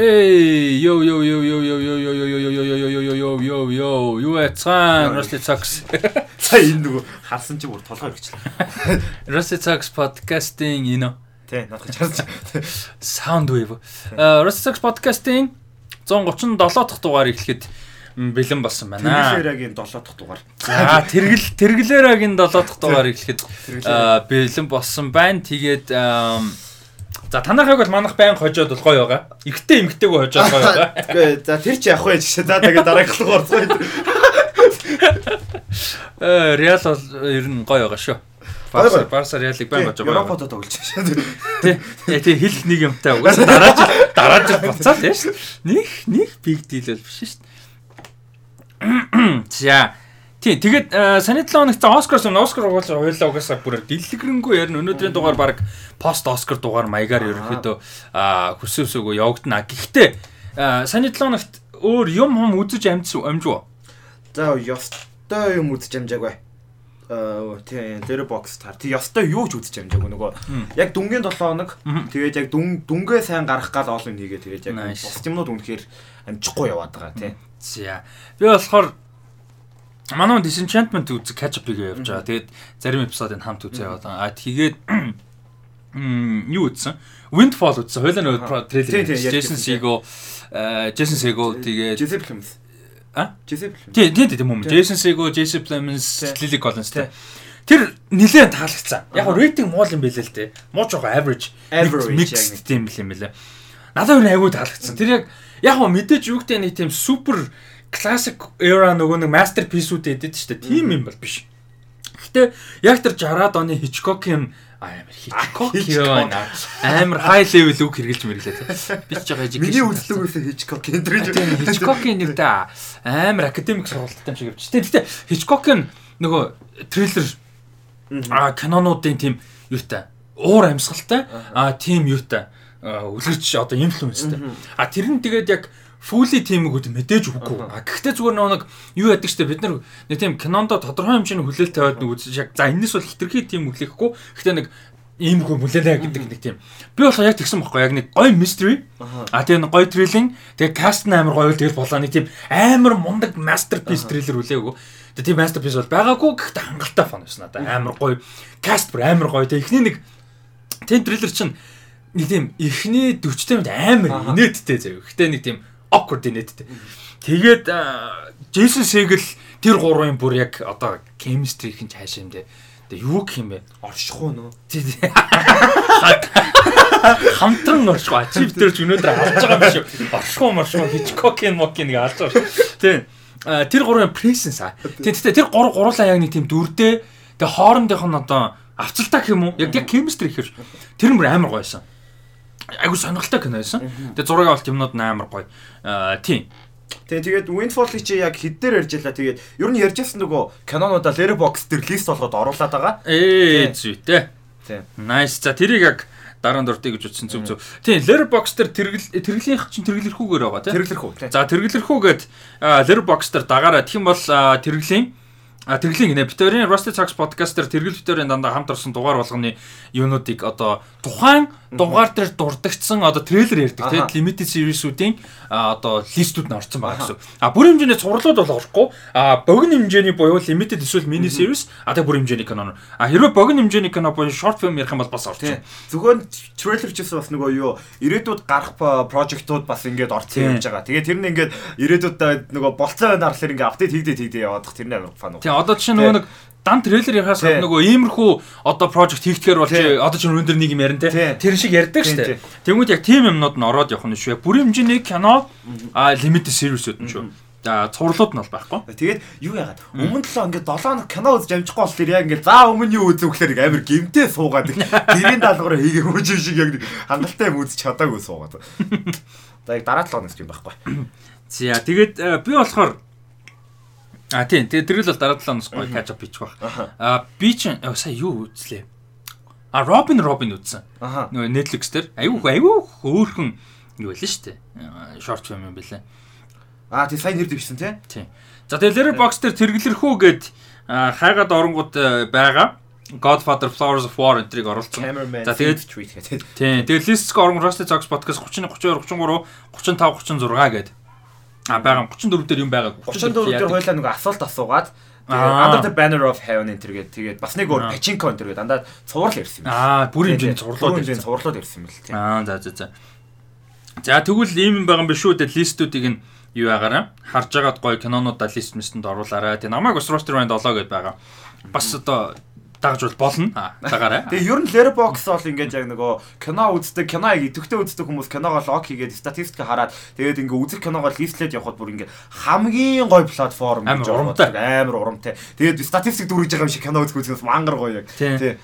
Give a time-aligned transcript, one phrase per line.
[0.00, 3.70] Эй, йо йо йо йо йо йо йо йо йо йо йо йо йо йо
[3.70, 5.84] йо юу яцгаан Rusty Talks.
[6.40, 9.04] За энэ нөгөө харсан чи бүр толгой ирчихлээ.
[9.28, 11.12] Rusty Talks podcast-ийн энэ
[11.52, 12.24] Тэ надад харсан.
[12.96, 13.76] Soundwave.
[14.16, 15.52] Э Rusty Talks podcast-ийн
[16.08, 17.68] 137 дахь дугаар эхлэхэд
[18.16, 19.04] бэлэн болсон байна.
[19.04, 20.40] Тэргэлээрагийн 7 дахь дугаар.
[20.64, 23.44] За тэргэл тэргэлээрагийн 7 дахь дугаар эхлэхэд
[24.32, 25.44] бэлэн болсон байна.
[25.44, 25.92] Тэгээд
[27.30, 29.30] За танахыг бол манах байн хожоод бол гоё байгаа.
[29.46, 30.90] Игтэй эмгтэйг хожоод гоё байгаа.
[31.14, 32.44] Үгүй за тэр чи явах байж шээ.
[32.44, 33.70] За тэгээд дарааглах орцгоо.
[36.18, 38.18] Э Реал бол ер нь гоё байгаа шүү.
[38.74, 40.26] Барса Барса Реалыг байн хожоо байгаа.
[40.26, 41.06] Европод тоглож шээ.
[41.62, 41.78] Тий.
[42.18, 45.30] Тий хэл нэг юмтай угаас дараа жил дараа жил буцаад шүү.
[45.70, 47.46] Них них big deal бол биш шүү.
[49.54, 49.94] За
[50.40, 50.88] Тийм тэгээд
[51.20, 54.80] саний 7 хоногт Оскар сон Оскар угаалаа хоёлаа угаасаа бүр дэлгэрэнгүй ярина.
[54.80, 55.60] Өнөөдрийн дугаар баг
[56.00, 57.76] пост Оскар дугаар маягаар ерөөхдөө
[58.56, 59.68] хүсээсөөгөө явагдана.
[59.68, 60.16] Гэхдээ
[60.88, 63.68] саний 7 хоногт өөр юм хам үзэж амжсан амжуу.
[64.32, 66.32] За ёстой юм үзэж амжаагүй.
[67.12, 68.80] Аа тийм тэр бокс таар.
[68.80, 73.20] Тэг ёстой юу ч үзэж амжаагүй нөгөө яг дүнгийн 7 хоног тэгээд яг дүн дүнгээ
[73.20, 75.82] сайн гарах гал олон хийгээ тэгээд яг бос юмнууд үнэхээр
[76.32, 77.36] амжихгүй яваад байгаа тийм.
[77.60, 78.00] За
[78.40, 78.96] би болохоор
[80.16, 82.26] Манай Disenchantment үзэг catch up хийгээ явж байгаа.
[82.26, 82.48] Тэгээд
[82.80, 84.24] зарим эпизодыг хамт үзээ яваад байгаа.
[84.24, 84.76] А тэгээд
[86.54, 86.94] юу үзсэн?
[87.30, 88.02] Windfall үзсэн.
[88.02, 89.06] Хойлоо нөгөө трейлер.
[89.14, 90.02] Jason Segel,
[90.94, 92.58] Jason Segel тэгээд Jesse Plemons.
[93.14, 93.34] А?
[93.46, 93.94] Jesse Plemons.
[93.94, 94.62] Тий, тий, тийм юм.
[94.62, 96.06] Jason Segel, Jesse Plemons,
[96.38, 97.06] Lily Collins тий.
[97.66, 99.10] Тэр нилээн таалагдсан.
[99.14, 100.50] Яг рейтинг муу юм байлээ л дээ.
[100.74, 101.54] Муу жоо average.
[101.70, 103.30] Average яг нэг тийм юм байлээ.
[103.94, 104.98] Надад өөр айгүй таалагдсан.
[104.98, 105.22] Тэр яг
[105.62, 107.50] яг мэдээж юу гэдэг нэг тийм супер
[107.90, 110.58] classic era нөгөө нэг masterpiece-үүд эдэд дээ.
[110.62, 111.44] Тим юм бол биш.
[112.20, 112.54] Гэтэ
[112.86, 116.30] яг тэр 60-аад оны Hitchcock-ийн амар Hitchcock юм
[116.82, 118.56] амар high level үг хэрглэж мэрлээ.
[119.10, 119.66] Би ч жоо education.
[119.66, 121.14] Миний үзлэг үсэ Hitchcock-ийн тэр
[121.66, 122.70] Hitchcock-ийн нэг да
[123.02, 124.62] амар академик сургалттай юм шиг явж.
[124.70, 125.90] Гэтэ Hitchcock-ийн
[126.22, 126.42] нөгөө
[126.88, 127.26] трейлер
[128.30, 129.34] а кинонуудын тим
[129.70, 130.06] юутай
[130.36, 132.48] уур амьсгалтай а тим юутай
[132.80, 134.40] үлгэрч одоо инфлюенстэй.
[134.76, 135.68] А тэр нь тэгээд яг
[136.00, 137.60] фүли тимүүд мэдээж үгүй.
[137.68, 138.64] А гэхдээ зүгээр нэг
[138.96, 142.48] юу яадаг штэ бид нар нэг тийм кинондо тодорхой хэмжээний хүлээлт тавиад нэг үзэж яг
[142.56, 144.08] за энэс бол хитрхи тим хүлээхгүй.
[144.16, 144.66] Гэхдээ нэг
[145.20, 146.56] ийм хөө мүлээлээ гэдэг нэг тийм.
[146.96, 148.88] Би болохоор яг тэгсэн бохгүй яг нэг гоё mystery.
[149.28, 150.32] А тэгээ нэг гоё thrilling.
[150.56, 154.72] Тэгээ cast нь амар гоё тэгэл болоо нэг тийм амар мундаг masterpiece thriller үлээгүү.
[155.20, 157.60] Тэгээ тийм masterpiece бол байгаагүй гэхдээ хангалттай фан байсан надаа.
[157.68, 158.16] Амар гоё
[158.64, 159.44] cast бүр амар гоё.
[159.44, 159.96] Тэгээ эхний нэг
[160.88, 161.52] тийм thriller чинь
[162.16, 165.04] нэг тийм эхний 40 минут амар инээдтэй заяа.
[165.04, 166.66] Гэхдээ нэг тийм awkward инээдтэй.
[167.20, 167.68] Тэгээд
[168.54, 169.20] Джейсон Сегл
[169.60, 172.46] тэр гурвын бүр яг одоо chemistry хин цаашаа юм дээ.
[172.88, 173.62] Тэгээ юу гэх юм бэ?
[173.84, 174.50] Оршихуу нөө.
[177.38, 178.18] Хамтран оршихуу.
[178.24, 179.86] Ачив дээр ч өнөөдөр алж байгаа юм шиг.
[180.10, 182.46] Оршихуу маршихуу Hitchcock-ийн мокийн нэг алж байгаа.
[182.80, 183.04] Тийм.
[183.44, 184.74] Тэр гурвын presence аа.
[184.98, 189.52] Тийм тэр гур гурлаа яг нэг тийм дүрдээ тэгээ хоорондынх нь одоо авцалтай гэх юм
[189.52, 189.54] уу?
[189.60, 190.48] Яг яг chemistry ихэр
[190.96, 191.84] тэр мөр амар гойсон
[192.78, 193.80] айгу сонирхолтой кино байсан.
[194.14, 195.46] Тэгээ зураг авалт юмнууд амар гоё.
[196.22, 196.46] Тийм.
[197.10, 199.14] Тэгээ тэгээд Windfall-ыг чи яг хэд дээр ярьж байлаа.
[199.14, 202.94] Тэгээд ер нь ярьжсэн нөгөө кинонуудаа Letterboxd дээр лист болгоод оруулаад байгаа.
[203.06, 204.30] Ээ зүйтэй.
[204.66, 204.82] Тийм.
[204.98, 205.42] Nice.
[205.42, 205.98] За тэрийг яг
[206.42, 207.58] дараа нь дуртай гэж утсан зүг зүг.
[207.82, 210.74] Тийм, Letterboxd дээр тэргэл тэргэлийнх чинь тэргэлэрхүүгээр байгаа тийм.
[210.78, 211.10] Тэргэлэрхүү.
[211.30, 212.22] За тэргэлэрхүүгээд
[212.62, 213.82] Letterboxd дээр дагараа.
[213.86, 214.22] Тэгэх юм бол
[214.64, 215.06] тэргэлийн
[215.68, 219.60] А тэрглийг нэ Битэрийн Rusty Talks podcast дээр тэргэл битэрийн дандаа хамт орсон дугаар болгоны
[219.92, 225.20] юунуудыг одоо тухайн дугаар дээр дурдгдсан одоо трейлер ярьдаг тийм limited series-үүдийн
[225.52, 227.16] одоо листүүд нь орсон байгаа гэсэн.
[227.44, 228.86] А бүр хэмжээний цувралууд бол орохгүй.
[229.14, 232.74] А богино хэмжээний буюу limited эсвэл mini series а тэг бүр хэмжээний кино.
[232.96, 235.60] А хэрвээ богино хэмжээний кино буюу short film ярих юм бол бас орсон.
[235.92, 236.24] Зөвхөн
[236.56, 238.74] трейлер ч бас нөгөө юу ирээдүйд гарах
[239.12, 240.88] project-ууд бас ингээд орцсон явж байгаа.
[240.88, 244.98] Тэгээд тэр нь ингээд ирээдүйд нөгөө болцоо байна харлаар ингээд апдейт хийгдээ хийгдээ яваадах тэрний
[244.98, 245.38] амар фан.
[245.50, 246.26] Тийм одоо чинь нөгөө нэг
[246.64, 248.30] дан трейлер яхаас нөгөө иймэрхүү
[248.68, 251.34] одоо project хийхдэгээр болж одоо чинь өндөр нэг юм ярина те.
[251.40, 252.38] Тэр шиг ярьдаг штэ.
[252.68, 254.38] тэгмүүд яг тийм юмнууд нь ороод явах нь шүү.
[254.44, 255.48] Бүрийн хэмжээний кино
[255.96, 257.24] а limited series-үүд нь шүү.
[257.64, 258.80] За цувралууд нь бол байхгүй.
[258.92, 259.80] Тэгээд юу яагаад?
[259.92, 263.12] Өмнө талаа ингээд 7 хоног кино үзэж амжихгүй бол тэр яг ингээд за өмнө юу
[263.12, 268.20] үзв гэхээр амар гимтэй суугаад гэрийн даалгавраа хийгээ хөөж шиг яг хангалттай юм үзэж чадаагүй
[268.24, 268.56] суугаад.
[269.68, 270.72] За яг дараа 7 хоногч юм байхгүй.
[271.52, 272.96] За тэгээд би болохоор
[274.32, 274.70] А тийм.
[274.70, 276.94] Тэгээ тэрэл бол дараа 7 хоногс гоё catch up хийчих байх.
[276.98, 278.84] А би ч сая юу үзлээ.
[279.74, 280.82] А Robin Robin үзсэн.
[281.02, 283.58] Нөгөө Netflix дээр аюу аюу хөөхөн
[283.98, 284.56] юу байлаа шүү дээ.
[285.18, 286.02] Short film юм байлаа.
[286.90, 287.94] А тий сайн нэр дэвшсэн тий.
[288.06, 288.26] Тийм.
[288.70, 290.42] За тэгээ Letterboxd дээр тэргэлэрхүү гээд
[290.90, 291.94] хайгаад оронгууд
[292.30, 292.78] байгаа.
[293.18, 295.02] Godfather Flowers of War оруулсан.
[295.02, 296.42] Cameraman За, тэгээд- гэдэг.
[296.54, 296.86] Тийм.
[296.86, 300.88] Тэгээд листс орон Rusty Talks podcast 30 32 33 35 36 гээд
[301.70, 302.98] а байгаа 34 дээр юм байгаа.
[303.06, 304.90] 34 дээр хойлоо нэг асуулт асуугаад
[305.30, 305.38] Аа.
[305.38, 307.94] тэгээд Under the Banner of Heaven энэ төргээд тэгээд бас нэг өөр.
[307.94, 309.70] Pachinko энэ төргээд дандаа цуврал ирсэн юм.
[309.70, 311.26] Аа, бүрийн хэмжээнд Цуврал цуглуулад хэмжээнд ирсэн.
[311.30, 312.14] цувралууд ирсэн юм л тийм.
[312.18, 312.86] Аа, за за за.
[314.02, 315.38] За тэгвэл ийм юм байгаа юм биш үү?
[315.38, 316.18] Тэгээд листүүдийг нь
[316.58, 319.54] юу ягаараа харж агаад гоё кинонуудаа лист мэсэнд оруулаарай.
[319.62, 321.14] Тэгээ намайг бас Roster Band 7 гэдээ байгаа.
[321.70, 322.34] Бас одоо
[322.80, 323.52] дагж бол болно.
[323.54, 324.24] Аа, дагаарай.
[324.32, 328.28] Тэгээ ер нь Letterboxd бол ингээд яг нөгөө кино үздэг, кино яг идэвхтэй үздэг хүмүүс
[328.32, 332.12] киногоо лог хийгээд статистик хараад тэгээд ингээд үзэх киногоо листлээд явхад бүр ингээд
[332.48, 334.48] хамгийн гоё платформ Амар ороод урамтай.
[334.80, 335.36] амар урамтай.
[335.60, 338.08] Тэгээд статистик дүргэж байгаа юм шиг кино үзэх үзээс мангар гоё яг.
[338.16, 338.56] Тий.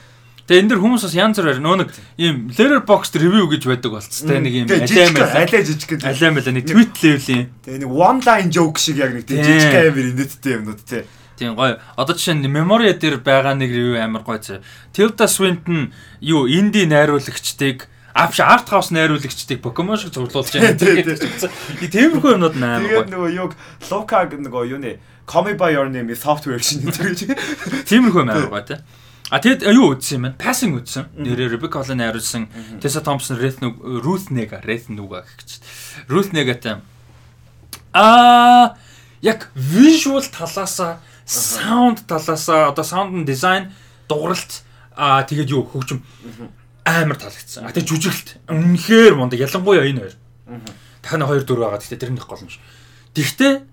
[0.46, 1.88] Тэгээ энэ дэр хүмүүс бас янз бүрээр нөө нэг
[2.22, 4.30] ийм Letterboxd review гэж байдаг болцсон.
[4.30, 6.06] Тэ нэг ийм Тэгээ алиа жижиг гэдэг.
[6.06, 10.06] Алиа мэлээ нэг tweet level-ийн Тэгээ нэг one line joke шиг яг нэг жижиг амир
[10.14, 11.02] инээдтэй юмнууд тий.
[11.36, 11.78] Тийм гоё.
[11.96, 14.60] Одоо жишээ нь Memoria дээр байгаа нэг review амар гоё зэ.
[14.92, 20.72] Tilda Swinton юу инди найруулагчдыг Апш арт хаус найруулагчдыг Pokemon шиг цуглуулж байгаа.
[20.80, 21.16] Тий, тий.
[21.84, 23.12] Тэгээд тиймэрхүү юмнууд амар Тэгээд гоё.
[23.12, 23.52] нөгөө юг
[23.92, 24.96] Loka нөгөө юу нэ
[25.26, 27.28] Call me by your name software шин гэж.
[27.84, 28.80] Тиймэрхүү юм амар гоё те.
[29.26, 30.38] А тэгэд юу үзсэн юм бэ?
[30.38, 31.10] Passing үзсэн.
[31.18, 32.46] Нэрээ Rebecca Hall найруулсан
[32.78, 35.58] Tessa Thompson, Ruth Ruth Nega, Ruth Nuga гэж.
[36.06, 36.78] Ruth Nega-тай
[37.90, 38.78] Аа
[39.22, 43.74] яг visual талаасаа sound талаасаа одоо sound design
[44.08, 44.62] дууралт
[44.96, 46.00] аа тэгээд юу хөгжим
[46.86, 47.66] амар таалагдсан.
[47.66, 50.16] А тэгээд жүжиглэлт үнэхээр мундаг ялангуяа энэ хоёр.
[51.02, 51.80] Дахин хоёр дөрөв байгаа.
[51.82, 52.62] Гэхдээ тэр нэг гол юм шиг.
[53.12, 53.66] Тэгвэл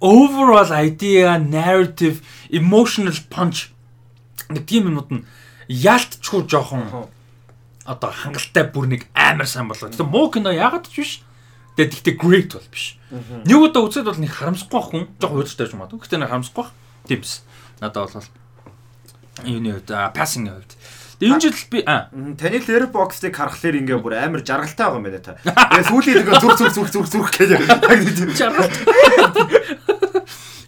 [0.00, 3.68] overall idea, narrative, emotional punch
[4.48, 5.26] нэг тийм юмнууд нь
[5.68, 7.12] яалтчгүй жоохон
[7.84, 9.92] одоо хангалттай бүр нэг амар сайн болоо.
[9.92, 11.12] Тэгээ муу кино яагаад ч биш.
[11.80, 13.00] Тэгээ тэгтээ great бол биш.
[13.08, 15.04] Нэг удаа үзээд бол нэг харамсахгүй хүн.
[15.16, 15.88] Жоохон уйдтай ч юм аа.
[15.88, 16.76] Гэхдээ нэг харамсахгүй байх.
[17.08, 17.40] Тийм биз.
[17.80, 18.28] Надад бол
[19.48, 20.76] юуны хувьд passing-ийн хувьд.
[21.20, 25.04] Тэгээ энэ жил би а Мгм, Таны Letterboxd-ыг харахаар ингээ бүр амар жаргалтай байгаа юм
[25.08, 25.36] байна та.
[25.40, 27.60] Тэгээ сүүлийн ингээ зүрх зүрх зүрх зүрх зүрх гэж нэг
[28.16, 28.32] тийм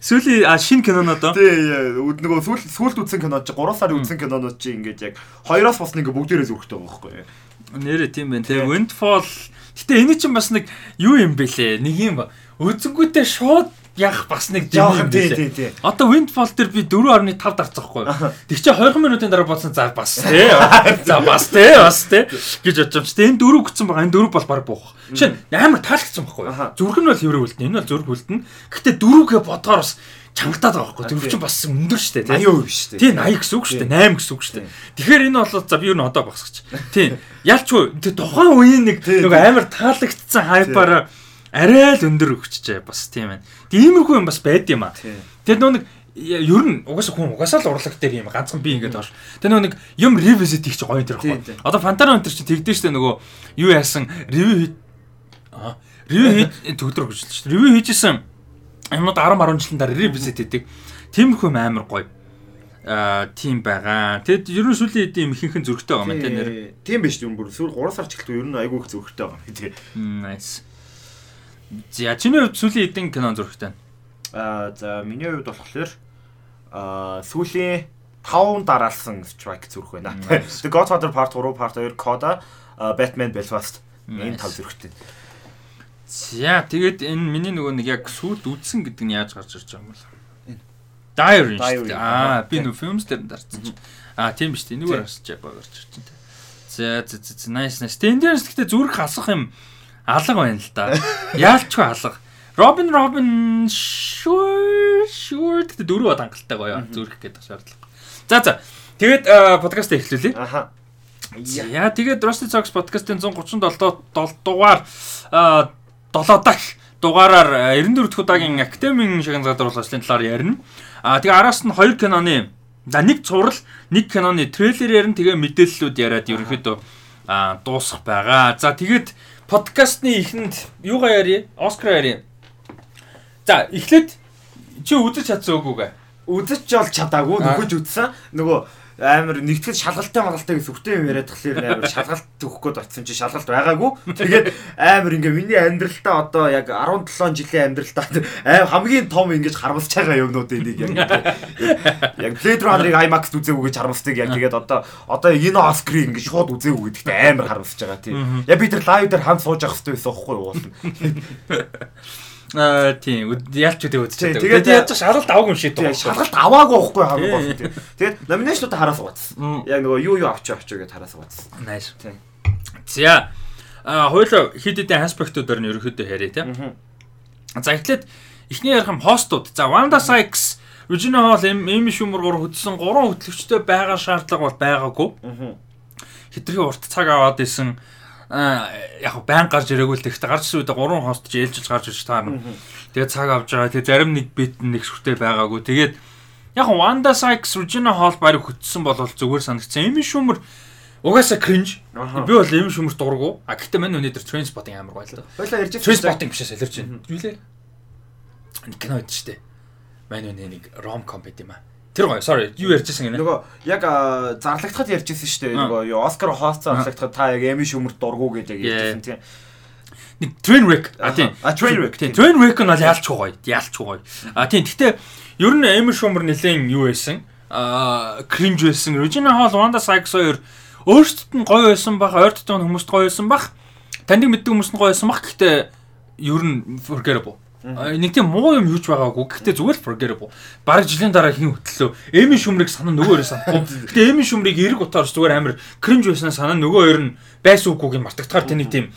[0.03, 1.33] сүүлийн а шинэ киноноо доо.
[1.33, 1.57] Тий,
[1.97, 5.15] нөгөө сүүл сүүлд үзсэн кинод чи 3 сарын үзсэн кинонууд чи ингээд яг
[5.47, 7.27] хоёроос бас нэг бүгдээрээ зүрхтэй байгаа байхгүй юу?
[7.79, 8.43] Нэрэ тийм байна.
[8.43, 9.25] Тэгээ Windfall
[9.73, 11.81] Гэтэ энэ чинь бас нэг юу юм бэлээ?
[11.81, 12.15] Нэг юм
[12.61, 15.69] үзэнгүүтээ шууд яг бас нэг Жохон юм тий.
[15.81, 18.05] Одоо Windfall дээр би 4.5 дарцахгүй.
[18.49, 20.49] Тэг чи 20 минутын дараа бодсон за бас тий.
[21.05, 22.25] За бас тий бас тий
[22.65, 24.05] гэж бодож чи энэ дөрөв гүцсэн байгаа.
[24.09, 24.97] Энэ дөрөв бол баг буух.
[25.13, 26.49] Жишээ нь амар таалагдсан байхгүй.
[26.73, 27.65] Зүрх нь бол хэврээ үлдэнэ.
[27.69, 28.45] Энэ бол зүрх үлдэнэ.
[28.73, 30.01] Гэтэ дөрөвгээ бодгоор бас
[30.33, 31.05] чангатаад байгаа байхгүй.
[31.13, 31.29] Тий.
[31.29, 32.41] чинь бас өндөр штэ тий.
[32.41, 32.99] 80% шүү дээ.
[32.99, 33.91] Тий 80 гэсэн үг шүү дээ.
[33.93, 34.65] 8 гэсэн үг шүү дээ.
[34.97, 36.55] Тэгэхээр энэ бол за би юу н одоо багсагч.
[36.89, 37.07] Тий.
[37.45, 41.01] Ялчгүй тэр тухайн үеийн нэг нэг амар таалагдсан хайпаараа
[41.53, 43.45] арай л өндөр өгчжээ бас тийм байна.
[43.69, 44.97] Тиймэрхүү юм бас байд юм аа.
[45.45, 45.83] Тэр нөө нэг
[46.17, 49.13] ер нь угаасаа хүн угаасаа л урлаг дээр юм ганцхан би ингээд баш.
[49.37, 51.45] Тэр нөө нэг юм revisit хийх чи гоё тэр ихгүй.
[51.45, 51.57] тий.
[51.61, 53.13] Одоо Fantana өнтер чи тэгдэж штэ нөгөө
[53.61, 54.73] юу яасан review хий
[56.09, 57.53] review хий төгдрөг гэж шүү дээ.
[57.53, 58.32] Review хийжсэн
[58.91, 60.67] юмнууд 10 10 жилийн дараа revisit хийдэг.
[61.13, 62.07] Тиймэрхүү юм амар гоё.
[62.83, 64.19] Аа тийм байгаа.
[64.27, 66.49] Тэгэд ер нь сүүлийн хэдийн ихэнхэн зөрөгтэй байгаа юм те нэр.
[66.51, 66.75] Тий.
[66.83, 69.47] Тийм биш юм бүр сүүл 3 сар ч гэлтгүй ер нь айгүй их зүрхтэй байгаа
[69.47, 69.71] юм тий.
[69.95, 70.67] Nice.
[71.95, 73.71] За чиний хувьд сүүлийн хэдийн кино зөрөгтэй.
[74.35, 75.91] Аа за миний хувьд болохоор
[76.75, 77.87] аа сүүлийн
[78.23, 80.15] 5 дараалсан strike зүрх байна.
[80.63, 82.43] The Godfather Part 3, Part 2, Coda,
[82.99, 83.79] Batman Belfast
[84.11, 84.91] энэ тав зүрхтэй.
[86.13, 89.81] За тэгээд энэ миний нөгөө нэг яг сүлд үдсэн гэдэг нь яаж гарч ирж байгаа
[89.81, 89.97] юм бол.
[89.97, 90.13] Шүү
[91.17, 91.57] Diary.
[91.57, 91.97] дээ.
[91.97, 93.79] Аа би нөгөө films дээр дарцсан чинь.
[94.13, 96.13] Аа тийм биш тийм нүгээр гарч байгаа гарч ирж байна.
[96.69, 97.97] За за за nice nice.
[97.97, 99.43] Тэгээд энэ дээрс гэхдээ зүрх алах юм
[100.05, 100.93] алга байна л да.
[101.49, 102.17] Яалчгүй алга.
[102.61, 103.27] Robin Robin
[103.73, 107.89] sure sure гэдэг дөрөв хангалттай гоё зүрх гэдэг шаардлага.
[108.29, 108.53] За за
[109.01, 109.25] тэгээд
[109.65, 110.37] подкаст эхлүүлье.
[110.37, 110.69] Аха.
[111.41, 113.65] За тэгээд Rusty Talks podcast-ийн 137
[114.45, 114.85] дугаар
[115.33, 115.73] а
[116.13, 120.57] 7 дахь дугаараар а, 94 дахь удаагийн академийн шагнал гадар урлагчлалын талаар ярина.
[121.01, 122.49] А тэгээ араас нь хоёр киноны
[122.85, 123.57] за нэг цуврал,
[123.89, 125.17] нэг киноны трейлер ярина.
[125.17, 126.77] Тэгээ мэдээллүүд яриад ерөнхийдөө
[127.27, 128.55] а дуусах байгаа.
[128.59, 129.15] За тэгээд
[129.47, 130.53] подкастны ихэнд
[130.83, 131.47] юугаа ярив?
[131.57, 132.21] Оскар ярив.
[133.45, 134.15] За эхлээд
[134.85, 135.91] чи үзэж чадсан үгүйгээ.
[136.27, 138.13] Үзэж жол чадаагүй нөхөж үзсэн.
[138.31, 138.59] Нөгөө
[139.01, 143.17] амар нэгтгэл шалгалтай малгалтай гэсэн үгтэй юм яриад тахлаар амар шалгалт өгөх гээд очсон чи
[143.17, 143.91] шалгалт байгаагүй.
[144.13, 144.45] Тэгээд
[144.77, 148.05] амар ингээ миний амьдралтаа одоо яг 17 жилийн амьдралтаа
[148.45, 150.93] аим хамгийн том ингэж харамсаж байгаа юмнуудын нэг яг
[152.21, 156.53] яг Blade Runner-ыг IMAX-д үзээгүй гэж харамсдаг яг тэгээд одоо одоо энэ Oscar-ыг ингээ шууд
[156.53, 158.45] үзээгүй гэдэгт амар харамсаж байгаа тийм.
[158.45, 160.53] Яг би тэр лайв дээр хамт сууж явах хэрэгтэй байсан байхгүй юу.
[162.53, 164.37] Аа тийм ялч үдээ Тийм, үзчихсэн.
[164.37, 167.69] тэгээд яаж ч шалгалт аваагүй юм шиг Тэгээ шалгалт аваагүй байхгүй хамгийн гол Тийм.
[167.73, 167.77] нь.
[167.97, 169.33] Тэгээд номинашнуудаа хараа суугацсан.
[169.41, 169.59] Мм.
[169.65, 171.45] Яг нөгөө юу юу авчаа авчаа гэдээ хараа суугацсан.
[171.65, 171.97] Nice.
[171.97, 172.21] Тийм.
[172.85, 173.33] За
[173.83, 176.77] а хоёул хэд хэдэн аспектуудаар нь ерөөхдөө яриа тийм.
[177.57, 178.05] За эхлээд
[178.53, 179.49] эхний ярих юм хостууд.
[179.53, 185.09] За Wanda Sykes, Regina Hall, Amy Schumer гур хөдөлсөн гурван хөтлөгчтэй байгаа шаардлага бол байгаагүй.
[185.25, 185.57] Аа.
[186.33, 187.77] Хитрхи урт цаг аваад исэн
[188.33, 192.01] яг байн гарч ирээгүй л тэгтээ гарч ирсэн үедээ гурван хост ч ээлжилж гарч ирж
[192.01, 192.41] таарна.
[192.97, 193.69] Тэгээд цаг авч байгаа.
[193.69, 195.61] Тэгээд зарим нэг бит нэг шүртэй байгаагүй.
[195.61, 195.93] Тэгээд
[196.57, 199.85] яг Wanda Sykes, Regina Hall барыг хөтсөн бол зүгээр санагдсан.
[199.85, 200.41] Amy Schumer
[201.05, 201.37] угаасаа.
[201.37, 202.25] Аха.
[202.25, 203.45] Би бол Amy Schumer дургу.
[203.45, 205.25] А гэтээ мань өнөөдөр Trainspotting амар гоё л доо.
[205.37, 207.05] Хойлоо ярьж Trainspotting бишээ солирч байна.
[207.05, 207.37] Юу лээ?
[208.81, 209.37] Кино байд штэ.
[210.09, 211.61] Мань өнөө нэг rom com байт юм а.
[211.93, 212.21] Тэр гоё.
[212.25, 212.49] Sorry.
[212.57, 213.21] Юу ярьжсэн гинэ?
[213.21, 213.37] Нөгөө
[213.69, 213.81] яг
[214.41, 215.57] зарлагдахад ярьжсэн шүү дээ.
[215.61, 219.17] Нөгөө юу Оскар хост зарлагдахад та яг Эми Шүмерт дургу гэдэг яг ярьжсэн тийм.
[220.21, 220.85] Нэг Trainwreck.
[220.97, 221.29] А тийм.
[221.45, 222.13] А, Trainwreck, Тийм.
[222.13, 222.17] тийм.
[222.17, 223.33] Trainwreck нь бол яалчгүй гоё.
[223.45, 224.01] Яалчгүй гоё.
[224.33, 224.65] А тийм.
[224.65, 224.97] Гэтээ
[225.37, 227.21] ер нь Amy Schumer нэлээд юу байсан?
[227.53, 228.97] А cringe байсан.
[228.97, 230.41] Regina Hall, Wanda Sykes хоёр
[230.89, 233.53] өөрсдөд нь гоё байсан бах, ойртод байгаа хүмүүст гоё байсан бах.
[234.09, 235.21] Таныг мэддэг хүмүүст нь гоё байсан бах.
[235.21, 235.69] Гэхдээ
[236.25, 237.37] ер нь forgettable.
[237.63, 239.23] Нэг тийм муу юм юуч байгаагүй.
[239.23, 240.31] Гэхдээ зүгээр л forgettable.
[240.67, 241.95] Бараг жилийн дараа хин хөтлөө.
[242.11, 243.87] Эми шүмрийг санаа нөгөө хоёроо санахгүй.
[243.87, 247.95] Гэхдээ эми шүмрийг эрг утаар зүгээр амар cringe байсан санаа нөгөө хоёр нь байсан үгүйг
[247.95, 248.91] нь мартагдахаар тэнийг тийм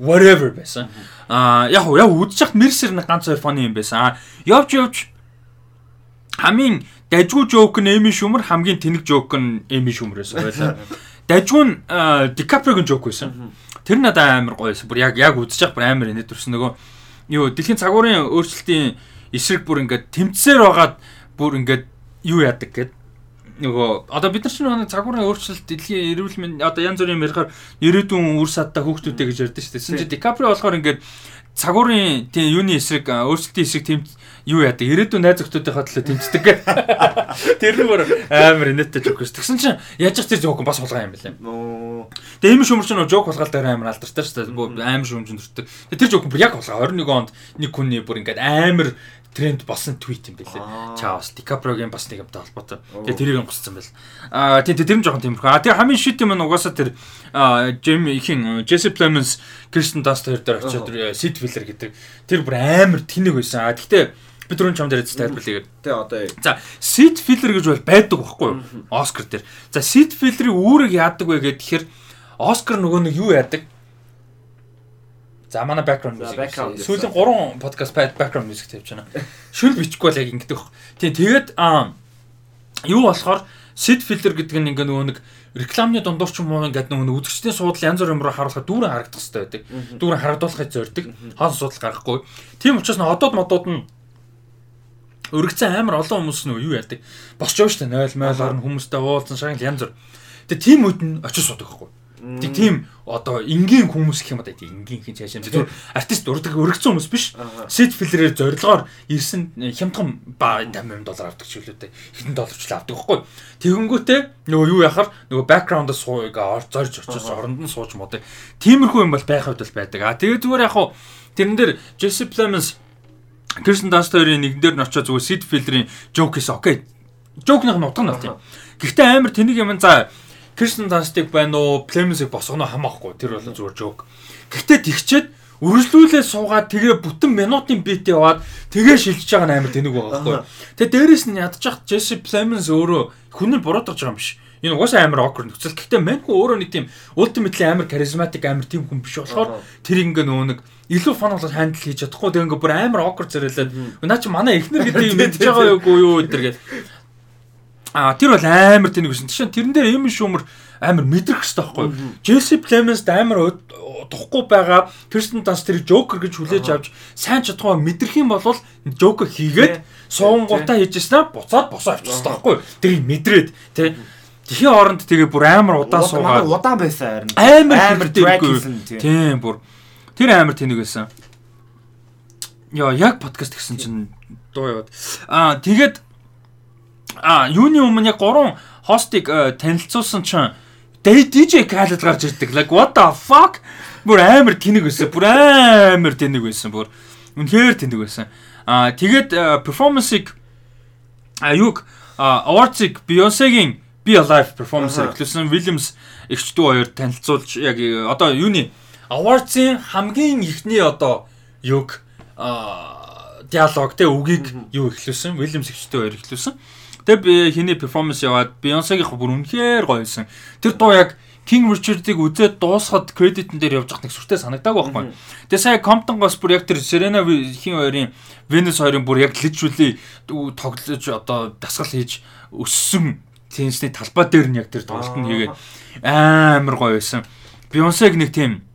[0.00, 0.88] whatever байсан.
[1.28, 4.16] Аа яг уу яг үдчих мэрсэр нэг ганц хоёр фоны юм байсан.
[4.48, 4.96] Явж явж
[6.40, 10.80] хамгийн дажгүй жоок нь эми шүмэр хамгийн тэнэг жоок нь эми шүмрээс байлаа.
[11.28, 11.74] Дажгүй нь
[12.32, 13.52] дикапригийн жоок байсан.
[13.84, 14.88] Тэр надад амар гоё байсан.
[14.88, 16.72] Бүр яг яг үдчих бүр амар инээд төрсөн нөгөө
[17.30, 18.98] юу дэлхийн цагуурын өөрчлөлтийн
[19.32, 20.94] эсрэг бүр ингээд тэмцээр байгаад
[21.38, 21.84] бүр ингээд
[22.26, 22.90] юу яадаг гэд
[23.60, 27.52] нөгөө одоо бид нар чинь нэг цагуурын өөрчлөлт дэлхийн эрүүл мэнд одоо янз бүрийн ярихаар
[27.84, 29.80] ирээдүйн үр садтай хүүхдүүдтэй гэж ярьдэн шүү дээ.
[29.84, 31.04] Тэсэн чи Дикапри болохоор ингээд
[31.52, 34.00] цагуурын тийм юуны эсрэг өөрчлөлтийн эсрэг тэм
[34.48, 36.60] юу яадаг ирээдүйн найз охтуудынхаа төлөө тэмцдэг гэх.
[37.60, 39.36] Тэр нь бүр амар инээдтэй жок шүү.
[39.36, 41.36] Тэгсэн чинь яаж ч тэр жок бас булгаа юм байна.
[42.00, 44.80] Нөө Тэгээ шөмөр чинь нөө жок булгаал дээр амар алдартай шүү дээ.
[44.80, 45.68] Амар шөмжин дуртай.
[45.92, 47.30] Тэгээ тэр жок бүр яг булгаа 21 онд
[47.60, 48.96] нэг хүний бүр ингээд амар
[49.34, 50.58] тренд болсон твит юм байлээ.
[50.58, 50.96] Аа.
[50.98, 52.82] Чаос Дикапрогийн бас нэг юмтай холбоотой.
[52.90, 53.90] Тэгээ тэрийг гусцсан байл.
[54.34, 55.46] Аа тийм тэр нь жоохон тиймэрхүү.
[55.46, 56.90] Аа тэгээ хамгийн шит юм нь угаасаа тэр
[57.78, 59.38] Джейми ихэн Джесси Пlemons
[59.70, 61.94] Кристен Данст хоёр дээр очиод Сид Филлер гэдэг
[62.26, 63.70] тэр бүр амар тэнэг байсан.
[63.70, 65.62] Аа гэхдээ би түрүүн чамд яриад тайлбарлая.
[65.80, 68.84] тэ одоо За, Сид Филлер гэж бол байдаг байхгүй юу?
[68.90, 69.44] Оскар дээр.
[69.70, 71.86] За, Сид Филлерийн үүрэг яадаг вэ гэхээр
[72.36, 73.62] Оскар нөгөө нэг юу яадаг?
[75.50, 76.38] За, манай background music.
[76.82, 79.06] Сүүлийн 3 подкаст background music тавьж байна.
[79.50, 80.70] Шүл бичихгүй л яг ингэдэг баг.
[80.98, 81.94] Тийм, тэгээд аа
[82.86, 85.18] юу болохоор Сид Филлер гэдэг нь ингээ нөгөө нэг
[85.54, 89.18] рекламны дундуур ч юм уу ингээд нөгөө үзэгчдийн суудлын янз бүрийн юмроо харуулхад дүүрэн харагдах
[89.18, 89.62] хэрэгтэй байдаг.
[89.98, 91.04] Дүүрэн харагдуулахыг зорддог.
[91.34, 92.18] Хаан суудлал гарахгүй.
[92.62, 93.80] Тийм учраас н одод модууд нь
[95.32, 97.00] өргөцсөн амар олон хүмүүс нөө юу яадаг.
[97.38, 99.92] Босч явж штэ 0 0 орно хүмүүстэй уулзсан шагнал янз бүр.
[100.50, 101.90] Тэгээ тийм үед нь очиж суудаг байхгүй.
[102.20, 102.74] Тэг тийм
[103.08, 105.44] одоо энгийн хүмүүс гэх юм тийм энгийн хин цааш юм.
[105.48, 107.32] Зүгээр артист урдаг өргөцсөн хүмүүс биш.
[107.72, 111.88] Сид филерээр зорилгоор ирсэн хямдхан ба 50 доллар авдаг ч үлээдээ.
[111.88, 113.18] Хэдэн долларч л авдаг байхгүй.
[113.64, 114.20] Тэгэнгүүтээ
[114.52, 118.20] нөгөө юу яхаар нөгөө бэкграундаа суугаа зорж очиж оронд нь сууж модаг.
[118.60, 120.00] Тиймэрхүү юм бол байх хувьд бол байдаг.
[120.04, 120.92] А тэгээ зүгээр яг хуу
[121.40, 122.76] тэрэн дээр Jesse Plemons
[123.64, 126.56] Кристен Данст хоёрын нэгэн дээр нь очиж зүгээр Сид Филлерийн жоок хийсэн.
[126.56, 126.86] Окей.
[127.42, 128.38] Жоокных нь утга нь байна.
[128.78, 130.08] Гэхдээ амар тэнийг юм за
[130.54, 133.18] Кристен Данстыг байна уу, Племсийг босгоно хамаахгүй.
[133.18, 134.06] Тэр бол зүгээр жоок.
[134.54, 135.26] Гэхдээ тэгчээд
[135.60, 138.40] үргэлжлүүлээ суугаад тэгээ бүтэн минутын бит яваад
[138.72, 140.36] тэгээ шилжиж байгаа нь амар тэнэг байгаа байхгүй.
[140.80, 143.02] Тэгээ дээрэс нь ядчих Джесси Племс өөрөө
[143.36, 144.40] хүнээр буруутгаж байгаа юм биш.
[144.64, 145.76] Энэ угаасаа амар awkward нөхцөл.
[145.76, 150.24] Гэхдээ Манку өөрөө нэг тийм ultimately амар charismatic амар тийм хүн биш болохоор тэр ингээ
[150.24, 150.58] нөгөө нэг
[150.90, 153.70] илүү фан болоод хандл хийж чадахгүй тэгээ ингээ бүр амар awkward зэрэлээд
[154.02, 156.58] наа чи манай эхнэр гэдэг юм мэдж байгаа юу юу өдр гэдэг.
[157.94, 159.30] А тэр бол амар тэнэг байсан.
[159.30, 160.42] Тийш тэрэн дээр юм шүүмэр
[160.82, 161.94] амар мэдрэх хэрэгтэй байхгүй юу?
[162.26, 163.58] Джесси Племенс амар
[164.10, 164.90] тухгүй байгаа.
[165.10, 170.78] Кристен Данс тэр Жокер гэж хүлээж авч сайн чадхаа мэдрэх юм бол Жокер хийгээд суунгуудаа
[170.78, 172.62] хийжсэн аа буцаад босоо авчихсан байхгүй юу?
[172.82, 173.94] Тэрийг мэдрээд тий.
[174.50, 177.30] Тэхийн оронд тэгээ бүр амар удаан суугаад удаан байсан харин.
[177.70, 178.98] амар хийсэн, тийм.
[178.98, 179.62] Тийм бүр
[180.20, 181.08] тэр амар тэнэг байсан.
[182.76, 184.12] Яа яг подкаст гэсэн чинь
[184.52, 184.92] дуу яваад.
[185.32, 186.04] Аа тэгээд
[187.24, 190.52] аа юуны өмнө яг гурван хостыг э, танилцуулсан чинь
[191.00, 192.52] DJ Khaled гарч ирдэг.
[192.52, 193.64] Like what the fuck?
[194.04, 195.08] Бүр амар тэнэг байсан.
[195.08, 196.68] Бүр амар тэнэг байсан.
[196.68, 196.92] Бүр
[197.40, 198.28] үнэхээр тэнэг байсан.
[198.68, 200.36] Аа тэгээд э, перформансыг
[201.40, 201.88] а юг
[202.20, 205.96] Awards-ыг Beyoncé-гийн Be Alive performance-ээр эхлүүлсэн Williams
[206.28, 208.68] эгчдүү хоёр танилцуулж яг э, одоо юуны
[209.10, 211.26] Awards-ийн хамгийн ихний одоо
[211.62, 212.00] юг
[212.38, 215.34] аа диалог те үгийг юу ихлүүлсэн.
[215.34, 216.54] Williams ихтэй хоёр ихлүүлсэн.
[217.02, 220.30] Тэгээ би хиний перформанс яваад Beyoncé-гийн бүр үнэхээр гоё байсан.
[220.62, 225.10] Тэр дуу яг King Richard-ыг үзээд дуусахад кредитэн дээр явж нэг сүртэй санагдааг байхгүй.
[225.50, 228.14] Тэгээ сая Compton-гоос бүр яг тэр Serena хин хоёрын
[228.46, 229.98] Venus хоёрын бүр яг literally
[230.30, 232.22] тоглож одоо дасгал хийж
[232.54, 233.18] өссөн
[233.50, 235.54] теннисний талбай дээр нь яг тэр тоглолт нь хийгээд
[236.06, 237.26] амар гоё байсан.
[237.74, 238.69] Beyoncé-г нэг тийм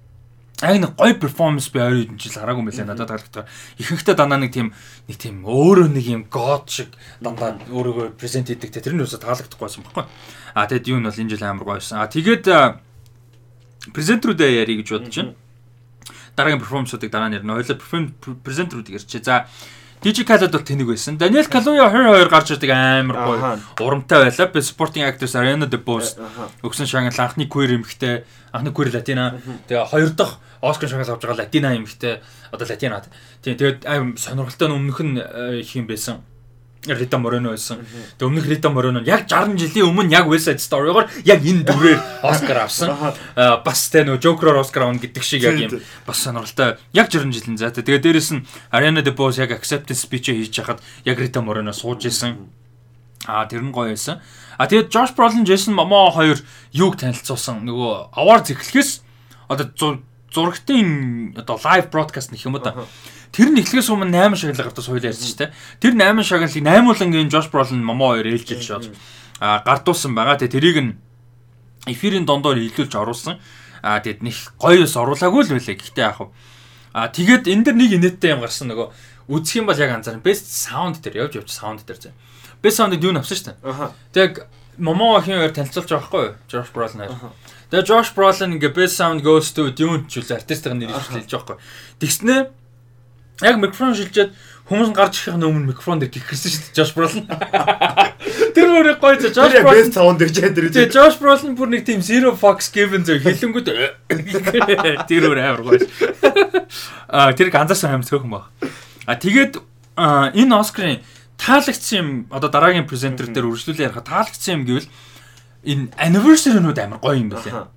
[0.62, 3.48] яг нэг гоё перформанс би ойр хэдэн жил хараагүй мэлээ надад таалагддаг.
[3.76, 4.72] Ихэнхдээ дандаа нэг тийм
[5.08, 9.68] нэг тийм өөрөө нэг юм god шиг дандаа өөрийгөө презент хийдэг тэр нь юусаа таалагдахгүй
[9.68, 10.06] байсан байхгүй.
[10.56, 12.00] А тэгэд юу нь бол энэ жил амар гоё байсан.
[12.00, 12.48] А тэгээд
[13.92, 15.36] презентерүүдээ ярих гэж бодож байна.
[16.40, 17.60] Дараагийн перформансуудыг дараа нь ярина.
[17.60, 17.76] Хоёлаа
[18.40, 19.28] презентерүүдийг ярьчих.
[19.28, 19.52] За
[20.06, 21.18] DJ Khaled бол тэнэг байсан.
[21.18, 24.54] Daniel Kaluuya 22 гарч ирдэг амар гоё урамтай байлаа.
[24.54, 26.22] Би supporting actress Ariana DeBose
[26.62, 28.22] өгсөн шагнал анхны queer эмэгтэй,
[28.54, 29.42] анхны queer латина.
[29.66, 32.22] Тэгээ хоёр дахь Оскар шагнал авч байгаа латина эмэгтэй.
[32.54, 33.02] Одоо латина.
[33.42, 35.18] Тийм тэгээд аим сонирхолтой өмнөх нь
[35.66, 36.22] их юм байсан.
[36.94, 37.82] Рита Морено байсан.
[38.22, 41.66] Тэгээ өмнөх Рита Морено нь яг 60 жилийн өмнө яг West Side Story-гоор яг энэ
[41.66, 42.94] дүрээр Оскар авсан.
[43.36, 46.78] Бас тэ нөө Joker-оор Оскар авна гэдэг шиг яг юм бас сонирхолтой.
[46.94, 47.82] Яг 60 жилийн зайтай.
[47.82, 52.38] Тэгээ дээрэс нь Ariana DeBose яг acceptance speech хийж хахад яг Рита Морено сууж исэн.
[53.26, 54.22] Аа тэр нь гоё байсан.
[54.58, 56.38] А тэгээд Josh Brolin, Jason Momoa хоёр
[56.72, 59.02] юуг танилцуулсан нөгөө award эхлэхээс
[59.50, 60.00] одоо
[60.36, 62.76] зурагтын одоо live broadcast нэх юм да
[63.36, 65.52] Тэр нь эхлээс өмнө 8 шагнал гартаа соёл ярьсан шүү дээ.
[65.84, 68.96] Тэр 8 шагналыг 8 улангийн Josh Brolin Momo хоёр ээлжилж шууд
[69.44, 70.40] а гардуулсан байгаа.
[70.40, 70.92] Тэгээ тэрийг нь
[71.92, 73.44] эфирийн дондоор илүүлж оруулсан.
[73.84, 75.76] А тэгэд нэг гоёос оруулаагүй л байлаа.
[75.76, 76.32] Гэхдээ яах вэ?
[76.96, 78.88] А тэгээд энэ дэр нэг инээдтэй юм гарсан нөгөө
[79.28, 80.24] үзэх юм бол яг анзаарна.
[80.24, 82.16] Best sound дээр явж явж sound дээр зэ.
[82.64, 83.92] Best sound-д юу навсан шүү дээ.
[84.16, 84.48] Тэг
[84.80, 86.36] Momo хин хоёр танилцуулж байгаа байхгүй юу?
[86.48, 87.36] Josh Brolin хоёр.
[87.72, 91.56] Тэгээ Josh Brolin ингээ best sound goes to Dune ч үл артистын нэр хэлж байгаа
[91.56, 91.58] байхгүй.
[92.00, 92.36] Тэгснэ
[93.44, 94.32] Яг микрофон шилжээд
[94.66, 96.76] хүмүүс гарч ирэх өмнө микрофон дээр гихэрсэн шүү дээ.
[96.80, 97.28] Josh Brolin.
[98.56, 100.72] Тэр өөрөө гоё за Josh Brolin best sound гэж тэр.
[100.72, 103.68] Тэгээ Josh Brolin бүр нэг тийм zero fox given зөв хэлэнгүүд
[105.12, 105.84] тэр өөр амар гоё.
[107.12, 108.48] Аа тэр ганцаарсан амар цөөхөн баг.
[109.06, 109.60] А тэгээд
[110.00, 111.04] энэ Оскарын
[111.36, 114.90] таалагдсан юм одоо дараагийн презентер дээр үргэлжлүүлээ ярих таалагдсан юм гэвэл
[115.68, 117.75] энэ anniversary-нууд амар гоё юм байна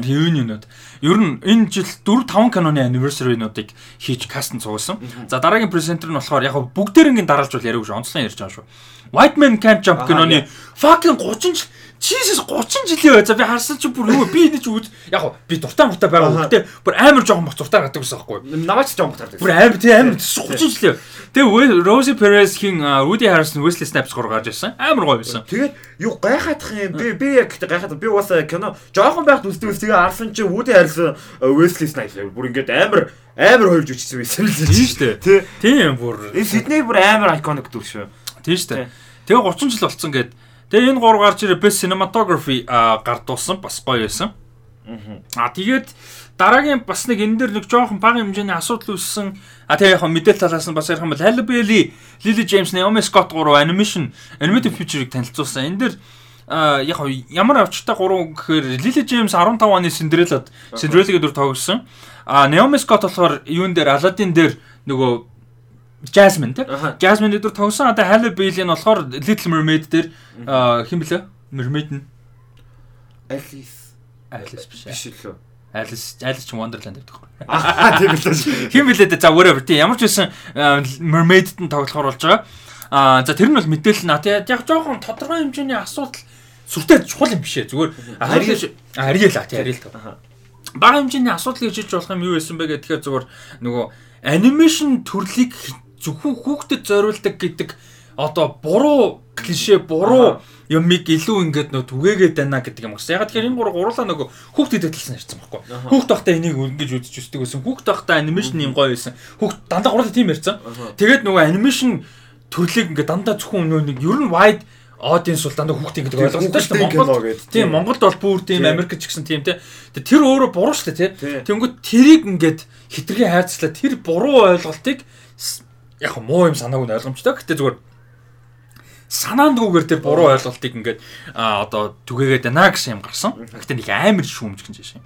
[0.00, 0.64] reunion-ууд.
[1.04, 4.96] Ер нь энэ жил 4 5 киноны anniversary-нуудыг хийж кастн цугсан.
[5.28, 8.00] За дараагийн презентер нь болохоор яг бүгдээрингийн дараалж бол яриаг шүү.
[8.00, 8.64] Онцлон ярьж байгаа шүү.
[9.12, 11.68] White Man Can't Jump киноны fucking 30 жил
[12.02, 15.56] Jesus 30 жилийн байцаа би харсан чи бүр юу би энэ ч үз яг би
[15.62, 19.22] дуртай муртай байгаа гэхдээ бүр амар жоохон бот зуртаа гадаг гэсэн байхгүй намаач жоохон бот
[19.22, 20.98] гардаг бүр амар тий амар 30 жилийн
[21.30, 24.74] тэгээ Rosie Perez хин Woody Harrelson Wesley Snipes гур гарч ирсэн.
[24.78, 25.46] Амар гоё байсан.
[25.46, 26.92] Тэгээд юу гайхаадах юм?
[26.98, 30.74] Би би яг гайхаад би бас кино жоохон байхад үздэг ус тэгээ харсан чи Woody
[30.74, 32.18] Harrelson Wesley Snipes.
[32.34, 37.00] Бүр ингээд амар амар хойлж үчсэн байсан тийм шүү дээ тийм бүр энэ Сидней бүр
[37.00, 38.10] амар iconic дүр шүү.
[38.44, 38.86] Тийм шүү дээ
[39.26, 40.41] тэгээ 30 жил болцсон гэдэг
[40.72, 44.32] Тэгээ энэ гур гарч ирээ best cinematography гардуулсан бас гоё байсан.
[45.36, 45.92] Аа тэгээд
[46.40, 49.36] дараагийн бас нэг энэ дэр нэг жоохон бага хэмжээний асуудал үүссэн.
[49.68, 51.92] А тэгээ яг мэдээлэл талаас нь бас ярих юм бол Halle Bailey,
[52.24, 55.76] Lily James, Naomi Scott гурав animation animated feature-ыг танилцуулсан.
[55.76, 55.92] Энэ дэр
[56.88, 60.40] яг ямар авчтай гурав гэхээр Lily James 15 оны Cinderella
[60.72, 61.84] Cinderella-гийн дүр тоглосон.
[62.24, 64.56] А Naomi Scott болохоор юун дээр Aladdin дээр
[64.88, 65.31] нөгөө
[66.10, 66.66] Jasmine тийм.
[66.98, 70.10] Jasmine дээр тогсон одоо Halle Bailey нь болохоор Little Mermaid дээр
[70.88, 71.22] хэн блэ?
[71.54, 72.02] Mermaid нь
[73.30, 73.94] Alice
[74.32, 75.38] Alice биш биш лөө.
[75.72, 77.28] Alice Alice ч Wonderland гэдэг байхгүй.
[77.48, 78.68] Аа тийм лээ.
[78.74, 80.34] Хэн блэ дээ за whatever тийм ямар ч байсан
[80.98, 82.42] Mermaid-д нь тоглохоор болж байгаа.
[82.90, 86.18] Аа за тэр нь бол мэдээлэл наа тийм яг жоохон тодорхой хэмжээний асуудал
[86.66, 90.18] сүртэй чухал юм биш ээ зүгээр Ariel Ariel а тийм Ariel тав.
[90.74, 93.24] Бага хэмжээний асуудал гэж хэлж болох юм юу байсан бэ гэхээр зүгээр
[93.64, 93.84] нөгөө
[94.22, 95.52] анимашн төрлийг
[96.02, 97.70] зөвхөн хүүхдэд зориулдаг гэдэг
[98.16, 103.16] одоо буруу клишэ буруу юмыг илүү ингээд нөө түгээгээд байна гэдэг юм гэсэн.
[103.16, 105.60] Яг тэгэхээр энэ гурав гурлаа нөгөө хүүхдэд хэлсэн ярьсан байхгүй.
[105.88, 107.60] Хүүхд байхдаа энийг ингэж үзэж үздэг байсан.
[107.64, 109.12] Хүүхд байхдаа анимашн юм гоё байсан.
[109.40, 110.60] Хүүхд дандаа гурлаа тийм ярьсан.
[110.96, 112.04] Тэгээд нөгөө анимашн
[112.48, 114.64] төрлийг ингээд дандаа зөвхөн нөө нэг ер нь wide
[115.02, 116.92] audience бол дандаа хүүхдийн гэдэг ойлголттой шүү дээ.
[116.94, 119.58] Монгол тийм Монголд бол бүр тийм Америкт ч гэсэн тийм те.
[119.92, 121.42] Тэр өөрөө буруу шүү дээ те.
[121.42, 125.02] Тэнгүүд тэрийг ингээд хитрхи хайрцлаа тэр буруу ойлголтыг
[126.02, 127.38] яг муу юм санаагүй нь ойлгомжтой.
[127.38, 127.76] Гэтэ зүгээр
[129.06, 130.98] санаандгүйгээр тэр буруу ойлголтыг ингээд
[131.36, 133.38] а одоо түгээгээд байна гэсэн юм гарсан.
[133.38, 135.04] Гэтэ нэг амар шүүмж гэж шин.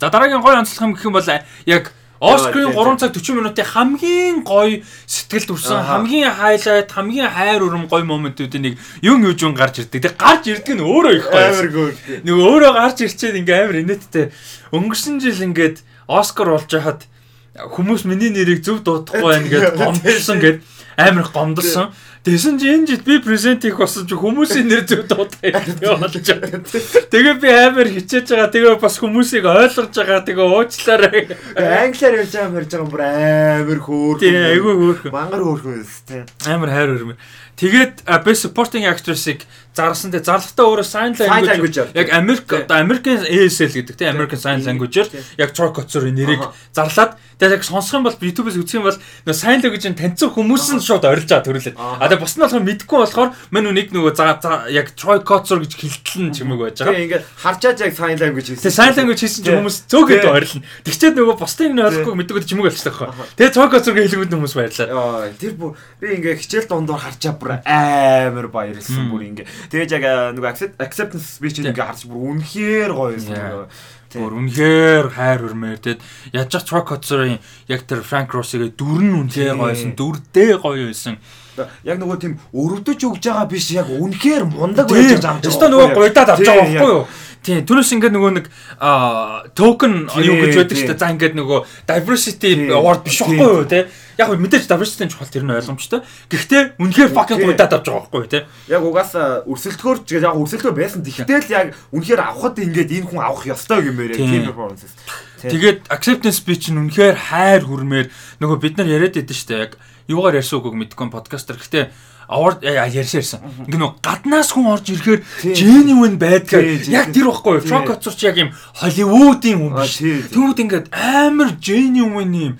[0.00, 1.30] За дараагийн гой онцлох юм гэх юм бол
[1.66, 7.90] яг Оскрын 3 цаг 40 минутын хамгийн гоё сэтгэл төрсэн хамгийн хайлайт хамгийн хайр урам
[7.90, 10.06] гоё моментуудын нэг юм юужун гарч ирдэг.
[10.06, 11.50] Тэг гарч ирдэг нь өөрөө их гоё.
[11.50, 11.90] Амар гоё.
[12.22, 14.30] Нэг өөрөө гарч ирчээд ингээ амар инээдтэй.
[14.70, 17.10] Өнгөрсөн жил ингээд Оскар болж хахад
[17.56, 20.58] хүмүүс миний нэрийг зөв дуудахгүй байна гэд гомдсон гэд
[20.96, 21.92] амар гомдсон.
[22.22, 25.58] Тэсэн чи энэ жил би презент хийх болсон чи хүмүүсийн нэр зөв дуудаа
[25.98, 26.62] болж байгаа.
[27.10, 28.46] Тэгээ би амар хичээж байгаа.
[28.54, 30.22] Тэгээ бас хүмүүсийг ойлгож байгаа.
[30.22, 31.34] Тэгээ уучлаарай.
[31.58, 34.22] Англиар явж байгаа мэрж байгаа бүр амар хөөрхөн.
[34.22, 35.10] Тийм айгүй хөөрхөн.
[35.10, 36.24] Мангар хөөрхөн өс тийм.
[36.46, 37.18] Амар хайр өрмөр.
[37.58, 40.12] Тэгээд best supporting actress-ыг зарсан.
[40.12, 45.08] Тэгээ зарлахтаа өөрөө sign language яг Америк одоо American ASL гэдэг тийм American Sign Language-аар
[45.40, 46.44] яг Troy Kotsur-ын нэрийг
[46.76, 50.76] зарлаад тэгээд яг сонсох юм бол YouTube-с үзэх юм бол нөө sign language-ын таньцсан хүмүүс
[50.76, 51.76] нь шууд орилж байгаа төрүүлээд.
[51.80, 54.12] А тэгээд бос нь болохоор мэдгүй болохоор мань үнийг нөгөө
[54.76, 56.92] яг Troy Kotsur гэж хэлтэлэн ч юм уу байж байгаа.
[56.92, 58.64] Тэгээ ингээд харчаад яг sign language хийсэн.
[58.68, 60.62] Тэгээ sign language хийсэн чинь хүмүүс зөөгөөд ойрлно.
[60.84, 63.26] Тэгчээд нөгөө бусдын нь ойлгохгүй мэддэггүй чимэг болчихлоо хаа.
[63.40, 65.32] Тэгээ Troy Kotsur-гийн хэлгүүд хүмүүс баярлаа.
[65.40, 69.46] Тэр бүр би ингээ хичээл дундуур харчаа бүр амар баярлсан бүр ингээ.
[69.70, 73.18] Тэгээд яг а, нөгөө accept- acceptance speech ингээ харч бүр үнэхээр гоё.
[74.12, 74.28] Тийм.
[74.28, 76.00] Бүр үнэхээр хайр хүрмээр тэгэд
[76.36, 79.60] яаж ч Troy Kotsur-ын яг тэр Frank Ross-ыг дүр нь үнэхээр Тийм.
[79.60, 79.90] гоё байсан.
[79.96, 81.16] Дүрдээ гоё байсан.
[81.84, 85.20] Яг нөгөө тийм өрөвдөж өгж байгаа биш яг үнэхээр мундаг байж юм.
[85.20, 87.04] Өстө нөгөө гуйдаад авч байгаа байхгүй юу?
[87.42, 87.60] Тийм.
[87.66, 88.46] Түүнээс ингээд нөгөө нэг
[89.56, 91.00] токен юу гэж байдаг шүү дээ.
[91.00, 93.88] За ингээд нөгөө diversity award биш байхгүй юу те.
[94.18, 96.00] Яг нь мэдээж diversity-ийн чухал тэр нь ойлгомжтой.
[96.28, 98.44] Гэхдээ үнэхээр fucking гуйдаад авч байгаа байхгүй те.
[98.68, 101.00] Яг угаасаа өрсөлдөхөөр ч яг өрсөлдөө байсан.
[101.00, 104.52] Тэгтэл яг үнэхээр авахд ингээд энэ хүн авах ёстой гэмээр Тийм.
[104.52, 105.50] Тийм.
[105.50, 108.06] Тэгээд acceptance speech нь үнэхээр хайр хүрмээр
[108.38, 109.64] нөгөө бид нар яриад байдсан шүү дээ.
[109.66, 109.72] Яг
[110.06, 111.58] юугаар ярьсан үгүйг мэдгүй подкастер.
[111.58, 111.84] Гэхдээ
[112.30, 113.40] award ярьсан ярьсан.
[113.66, 115.20] Ингээ нөгөө гаднаас хүн орж ирэхээр
[115.50, 117.62] genuine байдгаар яг тэр байхгүй юу?
[117.66, 117.70] Тийм.
[117.70, 119.98] Frank Ocean ч яг юм Hollywood-ийн хүн биш.
[120.30, 122.54] Тэгмүүд ингээд амар genuine юм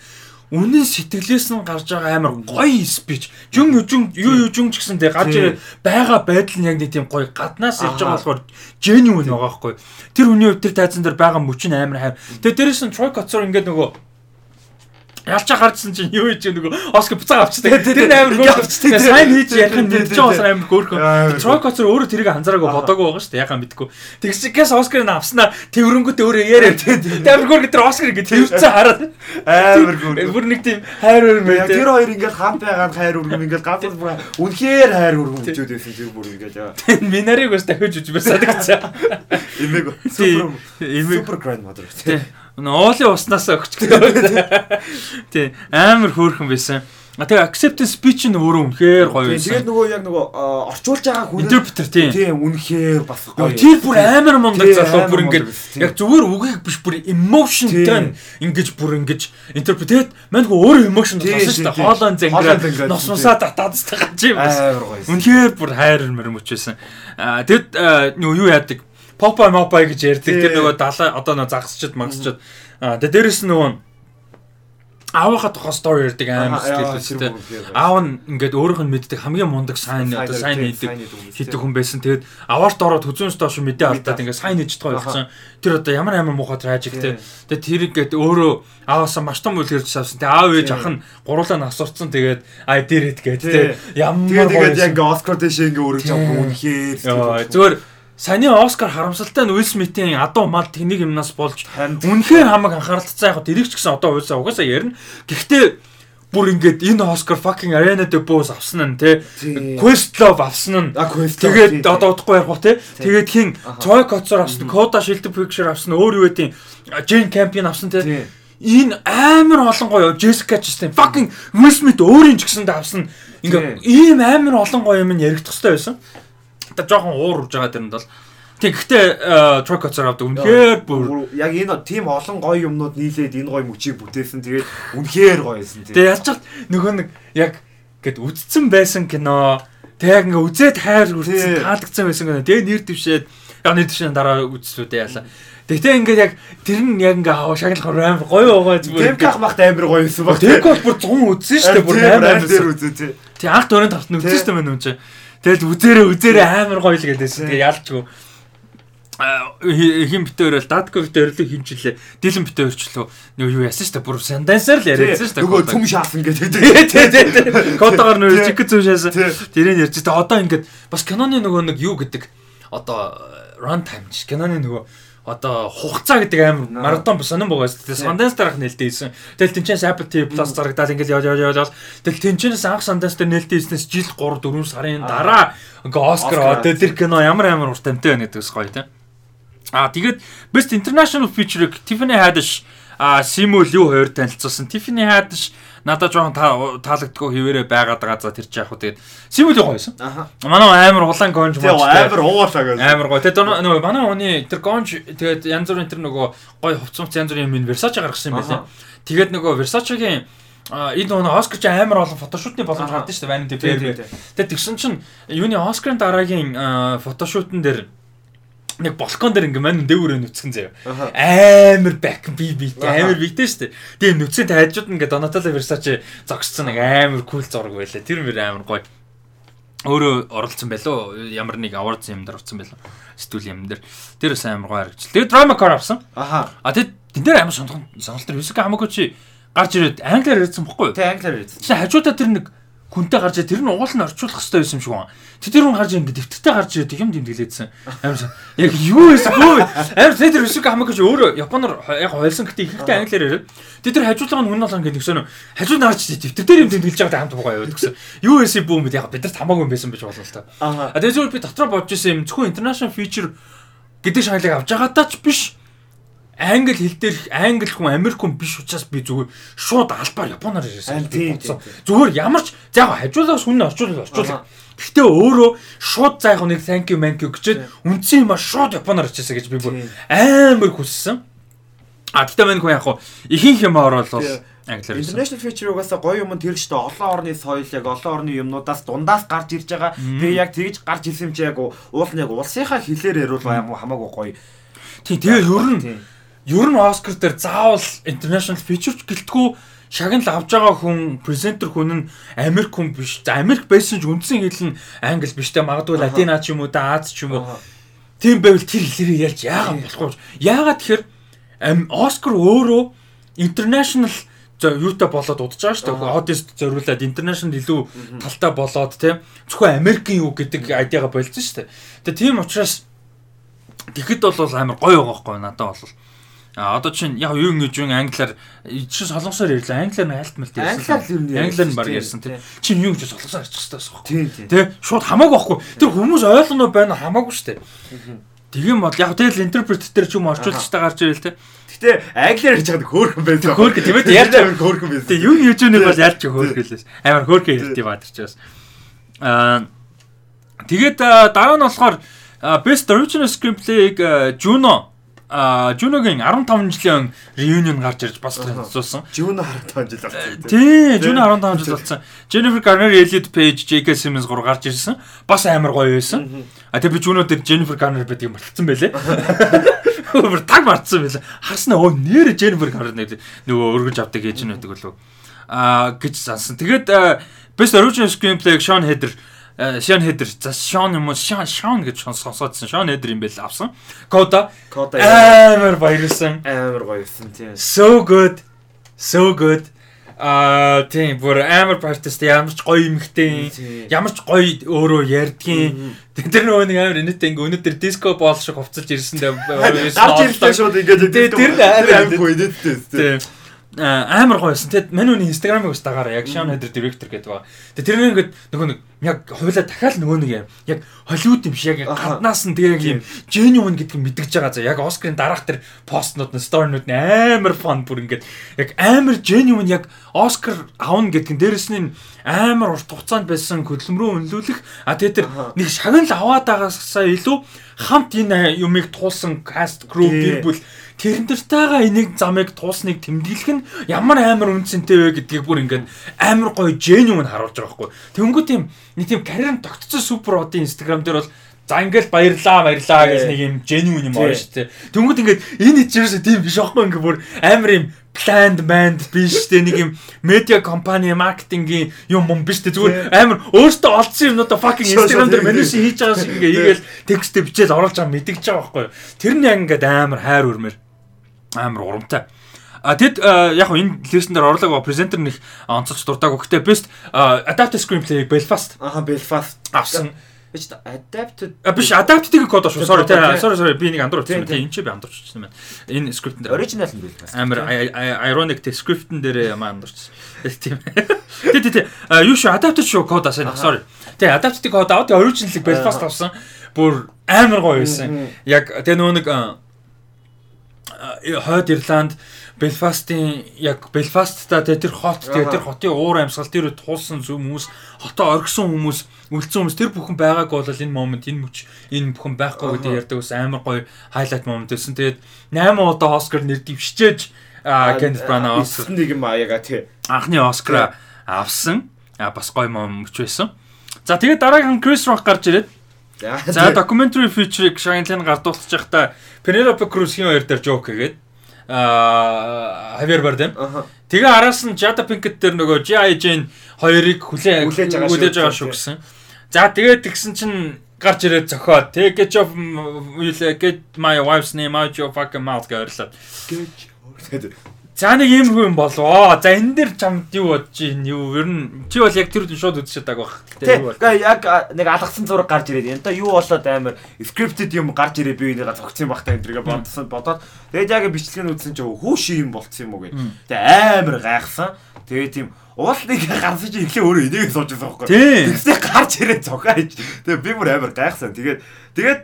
[0.53, 3.33] үнэн сэтгэлээс нь гарч байгаа амар гоё спич.
[3.49, 7.09] Жин южин юу южин ч гэсэн тэг гарч ирээд байгаа байдал нь яг нэг тийм
[7.09, 8.41] гоё гаднаас ирж байгаа болохоор
[8.77, 9.73] genuine байгаа байхгүй.
[10.13, 12.17] Тэр хүний хувьд тэр тайзан дээр байгаа мөч нь амар хайр.
[12.45, 14.12] Тэгээ дээрээс нь Troy Kotsur ингээд нөгөө
[15.23, 17.79] Ялчаа гарчсан чинь юу хийж нөгөө Оскар буцаа авчдаг.
[17.87, 18.59] Тэр нь амар хөөрхөн.
[18.59, 18.99] авчдаг.
[18.99, 21.39] Сайн хийж ярих нь тийм, байгаа амар хөөрхөн.
[21.39, 23.43] Troy Kotsur өөрөө тэрийг анзаараагүй бодоогүй байгаа шүү дээ.
[23.47, 23.87] Яхаа мэдгүй.
[24.19, 26.75] Тэгсгээс Оскар нь авснаа тэрөнгөт өөрөө яриа.
[26.75, 29.01] Тэр амар хөөрхөн тэр Оскар ингэ тэрвцээ хараад
[29.47, 30.17] амар гүр.
[30.35, 33.83] бүр нэг тийм хайр өөр Яг тэр хоёр ингээд хамт байгаа хайр үргэм ингээд ганц
[33.95, 36.75] бүр үнэхээр хайр үргэм хөвчүүд байсан тэр бүр ингээд яа.
[36.99, 38.81] Минарыг бас дахиж үж байсан гэсэн.
[39.71, 40.51] Имэг супер
[41.23, 41.87] супер grandmother.
[41.95, 42.19] тий.
[42.57, 43.79] Уулын уснаас өгч.
[45.33, 45.53] Тий.
[45.73, 46.83] Амар хөөрхөн байсан.
[47.21, 49.69] А тэгээ acceptance speech нь өөрөө үнэхээр гоё Тэгээд байсан.
[49.69, 52.09] нөгөө яг нөгөө а, орчуулж байгаа хүн Interpreter тий.
[52.09, 53.53] тийм үнэхээр бас гоё.
[53.53, 55.45] Тэр бүр амар мундаг залуу бүр ингээд
[55.77, 61.53] яг зүгээр үгийг биш бүр emotionтэй ингэж бүр ингэж интерпретет мань хөө өөр emotion болсон
[61.53, 61.77] шүү дээ.
[62.33, 63.13] зангираа зангираа, нос тийм.
[63.13, 65.05] мусаа татаадстай гаж юм амар гоё.
[65.13, 66.81] Үнэхээр бүр хайр мөрөмөч байсан.
[67.21, 67.77] Аа тэгэд
[68.17, 68.81] нөгөө юу яадаг?
[69.23, 70.35] Попай мопай гэж ярьдаг.
[70.35, 70.53] Тийм.
[70.59, 72.43] нөгөө далаа одоо нөгөө загсчод магсчод.
[72.83, 73.71] Аа тэгээ дээрэс нь нөгөө
[75.13, 77.37] аавынхаа тухай стори ярьдаг үнэхээр гоё.
[77.77, 81.05] Аав нь ингээд өөрийнх нь мэддэг хамгийн мундаг сайн одоо сайн хийдэг
[81.37, 82.01] хийдэг хүн байсан.
[82.01, 85.29] Тэгээд аваарт ороод хүзүүнс доош мэдээ алдаад ингээд сайн хийж байгаа болсон.
[85.61, 87.21] Тэр одоо ямар амар муухай трагиктэй.
[87.21, 87.23] Тийм.
[87.53, 88.53] Тэгээд тэр ингээд өөрөө
[88.89, 90.17] ааваасаа маш том үйл хэрж авсан.
[90.17, 92.09] Тэгээд аав ээж ах нь гурлаа нь асуурцсан.
[92.09, 93.53] Тэгээд ай дээрэт гээд Тийм.
[93.53, 99.51] тэгээд ямар Тэгээд яг Оскар дэш ингээ өргөж үнэхээр Яа, Зүгээр Саяны Оскар харамсалтай нь
[99.51, 104.15] Уилл Смитийн адуу мал тэнийг юмнаас болж үнэхээр хамаг анхааралтай яг тэрийг ч гэсэн одоо
[104.15, 104.95] уйлсаа угаасаа ярина.
[105.27, 105.81] Гэхдээ
[106.33, 109.25] бүр ингээд энэ Оскар fucking Arena de Bose авсан нь те.
[109.81, 110.97] Questlove авсан нь.
[110.97, 112.81] Тэгээд одоо удахгүй ярих ба те.
[113.01, 113.57] Тэгээд хин.
[113.81, 116.55] Troy Kotsur авсан Coda Shield Picture авсан өөр юу гэдэг
[117.09, 118.29] Jane Campion авсан те.
[118.63, 123.11] Энэ амар олон гоё Jessica Chastain fucking Will Smith өөрийн ч гэсэн давсан
[123.43, 125.95] ингээ ийм амар олон гоё юм яригдах хэрэгтэй байсан.
[126.77, 128.07] Та жоохон уур урж байгаа тэрэнд бол.
[128.63, 129.07] Тэг гэхдээ
[129.67, 133.99] Troy Kotsur авдаг үнэхээр бүр яг энэ тийм олон гоё юмнууд нийлээд энэ гоё мөчийг
[133.99, 134.39] бүтээсэн.
[134.39, 134.67] Тэгээд
[135.03, 135.95] үнэхээр гоё байсан тийм.
[135.99, 137.59] тэг яаж чад нөгөө нэг яг
[138.07, 139.59] гэд үдцсэн байсан кино
[139.99, 143.25] тэг ингээ үзээд хайр хүрсэн таалагдсан байсан кино тэг нэр дэвшээд
[143.67, 145.27] яг нэр дэвшээ дараа үзсүүдээ яалаа.
[145.67, 146.33] Тэгтээ ингээд яг
[146.67, 149.07] тэр нь яг ингээ хаа шагналахаар амар гоё байгаа зүгээр.
[149.11, 150.39] Тэм ках махт амар гоё байсан баг.
[150.43, 153.15] Тэг бол бүр 100 үзсэн шүү дээ бүр амар амар.
[153.39, 154.95] Тэг анх дөрөнд тартна үзсэн шүү дээ мэн юм чи.
[155.43, 157.51] Тэгэл үзээрээ үзээрээ амар гоё л гэлээсэн.
[157.51, 158.03] Тэг ялчгүй.
[159.23, 161.99] Хин битээр л датко битээр л хинчлээ.
[162.23, 163.07] Дилэн битээр ч лөө
[163.39, 164.07] нэг юу яасан дээ.
[164.07, 165.45] Бүр сандансаар л яриадсан дээ.
[165.45, 166.47] Нөгөө цүм шаасан гэдэг.
[166.49, 167.25] Тий, тий, тий,
[167.79, 168.47] нөө Тий.
[168.51, 169.13] чиг зүүн шаасан.
[169.53, 172.27] Тэрийг ярьж та одоо ингээд бас киноны нөгөө нэг юу гэдэг
[172.73, 173.21] одоо
[173.61, 174.83] run time ч киноны нөгөө
[175.23, 178.03] одоо хугацаа гэдэг амар маратон сонирн байгаа шүү дээ.
[178.03, 179.15] Sundance дараах нээлттэй хийсэн.
[179.39, 181.71] Тэгэл тэнчээс Apple TV Plus зарагдаад ингээд яв яв яв яв.
[182.03, 185.55] Тэгэл тэнчээс анх Sundance дээр нээлттэй хийснээс жил 3 4 сарын дараа
[185.87, 186.39] ингээ Оскар.
[186.43, 188.91] аваад тэр кино ямар амар уртамтай байна гэдэг бас гоё тийм.
[189.71, 190.19] Аа тэгээд
[190.51, 192.67] Best International Feature Tiffany Haddish
[192.99, 194.67] а Симул юу хоёр танилцуулсан.
[194.67, 198.21] Tiffany Haddish надад жоохон таалагддаггүй хിവэрэ байгаад байгаа.
[198.23, 199.95] За тэр чи яг хөө тэгээд Симул гоё байсан.
[199.99, 200.29] Аха.
[200.47, 202.79] Манай амар улаан гонж Тэгээ амар уурлаа гэж.
[202.79, 203.21] Амар гоё.
[203.23, 206.27] Тэгээд нөгөө манай хүний тэр гонж тэгээд янз бүрийн тэр нөгөө
[206.63, 208.67] гоё хувцмц янз бүрийн юм Versace гаргасан юм байлаа.
[209.05, 210.23] Тэгээд нөгөө Versace-гийн
[210.71, 213.33] энэ нөгөө Оскар ч амар олон фотошутны боломж гардаг шүү дээ.
[213.35, 214.07] Vanity Fair.
[214.39, 216.55] Тэгээд тэгсэн чинь юуны Оскарын дараагийн
[217.03, 217.91] фотошутн дээр
[218.83, 220.73] нэг балкон дээр ингээ мань дээгүүрээ нүцгэн заяа.
[221.15, 223.71] Амар бак би би амар бигтэй дээ.
[224.03, 228.03] Тэгээ нүцгэн тайжууд ингээ Donatella Versace зогссон нэг амар кул зураг байлаа.
[228.03, 228.83] Тэр мөр амар гоё.
[229.87, 231.15] Өөрөө оролцсон байлоо.
[231.31, 232.79] Ямар нэг awards юм дээр орсон байлоо.
[233.19, 233.83] Сэтгүүл юм дээр.
[234.19, 235.15] Тэр сайн амар гоё харагдчихлаа.
[235.15, 236.03] Тэгээ drama car авсан.
[236.15, 236.55] Аха.
[236.63, 239.05] А тэгээд тэн дээр амар сонхон сонголт төр хамаагүй чи
[239.55, 240.97] гарч ирээд англиар ярьсан бохгүй юу?
[240.97, 241.61] Тэ англиар ярьсан.
[241.61, 242.47] Чи хажуудаа тэр нэг
[242.93, 245.09] хүнтэй гарч тэр нь угуул нь орчуулах хэрэгтэй байсан юм шиг байна.
[245.41, 247.69] Тэр тэр хүн гарч ирээд дэвтэртэй гарч ирээд юм дэмдэглээдсэн.
[248.05, 248.21] Амар
[248.61, 249.57] яг юу эсгүй.
[249.97, 253.45] Амар тэр өсөг хамаг гэж өөрөө японоор яг хойлсон гэдэг ихэнхдээ англиар яриад.
[253.81, 255.25] Тэр тэр хажуудлага нь хүн болгоо ингэ нэгсэн
[255.57, 257.97] хажууд нь гарч дэвтэр дээр юм дэмдэглэж байгаад хамт бугаа яваад гэсэн.
[258.21, 260.45] Юу эсэ бүүм бид яг бидэрт хамаагүй байсан байж болно л та.
[260.61, 263.33] А тэр зүгээр би дотроо бодож исэн юм зөвхөн international feature
[264.05, 265.41] гэдэг шагналыг авч байгаадаа ч биш
[266.43, 271.07] англи хэл дээр англи хүн Америк хүн биш учраас би зүгээр шууд албаар японоор ярьсан.
[271.87, 274.43] Зүгээр ямар ч за яг хажуулагаас хүн орчуулах орчуулах.
[274.75, 278.75] Гэхдээ өөрөө шууд за яг нэг thank you thank you гэчээд үндсэн юм а шууд
[278.75, 281.23] японоор ярьчихсан гэж би бүр амар хүссэн.
[282.11, 282.87] А гэхдээ мань хүн яг
[283.31, 284.27] ихэнх юм орол бол
[284.67, 285.15] англиар ярьсан.
[285.15, 289.31] International feature угаасаа гоё юм тэр ч олон орны соёл яг олон орны юмнуудаас дундаас
[289.31, 289.95] гарч ирж байгаа.
[289.95, 294.11] Тэгээ яг тэгж гарч ирсэн юм чи яг уул нь яг улсынхаа хэлээр ярил хамаагүй
[294.11, 294.35] гоё.
[295.07, 295.81] Тий, тэгээ ер нь
[296.47, 299.47] ер нь Оскар дээр заавал international feature гэлтгүү
[299.93, 303.21] шагнал авж байгаа хүн презентер хүн нь Америк хүн биш.
[303.23, 306.73] За Америк байсан ч үндсэн хэл нь англи биш те магадгүй латина ч юм уу
[306.73, 307.47] да Аз ч юм уу.
[308.19, 310.17] Тийм байвал тэр хэлээр ярьж яагаад болохгүй.
[310.41, 311.03] Яагаад тэгэхээр
[311.93, 312.83] Оскар өөрөө
[313.37, 314.11] international
[314.63, 316.15] юутай болоод удаж байгаа шүү дээ.
[316.17, 317.81] Audience зориулаад international илүү
[318.23, 321.69] талтай болоод тийм зөвхөн Америкийн юу гэдэг айдиага болцсон шүү дээ.
[322.07, 322.87] Тэгээ тийм учраас
[323.95, 325.93] тэгэхэд бол амар гоё байгаа байхгүй надад бол.
[326.55, 328.37] А одоо чинь яг юу ингэж юу англиар
[328.69, 329.89] чи солонгосоор ярьлаа.
[329.89, 331.01] Англиар нь айлт мэлт ярьсан.
[331.01, 332.37] Англиар нь баг ярьсан тий.
[332.61, 334.53] Чи юу гэж солонгосоор ярьчих хэрэгтэй байсан байхгүй.
[334.53, 334.65] Тий.
[334.85, 335.57] Шууд хамаагүй байхгүй.
[335.81, 337.57] Тэр хүмүүс ойлгоно байна хамаагүй штэ.
[338.53, 341.35] Тэгэн бол яг тэгэл интерпрет дээр ч юм орчуулчтай гарч ирэл тий.
[341.73, 343.57] Гэтэ англиар ярьж байгаа хөөрхөн байсан.
[343.57, 345.09] Хөөрхөн тийм ээ ярьж байгаа хөөрхөн байсан.
[345.09, 346.85] Тий юу хийж өгнөг бол ярьж хөөрхөн хэлээс.
[347.01, 348.37] Амар хөөрхөн ярьдیں۔ баа тэр чигээс.
[349.25, 349.65] Аа
[350.69, 351.01] тэгээд
[351.33, 351.97] дараа нь болохоор
[352.61, 354.92] Best Original Screenplay-г Juno
[355.33, 359.03] Juno-гийн 15 жилийн reunion гарч ирж бас танилцуулсан.
[359.17, 360.43] Juno 15 жил болсон.
[360.45, 362.01] Тий, Juno 15 жил болсон.
[362.29, 363.95] Jennifer Garner, Elliot Page, J.K.
[363.97, 365.01] Simmons гур гарч ирсэн.
[365.27, 366.45] Бас амар гоё байсан.
[366.71, 368.93] А тэгээ би Juno дээр Jennifer Garner байдаг юм мартсан байлээ.
[370.13, 371.25] Өөр таг мартсан байлаа.
[371.41, 373.17] Харснаа өө нэр Jennifer Garner
[373.49, 374.95] нөгөө өргөж авдаг гэж нь байдаг болов.
[375.49, 376.61] А гэж сансан.
[376.61, 376.93] Тэгээд
[377.57, 379.13] Best Original Screenplay Sean Heder
[379.59, 381.15] Шон Хедер за Шон юм уу?
[381.15, 382.69] Шон Шон гэж сонсоодсэн.
[382.69, 383.73] Шон Хедер юм байл авсан.
[384.09, 386.41] Кода Кода амар баярлсан.
[386.45, 387.57] Амар баярлсан тийм.
[387.57, 388.41] So good.
[388.97, 389.67] So good.
[390.19, 393.51] Аа тийм бүр амар партист ямар ч гоё юмхтэй
[393.91, 398.55] ямар ч гоё өөрөө ярдгийн тэр нөгөө нэг амар энэтэй ингээ өнөөдөр диско боол шиг
[398.55, 399.33] хувцалж ирсэн дээ
[399.91, 403.19] гарч ирлээ шууд ингээ тэр амар гоё нэттэй тийм
[403.77, 404.69] амар гоё байсан.
[404.69, 407.49] Тэгэд манай үний инстаграмыг бас дагаараа яг Sean Heather director гэдэг байгаа.
[407.73, 410.47] Тэгээ тэр нэг нөгөө нэг яг хойлоо дахиад нөгөө нэг юм.
[410.69, 413.01] Яг Холливуд юм шиг яг гаднаас нь тэгээ яг юм
[413.33, 414.53] genuine гэдгийг мэдгэж байгаа.
[414.53, 418.29] За яг Оскарын дараах тэр постнууд нь сторинууд нь амар фан бүр ингээд
[418.61, 421.97] яг амар genuine яг Оскар авна гэдг нь дээрэс нь
[422.29, 427.37] амар урт хугацаанд байсан хөдөлмөрөө үнэлүүлэх а тэгээ тэр нэг шагнал аваад байгаасаа илүү
[427.89, 430.61] хамт энэ юмыг туулсан каст crew гэр бүл
[430.99, 435.85] тэрэн дэртайгаа энийг замыг туусныг тэмдэглэх нь ямар амар үнцэнтэй вэ гэдгийг бүр ингээд
[436.19, 437.89] амар гоё genuine харуулж байгаа байхгүй.
[438.17, 438.63] Тэнгүү тийм
[438.97, 441.31] нэг тийм карьер тогтцсон супер одын инстаграм дээр бол
[441.67, 444.67] За ингээл баярлаа баярлаа гэж нэг юм genuine юм байна шүү дээ.
[444.93, 449.63] Тэнгүүд ингээд энэ ичээрээс тийм биш аахгүй ингээд бүр амар юм planned band биш дээ
[449.65, 454.91] нэг юм медиа компани маркетингийн юм юм биш дээ зүгээр амар өөртөө олдсон юмнуудаа fucking
[454.91, 458.87] Instagram дээр менюши хийж байгаа шиг ингээ ийгээл текстээ бичээл оруулж байгаа мэдгэж байгаа байхгүй.
[459.17, 460.75] Тэр нь яг ингээд амар хайр өрмөр
[461.57, 462.29] амар урамтай.
[462.83, 463.23] А тэгэд
[463.55, 465.39] яг энэ листен дээр орлого презентер нэг
[465.71, 466.43] онцолж дуртаагүй.
[466.43, 468.77] Гэхдээ best adapted screenplay Belfast.
[468.83, 470.13] Аха Belfast авсан.
[470.53, 471.55] Биш adapted.
[471.65, 472.85] А биш adapted код шүү.
[472.85, 473.17] Sorry тий.
[473.41, 474.45] Sorry sorry би нэг андуурчихсан.
[474.45, 475.55] Тий энэ ч би андуурчихсан байна.
[475.89, 476.53] Энэ скриптэн дээр.
[476.53, 477.33] Original нь Belfast.
[477.33, 477.65] Амар
[478.29, 480.13] ironic тий скриптэн дээр маа андуурчихсан.
[480.61, 480.77] Тийм.
[481.57, 481.85] Тий тий тий.
[482.29, 483.57] Юу шүү adapted шүү код асаа.
[483.57, 483.81] Sorry.
[484.21, 486.37] Тий adapted код аваад original-ыг Belfast авсан.
[486.77, 488.29] Бүр амар гоё байсан.
[488.45, 489.27] Яг тэгээ нөгөө нэг
[491.49, 492.13] хойд Ирланд
[492.63, 497.67] Белфастын яг Белфастта тэ тэр хот тэр хотын уур амьсгал тэр туулсан зүм хүмүүс
[497.99, 498.99] хотоо оргисон хүмүүс
[499.35, 503.19] үлдсэн хүмүүс тэр бүхэн байгаагүй бол энэ момент энэ мөч энэ бүхэн байхгүй гэдэг ярьдаг
[503.19, 503.83] ус амар гоё
[504.15, 504.95] хайлайт момент байсан.
[504.95, 505.19] Тэгээд
[505.51, 507.21] 8 удаа Оскар нэр дэвшижээж
[507.99, 509.91] Кеннет Брана Оскар нэг юм аяга тий.
[510.07, 510.95] Анхны Оскар
[511.27, 511.91] авсан.
[512.15, 513.51] А бас гоё момент байсан.
[514.07, 515.67] За тэгээд дараагийн Крис Рок гарч ирээд
[516.23, 521.22] За documentary feature-ыг Shine-ын гардуулж байхдаа Penelope Cruz-ийн хоёр дээр joke хийгээд
[521.69, 523.53] Хавьер Бардем.
[524.09, 526.19] Тэгээ араас нь Jada Pinkett дээр нөгөө G.I.
[526.19, 526.49] Jane
[526.81, 528.97] хоёрыг хүлээ хүлээж байгаа шүү гэсэн.
[529.53, 532.47] За тэгээд тэгсэн чинь гарч ирээд зохиод тэг get your
[533.59, 536.11] get my wife's name out your fucking mouth гэрлээ.
[538.03, 539.39] За нэг юм хүн болвоо.
[539.39, 542.83] За энэ дэр чамд юу бодож ийн юу ер нь чи бол яг тэр шууд
[542.83, 543.47] үзчихэд байгаа бах.
[543.63, 544.43] Тэгээ яг
[544.75, 548.59] нэг алгасан зураг гарч ирээд энэ та юу болоод амар scripted юм гарч ирээ би
[548.59, 550.43] энийг зогцсон бах та энэ тэргээ бодсон бодоод
[550.75, 553.15] тэгээд яг бичлэгийг үзсэн чинь хүүш юм болцсон юм уу гэ.
[553.47, 554.75] Тэгээ амар гайхсан.
[555.07, 558.07] Тэгээ тийм уулыг гарсан чи эхлээ өөрөө энийг сууж байсан байхгүй.
[558.51, 559.95] Тэгсээ гарч ирээд цохоо хийж.
[560.27, 561.31] Тэгээ би бүр амар гайхсан.
[561.31, 561.63] Тэгээд
[561.95, 562.23] тэгээд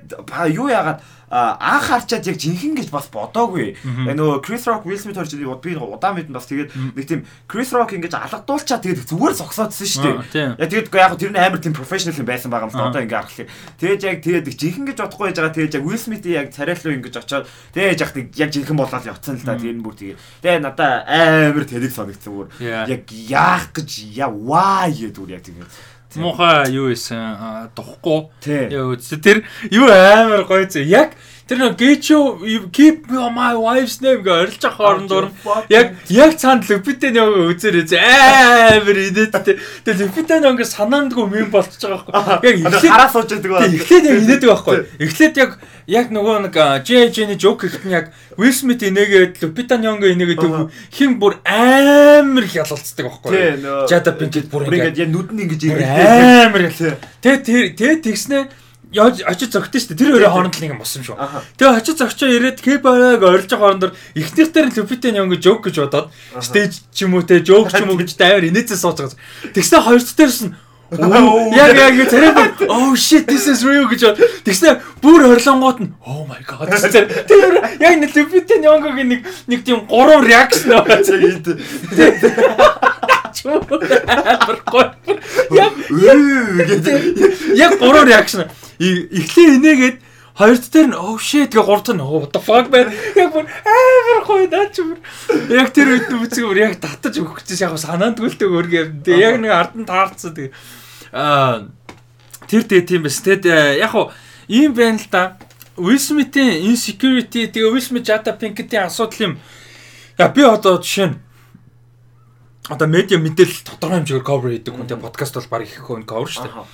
[0.58, 0.98] юу яагаад
[1.30, 3.76] анх харчаад яг жинхэнэ гэж бас бодоогүй.
[3.84, 7.92] Нөгөө Chris Rock Will Smith орж би удаан мэдэн бас тэгээд нэг тийм Chris Rock
[7.92, 10.56] ингэж алгадуулчаа тэгээд зүгээр зогсоодсэн шүү дээ.
[10.56, 13.16] Яг тэгээд яг тэр нь амар тийм professional юм байсан байгаа юм л одоо ингэ
[13.16, 13.48] харахлаа.
[13.76, 15.56] Тэгээд яг тэгээд жинхэнэ гэж бодохгүй байж байгаа.
[15.56, 19.44] Тэгээд яг Will Smith яг царайлуу ингэж очоод тэгээд яг яг жинхэнэ болоод явцсан л
[19.44, 22.48] та тэгээд бүр тэгээд тэгээд надаа амар тэрийг санагдсан бүр.
[22.60, 25.70] Яг яах гэж яа ваа гэдэг яг тэгээд
[26.16, 28.32] Муухай юу исэн духгүй.
[28.48, 30.80] Яа тэр юу амар гоё зэ.
[30.88, 31.12] Яг
[31.48, 35.26] тэр нэг get you keep my wife's name гэж орилж ах хоорондоор
[35.72, 38.04] яг яг цаанд Лупитен яг үзэр үзээ
[38.76, 39.56] амар инээдтэй.
[39.88, 42.52] Тэгээ Лупитен яг санаандгүй юм болчихж байгаа байхгүй.
[42.52, 43.80] Яг эхлээд хараа сууж байдаг байна.
[43.80, 44.76] Эхлээд яг инээдэг байхгүй.
[45.08, 45.50] Эхлээд яг
[45.88, 50.44] яг нөгөө нэг JJ-ний joke ихт нь яг Will Smith инээгээд Lupita Nyong'o инээгээд
[50.92, 53.64] хин бүр амар хялалцдаг байхгүй.
[53.88, 56.68] Jada Pinkett бүр ингээд яг нүд нь ингэж амар
[57.24, 59.98] тэгээ тэгээ тэгснэ яаж очиж зогтсон шүү дээ.
[60.00, 61.16] Тэр хоёрын хооронд л нэг юм болсон шүү.
[61.60, 66.08] Тэгээ очиж зогчоо ирээд K-pop-ыг орилж байгаа хоорондор эхнийх дээр Lupita Nyong'o joke гэж бодоод
[66.40, 69.20] stage ч юм уу те joke ч юм уу гэж амар инээцээ сууж байгаа.
[69.52, 70.56] Тэгснэ хоёрт дээрс нь
[70.88, 72.32] Яг яг царай
[72.64, 76.72] oh shit this is real гэж тэгснэ бүр хорлонгууд нь oh my god.
[76.72, 79.20] Тэр яг нэг Lupita Nyong'o-гийн нэг
[79.52, 81.60] нэг тийм гурван реакшн байгаа чинь
[85.52, 85.72] Яг
[87.52, 88.48] яг гурван реакшн
[88.78, 89.98] эхлээ инээгээд
[90.38, 92.94] хоёрт дээр нь oh shit гэ гуравт нь what the fuck байна.
[93.18, 94.98] Яг бүр амар гоё наа ч бүр.
[95.50, 99.02] Яг тэр үед үзэгээр яг татаж өгөх гэж яг санаанд гүйлдэг өргөө.
[99.02, 100.54] Тэгээ яг нэг ард нь таарцсан тэгээ
[101.12, 101.68] Аа
[102.48, 103.20] тэр тэгээ тийм байс.
[103.20, 104.12] Тэгэд э, яг хуу
[104.48, 105.36] ийм байна л да.
[105.78, 109.34] Will Smith-ийн insecurity тэгээ Will Smith Jada Pinkett-ийн асуудал юм.
[110.18, 111.16] Я би одоо жишээ нь
[112.68, 116.28] одоо медиа мэдээлэл тодорхой хэмжээгээр cover хийдэг хүн тэгээ подкаст бол баг их хүн cover
[116.28, 116.66] шүү дээ.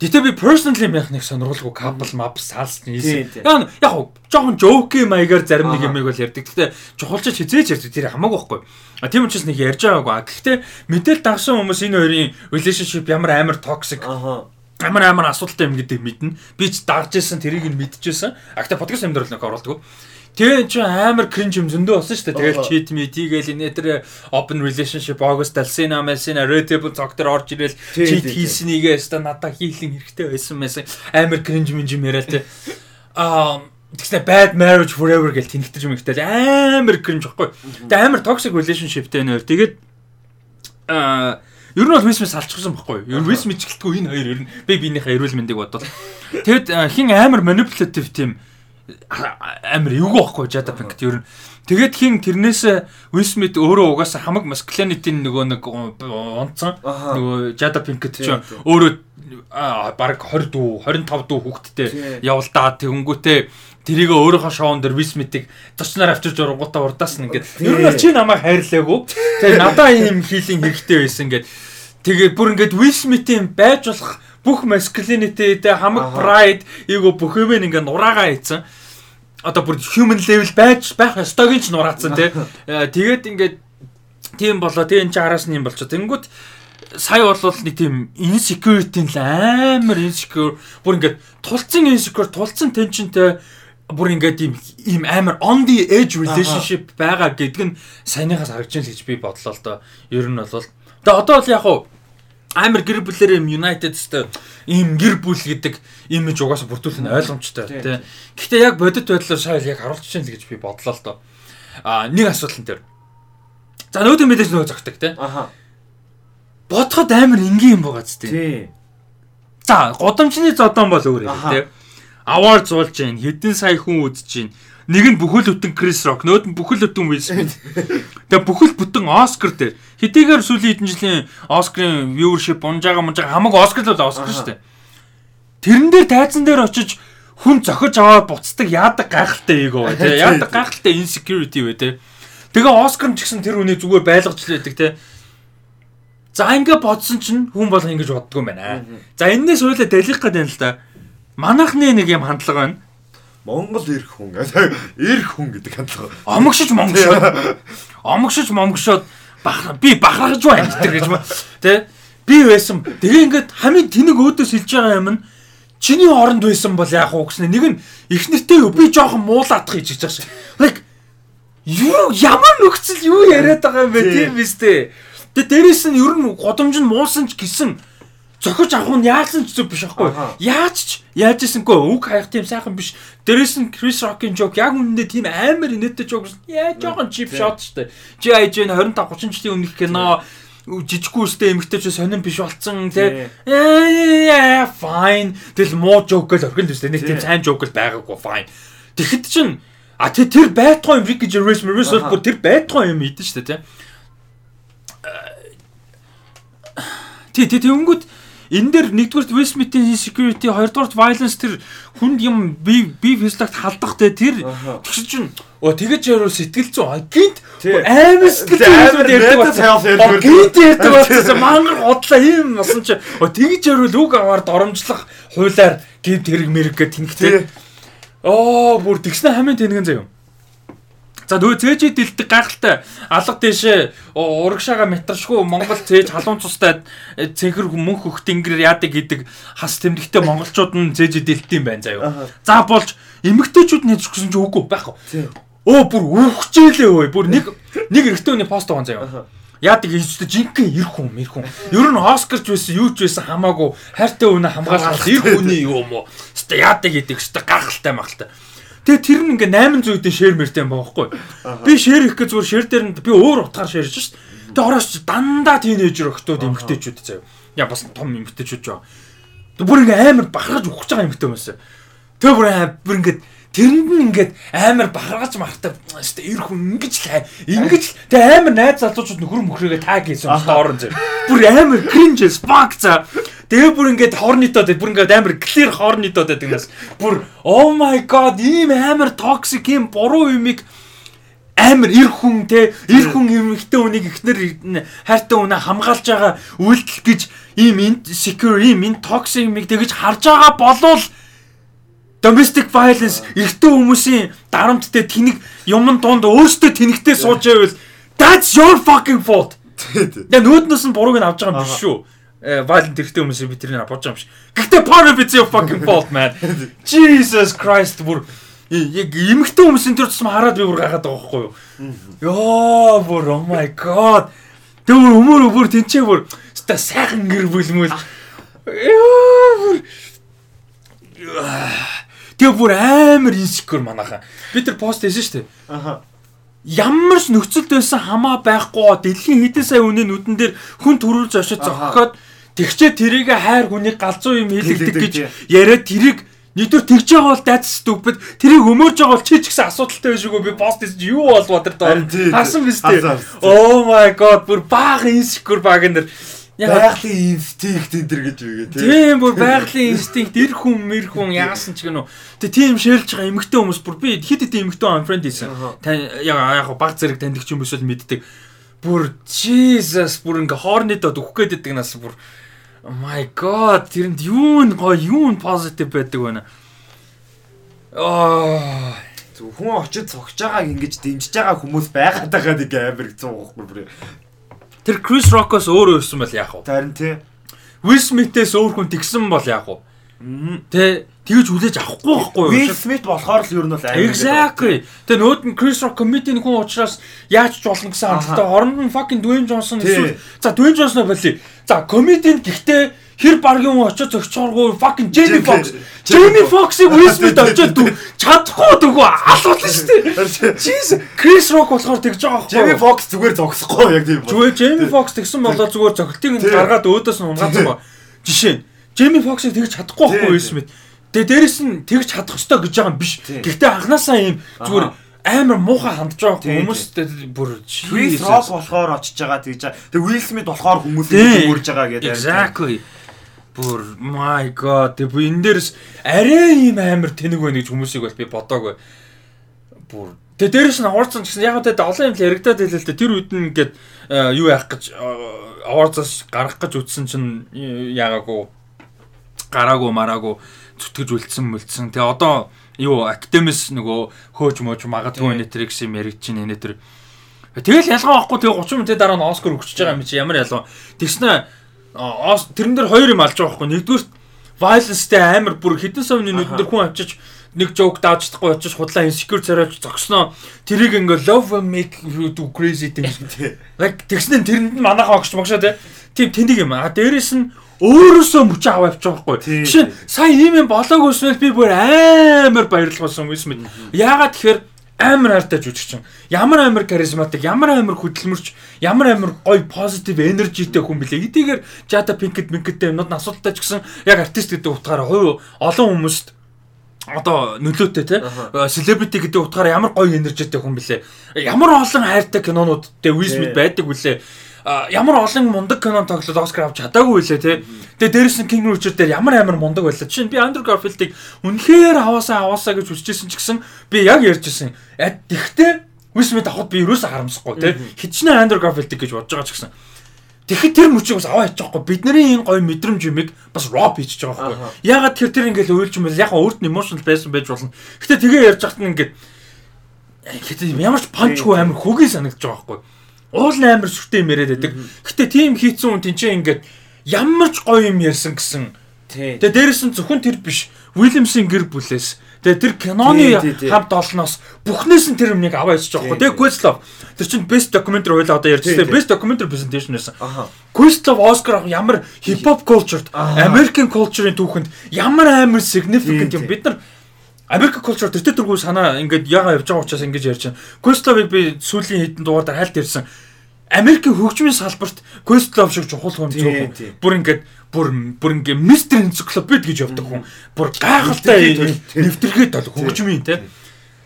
[0.00, 3.44] Гэтэ би personally нэг сонирхолгүй couple map салс нийсэн.
[3.44, 6.48] Яг яг жоохон joke маягаар зарим нэг юмыг бол ярьдаг.
[6.48, 8.60] Гэтэ чухалчиж хизээж ярьдаг тэр хамаагүй байхгүй.
[9.04, 10.24] А тийм учраас нэг ярьж байгаагүй.
[10.24, 10.56] Гэхдээ
[10.88, 14.00] мэдээл дагсан хүмүүс энэ хоёрын relationship ямар амар toxic
[14.80, 16.32] амар амар асуудалтай юм гэдэг мэднэ.
[16.56, 18.32] Би ч дагж исэн тэрийг нь мэдчихсэн.
[18.56, 19.84] А гэтэ подкаст юм дээр л нэг оруулдаг.
[20.38, 22.38] Тэгээ эн чинь амар кринж юм зөндөө болсон шүү дээ.
[22.38, 23.86] Тэгэл cheat me тийгээл энэ төр
[24.30, 29.50] open relationship August Alsina Melsina Red Table цог төр орж ирэл cheat хийснийг яста надаа
[29.50, 32.46] хийлэн хэрэгтэй байсан мэсэн амар кринж минж юм яриа тэ.
[33.18, 33.66] Аа
[33.98, 37.50] тэгснэ bad marriage forever гэж тэнхтэж юм ихтэй амар кринж ихгүй.
[37.90, 39.42] Тэгээ амар toxic relationshipтэй нөр.
[39.42, 39.74] Тэгээд
[40.88, 41.42] аа
[41.76, 43.14] Ер нь бол Висмис алчихсан байхгүй юу?
[43.14, 45.86] Ер нь Висмис ч гэлтгүй энэ хоёр ер нь би биенийхээ эрүүл мэндийг бодвол.
[46.42, 48.42] Тэгэд хин амар manipulative тийм
[49.10, 51.24] амар эвгүй байхгүй Jada Pinkett ер нь.
[51.70, 52.62] Тэгээд хин тэрнээс
[53.14, 56.80] Will Smith өөрөө угаасаа хамаг masculinity нөгөө нэг онцсон.
[56.82, 58.90] Нөгөө Jada Pinkett ч өөрөө
[59.94, 61.88] баг 20 дүү 25 дүү хүүхэдтэй
[62.26, 62.74] явалдаа.
[62.80, 63.38] Тэгэнгүүтээ
[63.86, 65.46] тэрийг өөрийнхөө шоун дээр Will Smith-ийг
[65.78, 68.98] зочноор авчирж урангуудаа урдаас нь ингээд ер нь чи намайг хайрлаагүй.
[69.40, 71.46] Тэгээ надаа ийм хийлийн хэрэгтэй байсан ингээд.
[72.02, 77.56] Тэгээ бүр ингээд Will Smith-ийн байж болох бүх masculinity тэ хамаг pride эйгөө бүх юм
[77.56, 78.64] ингээд нураагаа хийцэн
[79.42, 82.30] одоо бүр human level байж байх ёстойг ч нураацсан тий.
[82.68, 83.54] Э, тэгээд ингээд
[84.36, 85.88] тийм болоо тий энэ ч араас нь юм болчихо.
[85.88, 86.24] Тэнгүүд
[86.96, 93.40] сая бол нэг тийм insecurity л амар insecure бүр ингээд тулцсан insecure тулцсан tensionтэй
[93.88, 98.90] бүр ингээд ийм ийм амар on the edge relationship байгаа гэдг нь саяныхаас харагдаж байна
[98.92, 99.76] гэж би бодлоо л доо.
[100.10, 101.78] Ер нь бол тэгээ одоо л яг хуу
[102.54, 104.26] амар гэр бүлээр юм United өстой
[104.66, 105.78] ийм гэр бүл гэдэг
[106.10, 108.02] имиж угаасаа бүрдүүлэх нь ойлгомжтой тий.
[108.34, 111.16] Гэхдээ яг бодит байдлаар шайл яг харуулж чинь л гэж би бодлоо л доо.
[111.86, 112.80] А нэг асуудал энэ төр.
[113.94, 115.14] За нөөдөө мэдээж нөгөө зогтдаг те.
[115.14, 115.50] Аха.
[116.66, 118.28] Бодоход амар энгийн юм байгаа зү те.
[118.30, 118.58] Тий.
[119.66, 121.70] За годамжны зодон бол өөр юм те.
[122.26, 124.48] Award зуулж гин хэдэн сая хүн үзэж гин.
[124.90, 127.54] Нэг нь бүхэл бүтэн Крис Рок, нөөд нь бүхэл бүтэн Will Smith.
[128.26, 133.86] Тэгээ бүхэл бүтэн Оскар дээр хэдийгээр сүүлийн хэдэн жилийн Оскарын viewership унжаага мунжаага хамаагүй Оскар
[133.86, 134.58] л Оскар шүү дээ.
[135.62, 136.98] Тэрэн дээр тайзан дээр очиж
[137.38, 140.26] хүн зохиж аваад буцдаг яадаг гайхалтай эго бай тээ.
[140.26, 141.92] Яадаг гайхалтай insecurity бай тээ.
[142.50, 144.98] Тэгээ Оскар ч гэсэн тэр үнийг зүгээр байлгаж л байдаг тээ.
[146.34, 148.82] За ингэ бодсон чинь хүн бол ингэж боддгоо юм байна.
[149.14, 150.82] За энэс хоёлаа дэлгэх гээд байна л да.
[151.38, 152.76] Манайхны нэг юм хандлага байна.
[153.50, 154.30] Монгол ирэх хүн.
[154.96, 156.14] Ирэх хүн гэдэг хандлага.
[156.24, 157.58] Омогшиж монгошоод
[158.06, 159.02] омогшиж монгошоод
[159.42, 161.06] бах би бахархаж байна гэдэг гэж.
[161.58, 161.86] Тэ?
[162.26, 162.86] Би байсан.
[162.86, 165.20] Тэгээ ингээд хамгийн тэнэг өөдөөс хэлж байгаа юм нь
[165.82, 167.80] чиний оронд байсан бол яах вэ гэснээр нэг нь
[168.14, 170.28] их нэртэй юу би жоохон муулаадах гэж хэлж байгаа шиг.
[170.62, 170.78] Like
[171.66, 174.12] юу ямар нөхцөл юу яриад байгаа юм бэ Тий.
[174.12, 174.92] тийм биз дээ.
[175.34, 177.80] Тэгээ дээрэс нь ер нь годомж нь муусан ч гэсэн
[178.40, 180.10] зохиж авах нь яасан ч зүг биш аахгүй.
[180.40, 182.96] Яаж ч яаж ийсэнгүй үг хаях тийм сайхан биш.
[183.28, 186.32] Дээрээс нь Chris Rock-ын joke яг үнэндээ тийм амар инээдтэй joke.
[186.48, 187.92] Яа жоохон cheap shot шүү дээ.
[188.24, 188.48] G.I.
[188.48, 190.24] Jane 25 30 жилийн өмнөх кино
[190.64, 193.28] жижиггүй үстэй эмэгтэй ч сонирн биш болцсон тий.
[193.44, 195.36] Яа fine.
[195.52, 197.26] Тэгэл муу joke л орхинд үстэй нэг тийм Тий.
[197.28, 198.48] сайн joke л байгаагүй fine.
[198.96, 199.60] Тэгэхэд чин
[200.00, 202.08] а тий тэр байтугай юм Ricky Gervais Аха.
[202.08, 203.60] бүр тэр байтугай юм шүү дээ тий.
[207.32, 208.02] Тий, тий, тэгэнгүүт
[208.50, 211.62] энэ дээр нэгдүгээр Will Smith-ийн insecurity, хоёрдугаар violence тэр
[212.02, 214.42] хүнд юм би би физлакт халдах те тэр
[214.82, 215.30] тэгш чинь
[215.62, 220.18] оо тэгэж яруу сэтгэл зүй а гинт амар сэтгэл Тий, зүй амар ярьдаг байсан.
[220.18, 221.38] Гинт ярьдаг болсон.
[221.38, 222.98] Мангар хотлоо ийм болсон чи.
[223.22, 227.46] Оо тэгэж яруу үг аваар доромжлох хуулаар гинт хэрэг мэрэг гэх тэнхтэй.
[228.26, 230.10] Оо бүр тэгснэ хамгийн тэнгэн заяа.
[231.30, 236.82] За нөгөө цээжид дэлдэг гайхалтай алга дэшээ урагшаага метршгүй Монгол цээж халуун цустай
[237.14, 242.26] цэнхэр мөнх хөх тэнгэр яадаг гэдэг хас тэмдэгтэй монголчууд нь цээжид дэлд юм байна заяа.
[242.42, 245.30] За болж эмгтээчүүд нь гэж гэсэн чи үгүй байхгүй.
[245.70, 246.02] Өө бүр
[246.34, 247.14] үхчихээлээ өө.
[247.14, 247.46] Бүр нэг
[247.94, 249.30] нэг эрэгтэй хүний пост байгаа заяа.
[249.62, 251.46] Яадаг ийжтэй жинхэнэ ирэх хүн, ирэх хүн.
[251.70, 256.08] Ер нь Оскарч байсан, юу ч байсан хамаагүй хайртай үнэ хамгаалах ирэх хүний юм уу?
[256.32, 258.28] Хэвээ яадаг гэдэг хэвээ гахалтай махалтай.
[258.84, 259.50] Тэгээ тэр нь ингээ
[259.84, 261.08] 800 дэ шэр мэртэй юм байгаа байхгүй.
[261.68, 264.16] Би шэр их гэж зүгээр шэр дээр нь би өөр утгаар шэрж шít.
[264.56, 267.22] Тэгээ ороос дандаа тийнейжер өгтөөд эмгтээчүүд заяа.
[267.60, 268.80] Я бас том эмгтээчүүд жоо.
[269.60, 271.56] Бүр ингээ амар бахархаж өгч байгаа эмгтээ юмсаа.
[272.24, 272.48] Тэгээ бүр
[272.82, 273.16] бүр ингээ
[273.50, 278.54] тэрэнд нь ингээд амар бахаргаж мартай хэвээ эр хүн ингэж л ингэж л- тэгээ амар
[278.54, 280.94] найз залуучууд нөхөр мөхрөөгөө таг хийсэн юм доорн зэ.
[281.26, 283.10] Бүр амар кринж спак за.
[283.50, 286.70] Тэгээ бүр ингээд хорнитоод бүр ингээд амар clear хорнитоод байдаг нас.
[287.02, 290.62] Бүр oh my god ийм амар toxic ийм буруу юмыг
[291.58, 294.38] амар эр хүн те эр хүн эмэгтэй хүнийг ихнэр
[295.04, 297.20] хайртай үнэ хамгаалж байгаа үйлдэл гэж
[297.60, 301.02] ийм insecure ийм энэ toxic юмыг тэгэж харж байгаа болвол
[302.22, 307.74] domestic violence эрэгтэй хүмүүсийн дарамттай тэнэг юмн донд өөртөө тэнэгтэй сууж байвал
[308.20, 309.56] that's your fucking fault.
[310.28, 311.96] Яг нүүднөөс нь бурууг нь авч байгаа юм биш шүү.
[312.44, 314.28] Э violent эрэгтэй хүмүүсийг би тэрийг авч байгаа юм биш.
[314.52, 316.36] Гэхдээ of it's your fucking fault man.
[316.84, 318.28] Jesus Christ бүр
[318.68, 321.56] яг эмэгтэй хүмүүсийн тэр тусам хараад би бүр гахаад байгаа байхгүй юу.
[322.20, 324.28] Йоо бүр oh my god.
[324.84, 327.96] Тэр өмөр бүр тэнцээ бүр ста сайхан гэр бүлмэл.
[328.68, 329.80] Йоо бүр
[332.40, 334.24] Тэгээ бүр амар инсекюр манайхаа.
[334.56, 335.46] Би тэр пост хийсэн шүү дээ.
[335.68, 336.00] Аха.
[336.64, 341.60] Ямар ч нөхцөлд байсан хамаа байхгүй дэлхийн хэдэн сая хүний нүдэн дээр хүн төрүүлж очиж
[341.60, 342.16] зогхоод
[342.56, 345.14] тэгчээ тэрийг хайр хүнийг галзуу юм Хийлэгдэг, гэж
[345.52, 346.24] яриад тэрийг
[346.56, 348.16] нэгдүгээр тэгж байгаа бол that's stupid.
[348.40, 351.60] Тэрийг өмөрж байгаа бол чи ч гэсэн асуудалтай биш үгүй би пост чи юу болов
[351.60, 351.76] тэр
[352.08, 352.32] тий.
[352.32, 353.20] харсан биз дээ.
[353.44, 356.08] Oh my god бүр баах инсекюр баг энэ
[356.68, 358.82] Байгалийн инстинкт энэ төр гэж үгээ тий.
[358.84, 362.06] Тийм бүр байгалийн инстинкт эр хүн мэр хүн яасан ч гэнэ үү.
[362.44, 365.48] Тэгээ тийм шэрлж байгаа эмэгтэй хүмүүс бүр би хэд хэд эмэгтэй он фрэнд хийсэн.
[366.26, 368.20] Яг яг баг зэрэг таньдаг ч юм биш л мэддэг.
[368.84, 372.12] Бүр Jesus бүр ингээ хоорнидод өгөх гээд нас бүр
[372.84, 376.42] oh my god тэрэнд юу н гоё юу н позитив байдаг байна.
[377.96, 379.08] Аа
[379.40, 383.64] Зөв хүн очиж цогж байгааг ингэж дэмжиж байгаа хүмүүс байгаад байгаа нэг амар хэцүү байхгүй
[383.64, 383.78] бүр.
[384.84, 386.64] Тэр Крис Рокос өөрөө өссөн бол яах вэ?
[386.66, 387.14] Харин тий.
[387.84, 389.76] Will Smith-ээс өөр хүн тэгсэн бол яах вэ?
[390.68, 392.52] Тэ тэгж хүлээж авахгүй байхгүй юу?
[392.52, 394.04] Will Smith болохоор л ер нь бол амар.
[394.04, 394.76] Exactly.
[395.08, 397.00] Тэгээ нүүд нь Chris Rock comedy-ийн хүн учраас
[397.32, 398.44] яаж ч болно гэсэн хандлагатай.
[398.44, 401.40] Оронд нь fucking Dwayne Johnson эсвэл за Dwayne Johnson болий.
[401.64, 405.74] За comedy-ийн гэхдээ хэр баргийн хүн очиж зөгчооргүй fucking Jamie Foxx.
[406.08, 410.56] Jamie Foxx-ыг Will Smith очиж дүү чадахгүй дөгөө алуулсан шүү дээ.
[410.56, 412.56] Jesus Chris Rock болохоор тэгж байгаа байхгүй.
[412.56, 414.24] Jamie Foxx зүгээр зогсохгүй яг тийм.
[414.24, 417.76] Зүгээр Jamie Foxx тэгсэн болоо зүгээр зохилтыг нь гаргаад өөдөөс нь унгаацсан ба.
[418.24, 418.60] Жишээ нь
[418.96, 420.68] Jamie Foxx-ыг тэгж чадахгүй байхгүй Will Smith.
[421.12, 423.20] Тэгээ дээрэс нь тэгж чадах ёстой гэж байгаа юм биш.
[423.20, 424.86] Гэхдээ анханасаа ийм зүгээр
[425.24, 429.78] амар муухай хандж байгаа хүмүүстэй бүр Chris Rock болохоор очиж байгаа тэгж байгаа.
[429.92, 432.08] Тэгээ Will Smith болохоор хүмүүсийг үрж байгаа гэдэг.
[432.14, 432.80] Exactly.
[433.54, 434.96] Бүр my god.
[434.96, 435.68] Тэгээ би энэ дээрс
[436.04, 438.74] арай ийм амар тэнэг байна гэж хүмүүсийг бол би бодоагүй.
[439.90, 442.96] Бүр Тэгээ дээрэс нь аварцсан гэсэн яг одоо олон юм л яригадаад хэлээ л дээ.
[442.96, 443.72] Тэр үед нь ингээд
[444.40, 444.96] юу яах гэж
[445.68, 448.48] аварцаас гарах гэж үтсэн чинь яагаагүй
[449.52, 450.40] гараагүй мараагүй
[450.80, 451.92] зүтгэж үлдсэн мөлдсөн.
[451.92, 452.48] Тэгээ одоо
[452.80, 454.00] юу академис нөгөө
[454.32, 456.80] хөөж мөөж магадгүй нэ тэр гэсэн юм яригч нэ тэр.
[457.52, 460.64] Тэгэл ялгаа байхгүй тэгээ 30 минутын дараа нь Оскар өгч байгаа юм чи ямар ялгаа.
[460.96, 461.52] Тэгснэ
[462.54, 463.68] тэрэн дээр хоёр юм алж байгаа байхгүй.
[463.74, 464.04] Нэгдүгээр
[464.60, 467.18] violence-тэй амар бүр хитэн сувны нүдэн дээр хүн авчиж
[467.54, 470.30] нэг жоок дааж чадахгүй очиж худлаа insecure царайж зогсноо
[470.62, 473.18] тэрийг ингээ love will make you do crazy things
[473.74, 475.58] like тэгснэ тэрэнд нь манайхаа огч могшоо
[476.14, 479.64] тийм тэнийг юм а дээрэс нь өөрөөсөө мөч аваа явчих байхгүй.
[479.64, 483.66] Жишээ сая ийм юм болоогүйснээр би бүр амар баярлалсан юм юм.
[483.96, 484.60] Яагаад тэгэхээр
[485.00, 486.04] амар хайртай жүжигчин.
[486.28, 488.52] Ямар амар харизматик, ямар амар хөдөлмөрч,
[488.84, 491.24] ямар амар гоё позитив энержитэй хүн блэ.
[491.26, 496.36] Эдийгээр Jada Pinkett Pinkett юмнууд асуудалтай ч гэсэн яг артист гэдэг утгаараа хувь олон хүмүүст
[497.08, 498.20] одоо нөлөөтэй те
[498.68, 501.00] селебрити гэдэг утгаараа ямар гоё энержитэй хүн блэ.
[501.40, 504.20] Ямар олон хайртай кинонуудтай Will Smith байдаг үлээ
[504.90, 507.56] ямар олон мундаг кинон тоглоод Оскар авч чадаагүй лээ тий.
[507.98, 510.08] Тэгээ дээрэс нь King Richard дээр ямар амар мундаг байлаа.
[510.08, 511.14] Чинь би Andrew Garfield-ийг
[511.44, 514.74] үнэхээр аваасаа аваасаа гэж хүсчихсэн ч гэсэн би яг ярьжсэн.
[514.98, 517.72] Э, тэгтээ Will Smith авахд би юу ч харамсахгүй тий.
[517.96, 519.70] Хичнээн Andrew Garfield-ийг гэж бодож байгаа ч гэсэн.
[520.50, 521.86] Тэгэхэд тэр мөчийг бас аваа хийж байгаа хгүй.
[521.86, 524.58] Бидний энэ гоё мэдрэмж юмыг бас роп хийж байгаа хгүй.
[524.82, 526.18] Ягаад тэр тэр ингээл ойлж юм бэ?
[526.18, 527.70] Яг өөрт нь emotional байсан байж болно.
[528.02, 529.14] Гэтэ тэгээ ярьж хахт нь ингээд
[530.26, 532.78] хэтэ ямар ч панчгүй амир хөгийн санагдаж байгаа хгүй
[533.32, 534.72] уул амар сүртэй юм яриад байдаг.
[535.06, 536.60] Гэтэ тийм хийцэн хүн тэнцээ ингээд
[537.06, 538.74] ямар ч гоё юм ярьсан гэсэн.
[539.10, 540.70] Тэгээ дээрэс нь зөвхөн тэр биш.
[540.94, 543.36] Уильямсын гэр бүлээс Тэгээ тэр киноны
[543.68, 546.20] хамт олноос бүхнээс нь тэр юмныг аваа ичж байгаа байхгүй.
[546.24, 546.78] Тэгээ Questlove
[547.20, 548.88] тэр чинь best documentary хоёлаа одоо ярьчихсан.
[548.88, 550.16] Best documentary presentation байсан.
[550.72, 556.64] Questlove Oscar авах ямар hip hop culture-д American culture-ын түүхэнд ямар амар significant юм бид
[556.64, 556.80] нар
[557.50, 560.58] Америк culture төтө төргүү санаа ингээд яга явж байгаа учраас ингэж ярьж байна.
[560.86, 563.10] Questlove-ыг би сүүлийн хэдэн дугаар дээр хальт ярьсан.
[563.70, 566.46] Америкийн хөгжмийн салбарт Questlove шиг чухал хүн зөв.
[567.02, 567.42] Бүр ингээд
[567.74, 567.90] бүр
[568.22, 570.22] бүр ингээ мистер энциклопед гэж явдаг хүн.
[570.54, 571.58] Бүр гайхалтай
[571.98, 573.42] нэвтэргээд бол хөгжмийн те.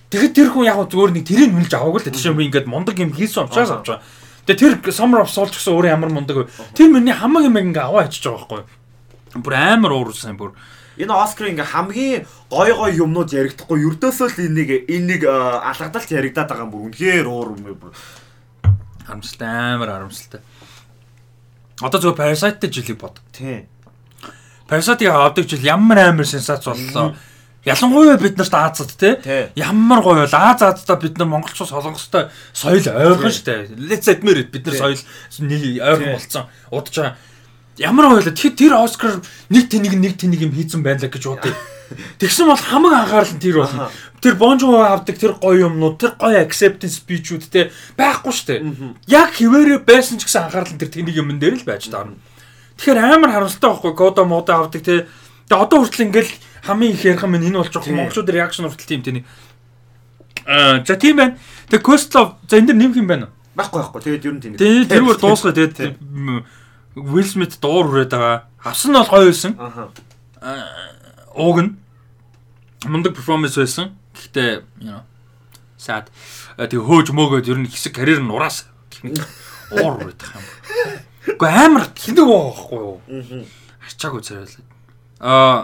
[0.09, 3.13] Тэгэхэд тэр хүн яг зүгээр нэг тэрийг мүлж аваагүй л тийш би ингээд мундаг юм
[3.13, 4.05] хийсэн учраас авч байгаа.
[4.49, 6.53] Тэгээ тэр Summer of Soul гэсэн өөрөө ямар мундаг вэ?
[6.77, 8.65] Тэр миний хамаг юм ингээ аваа ичиж байгаа
[9.37, 9.41] байхгүй.
[9.41, 10.53] Бүр амар уурсан бүр
[10.99, 16.67] энэ Оскар ингээ хамгийн гой гой юмнууд яригдахгүй ердөөсөө л энийг энийг алгадалт яригадаад байгаа
[16.67, 17.93] юм бүр үнэхээр уур юм
[19.07, 20.41] харамсалтай амар харамсалтай.
[21.81, 23.21] Одоо зөвхөн Parasite-тэй жилиг бод.
[23.33, 23.67] Тийм.
[24.69, 27.17] Parasite-ийг авдаг жил ямар амар сенсац боллоо.
[27.65, 32.85] Ялангуяа бид нарт Азад те ямар гоё бол Аз Аздаа бид нар монголчууд солонгостой соёл
[32.89, 33.69] ойрхон штэ.
[33.77, 35.01] Let's admit бид нар соёл
[35.81, 36.45] ойрхон болцсон.
[36.71, 37.17] Удаж байгаа
[37.79, 39.19] Ямар ойлоо тэгэхээр тэр Оскар
[39.51, 41.55] нэг тэнийг нэг тэнийг юм хийцэн байлаа гэж бодъё.
[42.23, 43.91] Тэгсэн бол хамаг анхаарал нь тэр болно.
[44.23, 48.63] Тэр Бонжо авдаг тэр гоё юмнууд, тэр гоё acceptance speech-үүд те байхгүй штэ.
[49.11, 52.15] Яг хിവэрэ байсан ч гэсэн анхаарал нь тэр тэнийг юмн дээр л байж таарна.
[52.79, 55.11] Тэгэхээр амар харамсалтай байхгүй Годо модо авдаг те.
[55.51, 59.03] Тэгээ одоо хүртэл ингээл хамгийн их ярих юм энэ болж байгаа монголчууд реакшн хүртэл тийм
[59.03, 59.25] тэнийг.
[60.47, 61.37] Аа за тийм байна.
[61.69, 63.35] Тэгээ Костлов за энэ дэр нэмэх юм байна уу?
[63.59, 64.01] Байхгүй байхгүй.
[64.03, 64.53] Тэгээд ер нь тийм.
[64.57, 65.77] Тэгээд тэрүүгээр дуусгая тэгээд
[66.95, 68.47] Will Smith дуур хүрээд байгаа.
[68.65, 69.53] Авсан нь бол гоё байсан.
[69.59, 69.91] Аа.
[71.35, 71.71] Ууг нь
[72.87, 73.99] мундаг перформанс байсан.
[74.15, 75.03] Гэхдээ you know
[75.85, 76.09] sad.
[76.57, 78.65] Тэг хөөж мөөгөөд ер нь хэсэг карьер нь ураас
[79.75, 80.47] уур байгаа юм.
[81.37, 82.99] Гэхдээ амар тэнэг байхгүй юу?
[83.05, 83.45] Аа.
[83.85, 84.65] Арчаагүй царайлаа.
[85.21, 85.61] Аа.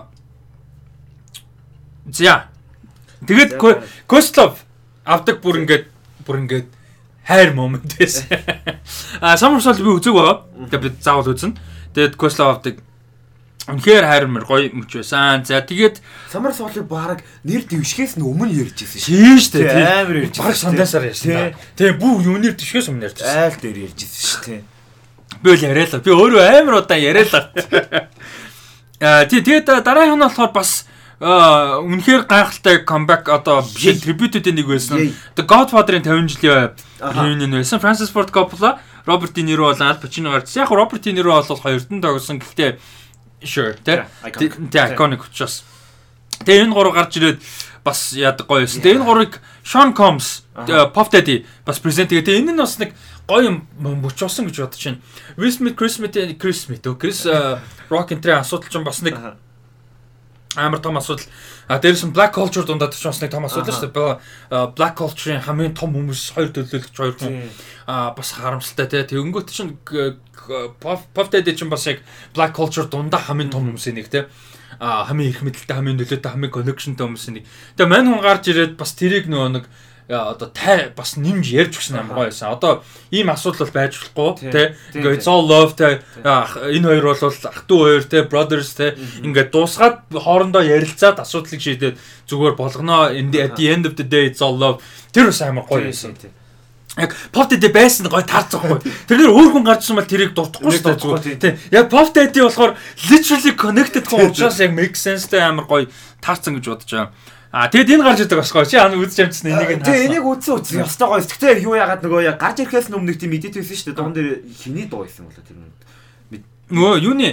[2.13, 2.51] За.
[3.25, 3.57] Тэгээд
[4.11, 4.65] Костлов
[5.05, 5.87] авдаг бүр ингээд
[6.27, 6.69] бүр ингээд
[7.31, 8.27] хайр момент байсан.
[9.23, 10.43] А Summer би үзег байгаа.
[10.67, 11.55] Тэгээд би заавал үзнэ.
[11.95, 12.83] Тэгээд Кословдаг
[13.71, 15.45] Үнэхээр хайр мэр гоё мөч байсан.
[15.45, 16.01] За тэгээд
[16.33, 19.15] Summer Soul-ыг баг нэр дэвшгээс нь өмнө ярьж ирсэн шүү.
[19.15, 20.01] Тийм шүү дээ.
[20.01, 20.37] Амар ярьж.
[20.41, 21.55] Баг сандаасаар ярьсан.
[21.79, 23.37] Тэгээ бүх юунэр дэвшгээс өмнө ярьж ирсэн.
[23.37, 24.63] Айл дээр ярьж ирсэн шүү дээ.
[25.45, 26.01] Би бол яриалаа.
[26.01, 27.45] Би өөрөө амар удаа яриалаа.
[29.07, 30.90] Аа тэгээд дараагийн нь болохоор бас
[31.21, 35.13] үнэхээр гайхалтай comeback одоо tribute-ийн нэг байсан.
[35.37, 37.77] The Godfather-ын 50 жилийн reunion байсан.
[37.77, 40.57] Francis Ford Coppola, Robert De Niro болон Al Pacino гарч.
[40.57, 42.41] Яг Robert De Niro бол хоёрт нь тогсон.
[42.41, 42.81] Гэхдээ
[43.45, 44.05] Sure тэ.
[44.25, 45.65] Тэ iconic учраас.
[46.45, 47.41] Тэгээ энэ гурав гарч ирээд
[47.85, 48.81] бас яадаг гоё байсан.
[48.81, 49.33] Тэгээ энэ гурыг
[49.65, 50.45] Sean Combs.
[50.93, 52.93] Pop Daddy бас презент тэгээ энэ нь бас нэг
[53.29, 55.01] гоё юм мөч болсон гэж бодож байна.
[55.37, 59.17] Will Smith, Chris Smith, Chris Smith, Chris э, Rock энэ асуудал ч бас нэг.
[60.57, 61.27] Амар том асуудал.
[61.69, 64.19] А дээрээс нь Black Culture дундад ч бас нэг том асуудал шүү дээ.
[64.51, 67.47] Э, Black Culture-ийн хамгийн том хүмүүс хоёр төлөөлөгч хоёр хүн
[67.87, 69.03] а бас харамсалтай тий.
[69.15, 70.19] Тэгэнгүүт чинь г-
[70.81, 72.03] Pop Daddy чинь бас яг
[72.35, 74.27] Black Culture дундаа хамгийн том хүмүүсийн нэг тий.
[74.81, 77.45] А хамгийн их мэдлэлтэй, хамгийн нөлөөтэй, хамгийн connectionтэй хүмүүсийн нэг.
[77.77, 79.65] Тэгээ мань хүн гарч ирээд бас тэрийг нөгөө нэг
[80.11, 82.51] одоо тай бас нэмж ярьж өгсөн амар гоё байсан.
[82.51, 82.83] Одоо
[83.15, 84.67] ийм асуудал бол байж болохгүй тий.
[84.99, 86.03] Ингээ all love тий.
[86.27, 88.91] Энэ хоёр бол ах トゥ хоёр тий, brothers тий.
[89.23, 91.97] Ингээ дуусгаад хоорондоо ярилцаад асуудлыг шийдээд
[92.27, 93.15] зүгээр болгоно.
[93.15, 94.83] At the end of the day all love.
[95.13, 96.19] Тэр бас амар гоё байсан.
[96.19, 96.35] Тийм.
[96.99, 98.83] Яг pop daddy байсан гоё таарцахгүй.
[99.07, 101.39] Тэр нэр өөр хүн гарчсан бол тэрийг дуртахгүй шүү дээ зүгээр.
[101.39, 101.55] Тийм.
[101.71, 102.75] Яг pop daddy болохоор
[103.07, 105.87] literally connected хүн учраас яг make sense-тэй амар гоё
[106.19, 107.15] таарцсан гэж бодож байгаа.
[107.51, 108.63] А тэгэд энэ гарч идэг бас гоё.
[108.63, 111.19] Чи ана үзэж амжсан энийг нь Тэгээ энийг үзсэн үзсэн ёстой гоё.
[111.19, 113.99] Гэхдээ юу яагаад нөгөө яг гарч ирэхээс өмнө тийм мэдээд байсан шүү дээ.
[113.99, 115.75] Дуун дээр хиний дуу байсан болоо тэр нь.
[116.71, 117.29] Нөгөө юуны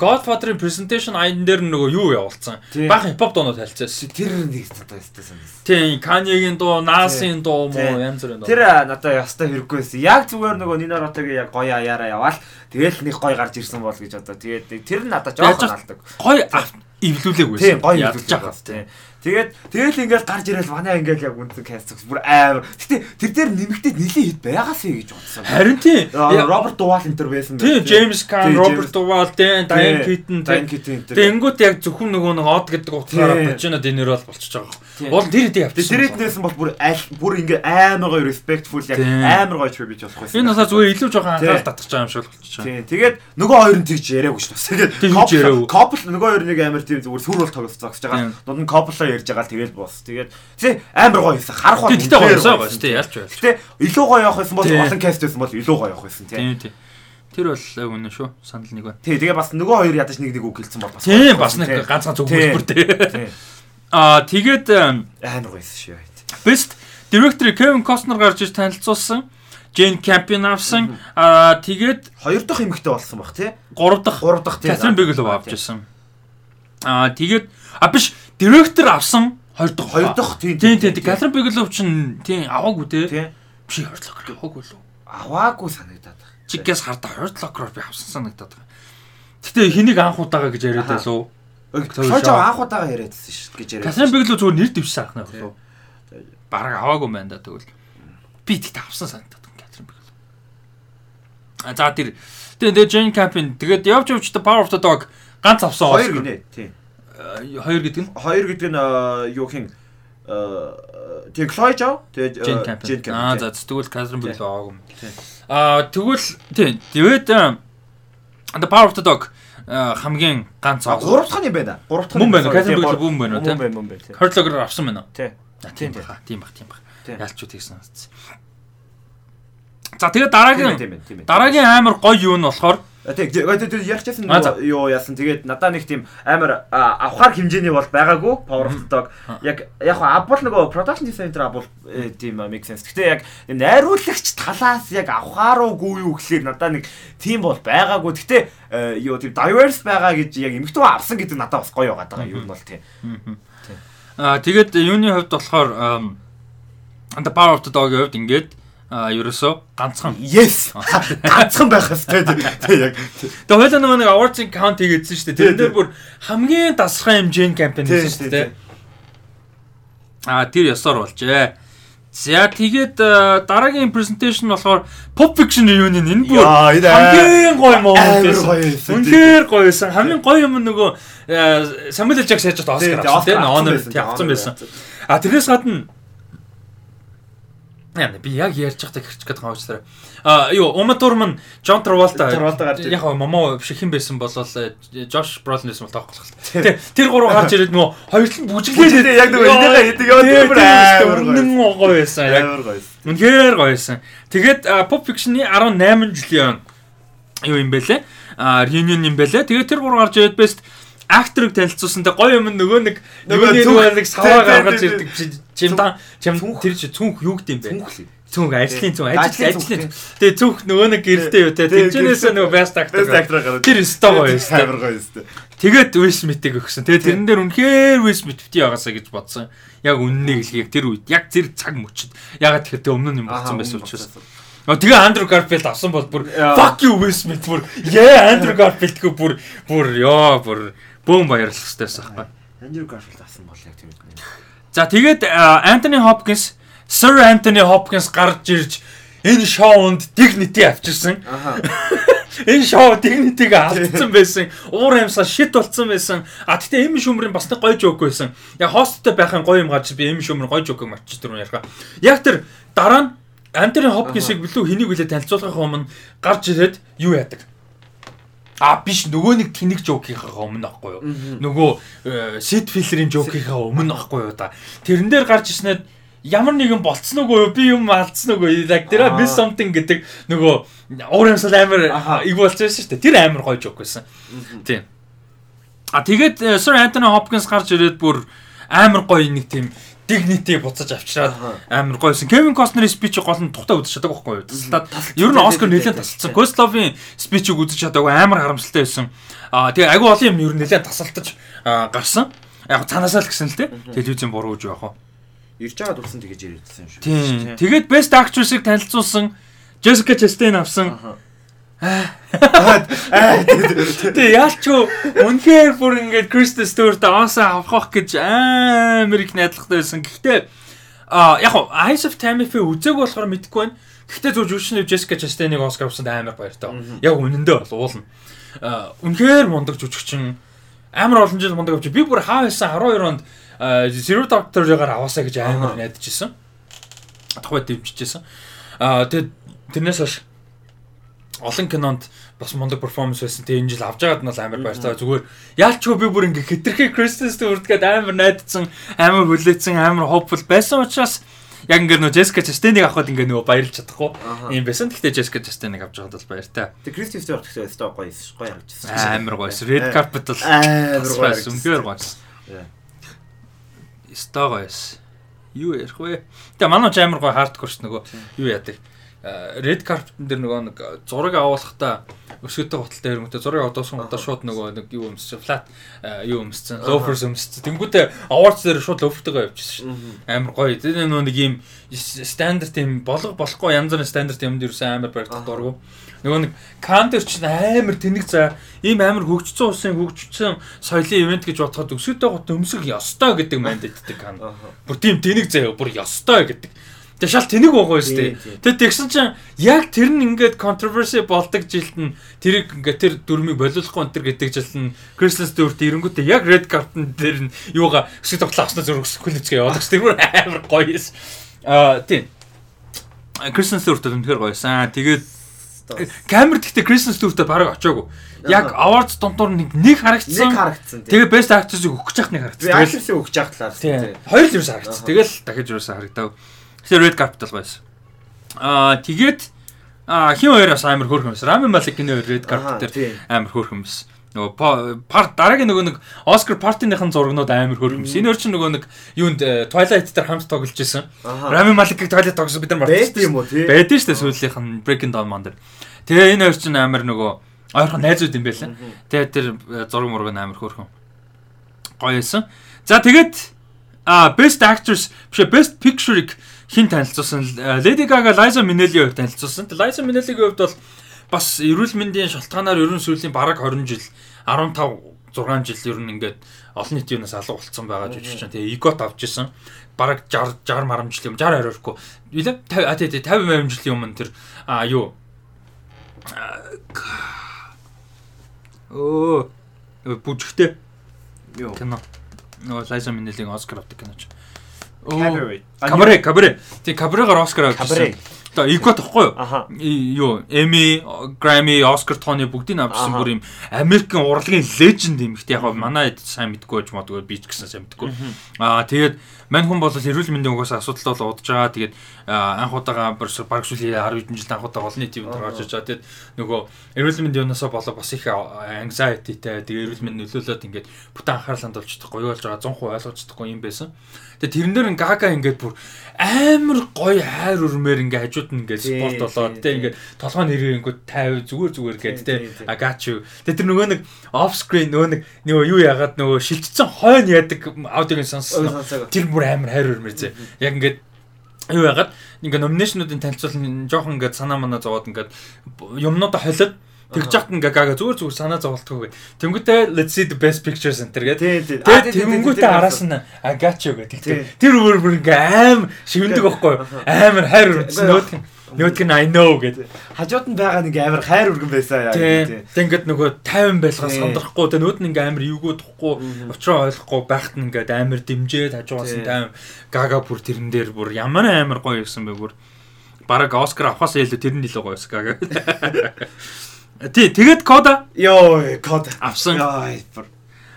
[0.00, 2.64] Godfather-ын presentation айн дээр нөгөө юу явуулсан.
[2.88, 4.08] Баахан hip hop дуунууд хэлцээс.
[4.08, 5.68] Тэр нэг одоо ёстой санагдсан.
[5.68, 8.00] Тийм, Kanye-гийн дуу, Nas-ийн дуу Тийм.
[8.00, 8.48] янз бүрийн дуу.
[8.48, 10.00] Тэр надад ёстой хэрэггүй байсан.
[10.00, 12.40] Яг зүгээр нөгөө Нина Ротагийн яг гоё аяараа яваал.
[12.72, 14.32] Тэгэл нэг гоё гарч ирсэн бол гэж одоо.
[14.40, 16.00] Тэгээд тэр нь надад жоохон алдаг.
[16.16, 16.48] гоё
[17.04, 17.68] эвлүүлээг байсан.
[17.68, 18.48] Тийм гоё байгаа.
[18.48, 18.64] байгаа.
[18.64, 18.84] Тийм.
[19.20, 22.64] Тэгээд тэгэл ингээл гарч ирэл манай ингээл яг үнэн каст бүр амар.
[22.80, 25.44] Гэтэ тэр дээр нэмэгдээд нилийн хит байгаасаа гэж бодсон.
[25.44, 26.08] Харин тийм.
[26.16, 27.60] Роберт Дувал энэ төр байсан.
[27.60, 27.84] Тийм,
[28.56, 30.68] Robert James- Duvall, тийм, Diane Keaton, Diane тийм.
[30.72, 31.16] Keaton энэ төр.
[31.20, 33.48] Тэнгүүт яг зөвхөн нөгөө нэг од гэдэг утгаараа Тийм.
[33.52, 34.76] бочинод энэ рол болчихж байгаа.
[35.08, 35.92] Уул тэр хэдий Тэгээд явчихсан.
[35.96, 40.20] тэр хэднээс бол бүр аль бүр ингээ амар гоё respectful яг амар гоё tribute болох
[40.20, 40.36] байсан.
[40.36, 42.68] Энэ насаа зүгээр илүү жоохон анхаарал татчих байгаа юм шиг болчихж байгаа.
[42.68, 42.84] Тийм.
[42.90, 44.92] Тэгээд нөгөө хоёр нь тэгж яриаггүй шүү дээ.
[45.00, 48.32] Тэгээд couple нөгөө хоёр нэг амар тийм зүгээр сүр бол тоглож зогсож байгаа.
[48.44, 49.94] Дунд нь couple-оо ярьж байгаа л тэгэл боос.
[50.04, 50.28] Тэгээд
[50.60, 51.54] тий амар гоё байсан.
[51.56, 52.98] Харах Тийм, тэгтээ гоё байсан гоё шүү дээ.
[53.00, 53.30] Ялч байл.
[53.30, 56.36] Гэтэ илүү гоё явах байсан бол олон каст байсан бол илүү гоё явах байсан тий.
[56.36, 56.74] Тийм тийм.
[57.30, 58.28] Тэр бол яг үнэ шүү.
[58.42, 58.98] Санал нэг байна.
[59.06, 61.06] Тий, тэгээ бас нөгөө хоёр ядаж нэг нэг үг хэлсэн бол бас.
[61.06, 63.30] Тийм бас нэг ганцхан зөв хөлбөр тий.
[63.90, 63.96] Тий.
[63.98, 65.98] Аа тэгээд Амар гоё байсан шүү.
[66.46, 66.76] Best
[67.10, 69.26] Director Kevin Costner гарч иж танилцуулсан.
[69.74, 70.98] Jane Campion авсан.
[71.14, 73.50] Аа тэгээд Хоёр дахь эмэгтэй болсон баг тий.
[73.74, 74.70] гурав дахь Гурав дахь тий.
[74.70, 75.86] Catherine Bigelow авч ирсэн.
[76.84, 80.54] Аа тэгээд а биш директор авсан хоёр дахь Хоёр дахь тий.
[80.58, 83.30] тийм тийм Catherine Bigelow чинь тийм аваагүй тий.
[83.66, 84.78] биш хоёр локер аваагүй лөө
[85.10, 86.34] Аваагүй санагдаад байна.
[86.46, 88.66] чигээс хардаа хоёр локероор би авсан санагдаад байгаа.
[89.42, 91.30] Гэтэ хэнийг анх удаага гэж яриад байлуу.
[91.70, 93.86] Тож анх удаага яриадсэн шүү гэж яриад.
[93.86, 95.52] Catherine Bigelow зүгээр нэр дэвшсэн анх нах лөө.
[96.50, 97.62] Бараг аваагүй байна да тэгвэл.
[98.42, 100.10] Би тэгтээ авсан санагдаад байна Catherine Bigelow.
[101.62, 102.14] А за тэр
[102.58, 105.06] тэгээ Jane Campion тэгээд явж явж the Power of the Dog
[105.46, 106.74] ганц авсан Хоёр гинэ тий.
[107.14, 109.70] Э, Хоёр гэдэг нь Хоёр гэдэг нь аа, юу хин
[110.26, 112.86] э тэг Chloe Zhao тэгээ Jane э, Campion.
[112.90, 113.46] Jane Campion, Аа тий.
[113.46, 114.74] за тэгвэл Catherine Bigelow аваагүй.
[115.46, 116.82] Аа тэгвэл тийм.
[116.90, 117.56] Тэгээд э,
[118.58, 119.39] The Power of the Dog э,
[119.70, 121.08] хамгийн ганц авсан.
[121.08, 121.78] гурав дахь нь байна.
[121.88, 122.20] Гурав дахь нь.
[122.22, 122.48] Мөн байна.
[122.50, 123.52] Гурав- мөн байна уу, тий?
[123.54, 124.14] Мөн байна, мөн байна тий.
[124.18, 125.06] Hurtlogger авсан байна уу?
[125.14, 125.30] Тийм,
[125.76, 126.80] Тийм баха, тийм бах, тийм бах.
[127.06, 127.18] Тийм.
[127.18, 128.10] Ялч үү тэгсэн үстсэн.
[130.00, 134.28] За тэгээд дараагийн Тийм тийм дараагийн амар гоё юу нь болохоор Тэг тэгээд ярьчихсан
[134.60, 139.08] юу яасан тэгээд надаа нэг тийм амар авахар хэмжээний бол байгаагүй Power of the Dog
[139.40, 142.84] яг яг аббол нөгөө production design дээр аббол э, тийм make sense.
[142.84, 146.84] Гэтэ яг найруулагч талаас яг авахааруугүй юу гэхлээр надаа нэг
[147.16, 148.20] тийм бол байгаагүй.
[148.20, 148.38] Гэтэ
[148.68, 152.28] э, юу тийм diverse байгаа гэж яг эмхтэн авсан гэдэг надад бас гоё байгаа даа.
[152.28, 152.84] Юу бол тийм.
[154.20, 155.70] аа тэгээд юуны хувьд болохоор
[157.16, 158.59] The Power of the Dog-ийн хувьд ингээд
[158.90, 160.74] аа ерөөсөө ганцхан Yes.
[161.22, 162.98] Ганцхан байх хэвээр тийм яг.
[163.46, 165.38] Тэгээ хойлоо нөгөө нэг awards-ын count хийгээдсэн шүү дээ.
[165.38, 165.86] Тэр дээр бүр
[166.26, 168.46] хамгийн дасгай хэмжээний кампань хийсэн шүү дээ.
[170.26, 171.54] Аа тэр ёсоор болжээ.
[172.10, 172.98] За тэгээд
[173.46, 174.82] дараагийн presentation болохоор
[175.14, 176.42] Pop Fiction reunion энэ бүр
[176.82, 178.42] хамгийн гоё момент байсан.
[178.50, 178.90] гоё байсан.
[178.98, 179.94] Үнээр гоё байсан.
[179.94, 180.98] Хамгийн гоё юм нөгөө
[181.94, 182.26] Samuel L.
[182.26, 184.52] Jackson яаж Тийм, Оскар тийм, авсан тийм honor тийм авсан байсан.
[185.06, 185.86] А тэрнээс гадна
[187.98, 189.82] Яа би яг ярьж байхдаа хэрч гээд байгаа учраас.
[190.22, 190.70] А юу
[191.82, 192.30] Travolta.
[192.30, 194.46] Travolta гарч ир- Яг момо биш хэн байсан болол
[195.10, 196.30] Josh Brolin байсан бол таахгүй л.
[196.62, 200.46] Тэ тэр гурав гарч ирээд нөгөө хоёр л бүжиглээд яг нөгөө энийгээ хийдэг яваад тэр
[200.46, 201.18] бүр амар
[201.82, 201.98] гоё.
[201.98, 202.24] байсан.
[202.30, 202.80] Яг Амар гоё.
[203.10, 203.96] үнээр гоё байсан.
[204.30, 206.62] Тэгээд Pop Fiction-ы 18 жилийн
[207.42, 208.00] юу юм бэлээ?
[208.38, 209.50] А reunion юм бэлээ.
[209.50, 210.62] Тэгээд тэр гурав гарч ирээд best
[211.10, 212.06] акторыг танилцуулсан.
[212.06, 212.96] Тэ гоё юм нөгөө нэг
[213.26, 215.08] Нөгөө зүнх- нэг саваа гаргаж ирдэг.
[215.58, 218.06] чимдан чим тэр чи цүнх юу гэдэг юм бэ?
[218.30, 219.90] Цүнх ажлын цүнх ажил ажлын
[220.22, 220.62] тэгээ цүнх.
[220.62, 223.60] нөгөө нэг гэрэлтэй юу те тэрнээс нөгөө best actor гараад.
[223.66, 225.24] тэр өстой гоё өстой Амар гоё өстой.
[225.58, 226.86] тэгээд Will Smith-ийг өгсөн.
[226.86, 229.50] Тэгээ тэрэн дээр үнэхээр Will Smith бити ягаасаа гэж бодсон.
[229.82, 233.28] Яг үннийг хэлхийг тэр үед яг зэрэг цаг мөчөд ягаад тэгэхээр тэг өмнө нь юм
[233.28, 234.06] болсон байсан учраас.
[234.70, 237.66] тэгээ Андрю Гарфилд авсан бол бүр fuck you Will Smith бүр.
[237.90, 239.32] Яа Андрю Гарфилд гоо бүр
[239.66, 240.70] бүр ёо бүр
[241.06, 244.20] бөөм баярлах хэрэгтэй байсан байхгүй Andrew Garfield авсан бол яг тэр үед.
[244.72, 246.54] За тэгээд Антони Хопкинс
[246.86, 248.72] Sir Anthony Hopkins гарч ирж
[249.24, 251.24] энэ шоунд dignity авчирсан.
[252.46, 254.52] Энэ шоу dignity-г алдсан байсан.
[254.70, 256.24] Уур амьсгал шит болцсон байсан.
[256.46, 258.36] А тэгтээ эм шүмрийн бас нэг гоё жоок байсан.
[258.60, 261.64] Яг хосттой байхын гоё юм гарч би эм шүмрийн гоё жоок мачиж дөрөв ярих.
[262.04, 262.44] Яг тэр
[262.76, 263.10] дараа нь
[263.56, 265.86] Антони Хопкинсыг билүү хэнийг үлээ танилцуулахын өмнө
[266.22, 267.49] гарч ирээд юу яадаг?
[268.60, 271.02] А биш нөгөө нэг тэнэг жоокийнхаа өмнө аахгүй юу?
[271.40, 274.52] Нөгөө сет филерийн жоокийнхаа өмнө аахгүй юу да.
[274.84, 275.80] Тэрэн дээр гарч ирснээр
[276.22, 279.16] ямар нэгэн болцсон уу би юм алдсан уу there Аа.
[279.16, 280.54] miss something гэдэг нөгөө
[281.08, 281.88] уур амьсгал амар
[282.28, 283.00] иг болж байсан шүү дээ.
[283.00, 284.04] Тэр амар гоё жоок байсан.
[284.64, 284.84] Тийм.
[285.92, 288.28] А тэгээд э, Sir Anthony Hopkins гарч ирээд бүр
[288.68, 289.72] амар гоё нэг тийм
[290.10, 291.38] dignity буцаж авчираад
[291.70, 292.26] амар гоёсэн.
[292.26, 294.48] Kevin Costner-ийн speech гол нь тухтай үзэж чадаагүй байхгүй юу?
[294.50, 296.34] Тасалтаад ер нь Оскар нэлээд тасалсан.
[296.34, 299.06] Questlove-ийн speech-ийг үзэж чадаагүй амар харамсалтай байсан.
[299.54, 302.34] Аа тэгээ агүй олон юм ер нь нэлээд тасалтаж гарсан.
[302.66, 303.70] Яг цаанаасаа л гэсэн л те.
[303.94, 304.90] Телевизэн буруу гэж яах вэ?
[305.62, 307.02] Ирж байгаа дурсан тэгэж ирээдсэн юм шүү.
[307.04, 307.54] Тийм.
[307.54, 309.36] Тэгээд Best Actress-ыг танилцуулсан
[309.84, 310.98] Jessica Chastain авсан.
[311.80, 311.96] Тэгээ
[314.36, 314.80] яалчгүй
[315.24, 320.04] үнэхээр бүр ингээд Kristen Stewart аасаа авах гэж амар их найдлагатай байсан.
[320.04, 320.44] Гэхдээ
[321.08, 323.80] а яг хоо Eyes of Tammy Faye үзег болохоор мэдэхгүй байна.
[324.12, 326.68] Гэхдээ зөв жүжигчний Jessica Chastain-ыг Оскар авсанд амар баяртай.
[327.00, 328.04] Яг үнэндээ бол уулна.
[329.00, 330.36] Үнэхээр мундаг жүжигчин
[330.92, 333.24] амар олон жил мундаг авч би бүр хаа байсан 12 онд
[333.96, 336.36] Zero Doctor-аар аваасаа гэж амар найдаж исэн.
[337.40, 338.20] Тухайд дэмжижсэн.
[338.80, 339.28] А тэгээд
[339.72, 340.28] тэрнээс хойш
[341.40, 343.44] олон кинонд бас мундаг перформанс байсан.
[343.44, 344.96] Тэгээ энэ жил авч байгаад нь бол амар баяртай.
[344.96, 345.22] Зүгээр
[345.56, 350.84] яалчгүй би бүр ингээ хитрхи Kristen Stewart гээд амар найдсан, амар хүлээсэн, амар hopeful байсан
[350.84, 351.24] учраас
[351.68, 354.10] яг ингээ нөө Jessica Chastain-ыг авахд ингээ нөгөө баярлж чадахгүй
[354.56, 354.88] юм байсан.
[354.88, 356.72] Гэхдээ Jessica Chastain-ыг авч байгаад бол баяртай.
[356.84, 358.90] Тэг Кристиан Стюарт гэхдээ өстой гоё гоё харагдчихсан.
[358.96, 359.60] Амар гоёс.
[359.68, 361.36] Red carpet бол амар гоё.
[361.36, 362.16] Үнээр гоёс.
[364.10, 364.98] Өстой гоёс.
[365.54, 366.22] Юу ярих вэ?
[366.58, 368.02] Тэгээ манай ч амар гоё хардкор ш нөгөө
[368.38, 368.78] юу яадаг.
[369.22, 372.08] Э, Red carpet дээр нөгөө нэг зураг авуулахдаа
[372.40, 375.68] өсгөтэй хотолтой хөрөнгөтэй зураг аваадсан удаа шууд нөгөө нэг юу өмссөн flat
[376.00, 377.60] э, юу өмссөн loafers өмссөн.
[377.68, 380.16] Тэнгүүтээ awards дээр шууд loaferтэйгээ явчихсан ш.
[380.24, 380.72] Амар гоё.
[380.80, 381.60] Тэр нөгөө нэг ийм
[381.92, 385.76] стандарт юм болго болохгүй янз бүрийн стандарт юмд юусэн амар барьдаг дургу.
[386.24, 391.60] Нөгөө нэг кантер ч амар тэнэг за ийм амар хөгжсөн улсын хөгжсөн соёлын ивент гэж
[391.60, 394.40] бодоход өсгөтэй гот өмсөх ёстой гэдэг мандатдаг кан.
[394.88, 396.72] Бүр тийм тэнэг заяа бүр ёстой гэдэг.
[397.20, 398.32] Тэгээ шал тэнэг байгаа шүү дээ.
[398.64, 403.60] Тэгээ тэгсэн чинь яг тэр нь ингээд controversy болдог жилд нь тэрийг ингээд тэр дүрмийг
[403.60, 408.40] болиулахгүй энэ гэдэг жилд нь Kristen Stewart ирэнгүүтээ яг red carton дээр нь юугаа өсөж
[408.40, 409.92] тоглох авснаа зураг хүлээцгээ явуулдаг шүү.
[409.92, 411.04] Тэр амар гоё юм.
[411.68, 412.24] Аа тийм.
[413.52, 414.88] Kristen Stewart үнэхээр гоёсан.
[414.88, 415.24] Тэгээд
[416.30, 418.08] камер гэхдээ Kristen Stewart бараг очоогүй.
[418.48, 420.56] Яг awards дунтуур нэг нэг Нэг харагдсан.
[420.56, 421.04] харагдсан.
[421.04, 422.80] Тэгээ best actress-ийг өгч яах нэг би харагдсан.
[422.80, 423.76] актрисээ өгч явах талаар.
[423.76, 424.16] Тийм.
[424.24, 425.04] Хоёр л юус харагдсан.
[425.04, 426.28] Тэгэл дахиж юус харагдав.
[426.90, 427.80] Тэгэхээр red л байсан.
[428.58, 429.40] Аа тэгээд
[430.10, 431.46] аа хин хоёр бас амар хөөрхөн байсан.
[431.46, 434.10] Рами Маликийн хоёр red carpet дээр амар хөөрхөн байсан.
[434.34, 438.18] Нөгөө па- пар дараагийн нөгөө нэг Оскар партиныхан зургнууд амар хөөрхөн байсан.
[438.18, 438.84] Энэ хоёр чинь нөгөө нэг
[439.14, 440.74] юунд э, Twilight дээр хамт тоглож.
[440.74, 441.46] Аха.
[441.54, 443.22] Рами Маликийг Twilight тогсон бид нар мартсан.
[443.22, 443.70] юм уу тий?
[443.70, 445.54] Байдэн шүү дээ сүүлийнх нь Breaking Dawn ман дээр.
[446.10, 447.30] Тэгээ энэ хоёр чинь амар нөгөө
[447.70, 448.74] ойрхон найзууд юм байлаа.
[449.06, 450.90] Тэгээ тэр э, зураг мураг амар хөөрхөн.
[452.02, 452.50] Гоё байсан.
[452.82, 453.54] За тэгээд
[454.06, 456.34] а best actress биш best picture-ыг
[456.70, 457.42] хин танилцуулсан
[457.82, 459.66] Lady Gaga Liza Minnelli-ийг танилцуулсан.
[459.66, 460.74] Тэгээ Liza Minnelli-гийн хувьд бол
[461.30, 464.04] бас эрүүл мэндийн шалтгаанаар ерөн сүүлийн бараг 20 жил
[464.46, 466.38] 15 6 жил ер нь ингээд
[466.74, 468.46] олон нийтийн юунаас алга болцсон байгаа жүжигч.
[468.50, 469.50] Тэгээ эgot авч исэн.
[469.98, 471.94] Бараг 60 60 марам жилийн 60 оройрхгүй.
[472.34, 474.30] Илээ 50 а тий тий 50 80 жилийн өмнө тэр
[474.66, 475.14] а юу
[478.90, 479.46] Оо
[480.04, 480.74] бүжигтэй
[481.58, 481.74] Юу?
[481.74, 481.98] кино.
[482.66, 484.26] Нөгөө Liza Minnelli-ийн Оскар авдаг киноч.
[485.06, 485.62] Cabaret.
[485.80, 486.60] Кабаре, кабаре.
[486.84, 487.96] Тий, кабарегаар Оскар авчихсан.
[487.96, 488.16] Cabaret.
[488.52, 489.34] одоо Egot тахгүй юу?
[489.78, 491.02] Юу Emmy,
[491.38, 493.06] Grammy, Oscar, Tony бүгдийг Аха.
[493.22, 497.38] бүр юм Америкийн урлагийн леженд юм ихтэй яг манай хэд сайн мэдгүй байж магадгүй би
[497.38, 498.10] ч гэсэн сайн мэдгүй.
[498.58, 499.18] Аа тэгээд
[499.50, 501.74] мань хүн бол эрүүл мэндийн угаасаа асуудал бол удаж байгаа.
[501.74, 501.94] Тэгээд
[502.30, 505.86] анх удаага баг сүүлийн 10 хэдэн жилд анх удаага олон нийтийн юм гарч иж байгаа.
[505.90, 506.02] Тэгээд
[506.38, 506.60] нөгөө
[507.02, 510.86] эрүүл мэндийн юунасаа болоо бас их anxietyтэй тэгээд эрүүл мэнд нөлөөлөд ингээд
[511.18, 513.90] бүтэн анхаарал хандуулж чадахгүй юу болж байгаа 100% ойлгож чадахгүй юм байсан.
[514.38, 515.74] Тэгээд тэрэн дээр гага ингээд бүр
[516.16, 520.98] амар гоё хайр өрмөр ингээд хажууд нь ингээд спорт болоод тэгээд ингээд толгой нэрээ ингээд
[521.04, 522.70] 50 зүгээр зүгээр гээд Тийм, те тийм, тийм.
[522.70, 523.20] I got you.
[523.44, 524.00] Тэгээд тэр нөгөө нэг
[524.32, 528.80] off screen нөгөө нэг нөгөө юу яагаад нөгөө шилжчихсэн хойно яадаг аудиог сонссон.
[529.12, 530.32] Тэр бүр амар хайр өрмөр зэ.
[530.60, 530.98] Яг ингээд
[531.70, 532.10] юу яагаад
[532.42, 535.28] ингээ номинашнуудын танилцуул нь жоохон ингээ санаа манаа зовоод ингээ
[536.00, 536.74] юмнуудаа холиод
[537.10, 539.10] тэгж яхад ингээ гага зүгээр зүгээр санаа зоволтгүй.
[539.42, 541.10] Тэнгүүтээ let's see the best pictures энэ
[541.66, 541.82] тийм.
[541.82, 543.10] Аа, Тэгээд тэнгүүтээ араас нь
[543.82, 544.58] you гэдэг.
[544.62, 546.86] Тэр өөр бүр ингээ аим шивэндэг байхгүй юу?
[547.06, 548.28] Амар хайр өрмөц нөт
[548.76, 549.86] нөт нь I know гэдэг.
[550.18, 552.14] Хажууд нь байгаа нэг амар хайр өргөн байсан яа.
[552.14, 552.66] Тийм.
[552.70, 554.20] Тэг ингээд нөгөө 50 байлгаа Тийм.
[554.22, 556.14] сандрахгүй тэг нүүд нь ингээ амар эвгүй тухгүй
[556.50, 559.50] учраа ойлгохгүй байхад нь ингээд амар дэмжээд хажуугаас нь Тийм.
[559.50, 562.52] 50 гага бүр тэрэн дээр бүр ямар амар гоё ирсэн бэ бүр
[563.26, 565.32] бараг Оскар авахаас илүү тэрэн илүү гоё байсан гага.
[567.14, 569.08] Тий тэгээд кода Йоо, код.
[569.24, 569.56] авсан.
[569.56, 570.26] Бүр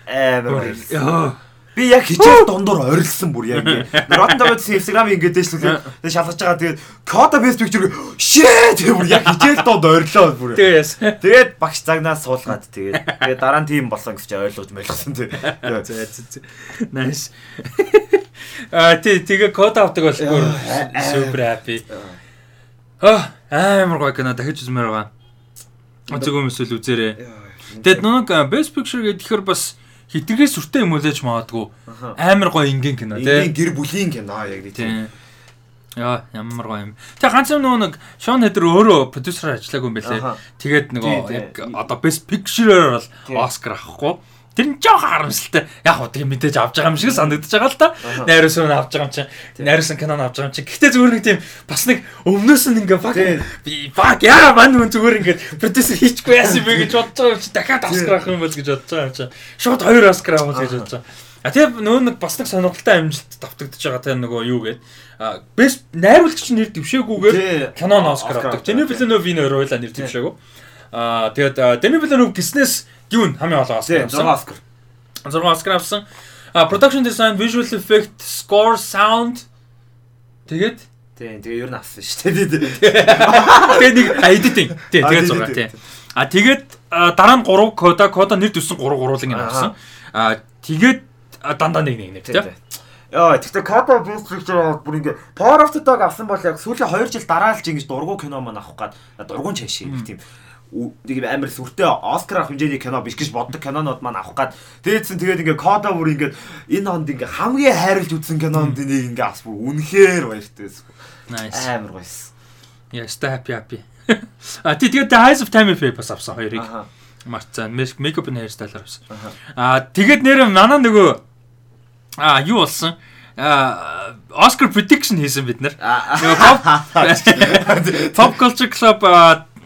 [0.08, 1.36] амар баярлалаа.
[1.74, 3.66] Би яг хичээл дундуур орилсон бүр яг.
[4.18, 5.82] Rotten Tomatoes Instagram ингээд дэвшлээ.
[6.06, 6.60] Тэгээ шалгаж байгаа.
[6.62, 10.54] Тэгээд Coda Best Picture shit тэгээ бүр яг хичээл донд орилоо бүр.
[10.54, 10.90] Тэгээс.
[11.18, 15.28] Тэгээд багш цагнаас суулгаад тэгээд тэгээд дараа нь тийм болсон гэж ойлгож мэлгсэн тий.
[16.94, 17.34] Nice.
[18.70, 21.82] А тий тэгээ кода авдаг бол бүр Яа, супер happy.
[23.02, 25.10] Аа амар гоё кино дахиж үзмээр байгаа.
[26.14, 27.12] Үзег юмс л үзээрэй.
[27.82, 29.74] Тэгэд нэг best picture гэхээр бас
[30.12, 31.66] хитрхээ сүртэй юм үлээж магадгүй.
[32.18, 33.56] Амар гоё ингийн кино Тэгээ тий.
[33.56, 35.08] гэр бүлийн кино яг нэг тийм.
[35.08, 35.22] Тий.
[35.94, 36.92] Яа, ямар гоё юм.
[37.22, 40.22] Тэг ганц нөгөө нэг Шон Хедер өөрөө продюсераар ажиллаагүй юм байлээ.
[40.58, 43.08] Тэгээд нөгөө яг одоо best picture-оор бол.
[43.46, 44.18] Оскар авахгүй.
[44.54, 45.66] Тэр нь жоохон харамсалтай.
[45.82, 47.88] Яг хөө тийм мэдээж авч байгаа юм шиг санагдаж байгаа л та.
[48.22, 49.98] Найруулсан нь авч байгаа юм чинь.
[49.98, 50.68] Кино нь авч байгаа юм чинь.
[50.70, 53.16] Гэхдээ зүгээр нэг тийм бас нэг өмнөөс нь ингээ баг
[53.66, 57.42] би баг яа мань хүн зүгээр ингээ продюсер хийчихгүй яасан бэ гэж бодож байгаа юм
[57.42, 59.24] чи дахиад Оскар авах юм бол гэж бодож байгаа юм чи.
[59.58, 61.22] Шууд хоёр Оскар авах гэж бодож байгаа.
[61.44, 64.62] А тэгээ нөө нэг бас нэг сонирхолтой амжилт давтагдаж байгаа тэгээ нөгөө юу
[65.20, 68.64] а best найруулагч нэр дэвшээгүйгээр кинон Оскар авдаг.
[68.64, 70.32] Дэни Villeneuve энэ хоёулаа нэр дэвшээгүү.
[70.96, 74.28] А тэгээд Дэни Villeneuve гиснээс юун хамгийн олон Оскар 6 авсан.
[74.28, 74.56] Оскар.
[75.22, 76.00] 6 Оскар авсан.
[76.52, 79.46] А production design, visual effect, score, sound
[80.50, 80.78] тэгээд
[81.14, 82.74] Тий, тэгээ ер нь авсан шүү дээ.
[83.78, 84.68] тэгээд нэг editing.
[84.90, 85.70] Тий, тий, 6 тий.
[86.14, 89.78] А тэгээд дараа нь 3 кода, кода нэр дэвсэн 3 гуруулыг нь авсан.
[90.10, 91.06] А тэгээд
[91.54, 92.42] дандаа нэг нэг нэг Тий.
[93.14, 96.90] Яа, тэгтээ Coda Best Picture бүр ингээ Power of the Dog авсан бол яг сүүлийн
[96.90, 98.92] 2 жил дараа л ч ингэж дургу кино маань авах гад
[99.22, 100.18] дургуун чашиг гэх тийм
[100.74, 104.50] нэг юм амар сүртэй Оскар авах хэмжээний кино биш гэж боддог кинонууд маань авах гад
[104.82, 106.34] дээдсэн тэгээд ингээ Coda бүр ингээ
[106.74, 110.90] энэ хонд ингээ хамгийн хайрлж үзсэн кинонд нэг ингээ авс бүр үнэхээр баяртай байсан.
[111.30, 111.62] Nice.
[111.70, 112.34] Амар баярсан.
[112.90, 113.78] Yes, happy happy.
[114.66, 116.66] А тий тэгээд The Eyes of Tammy Faye бас авсан хоёрыг.
[117.24, 119.06] Марцан, makeup and hairstyle авсан.
[119.54, 121.22] А тэгээд нэр манай нөгөө
[122.18, 122.98] а юу болсон?
[123.38, 125.78] А Oscar prediction хийсэн бид нар.
[128.18, 128.98] Pop Culture Club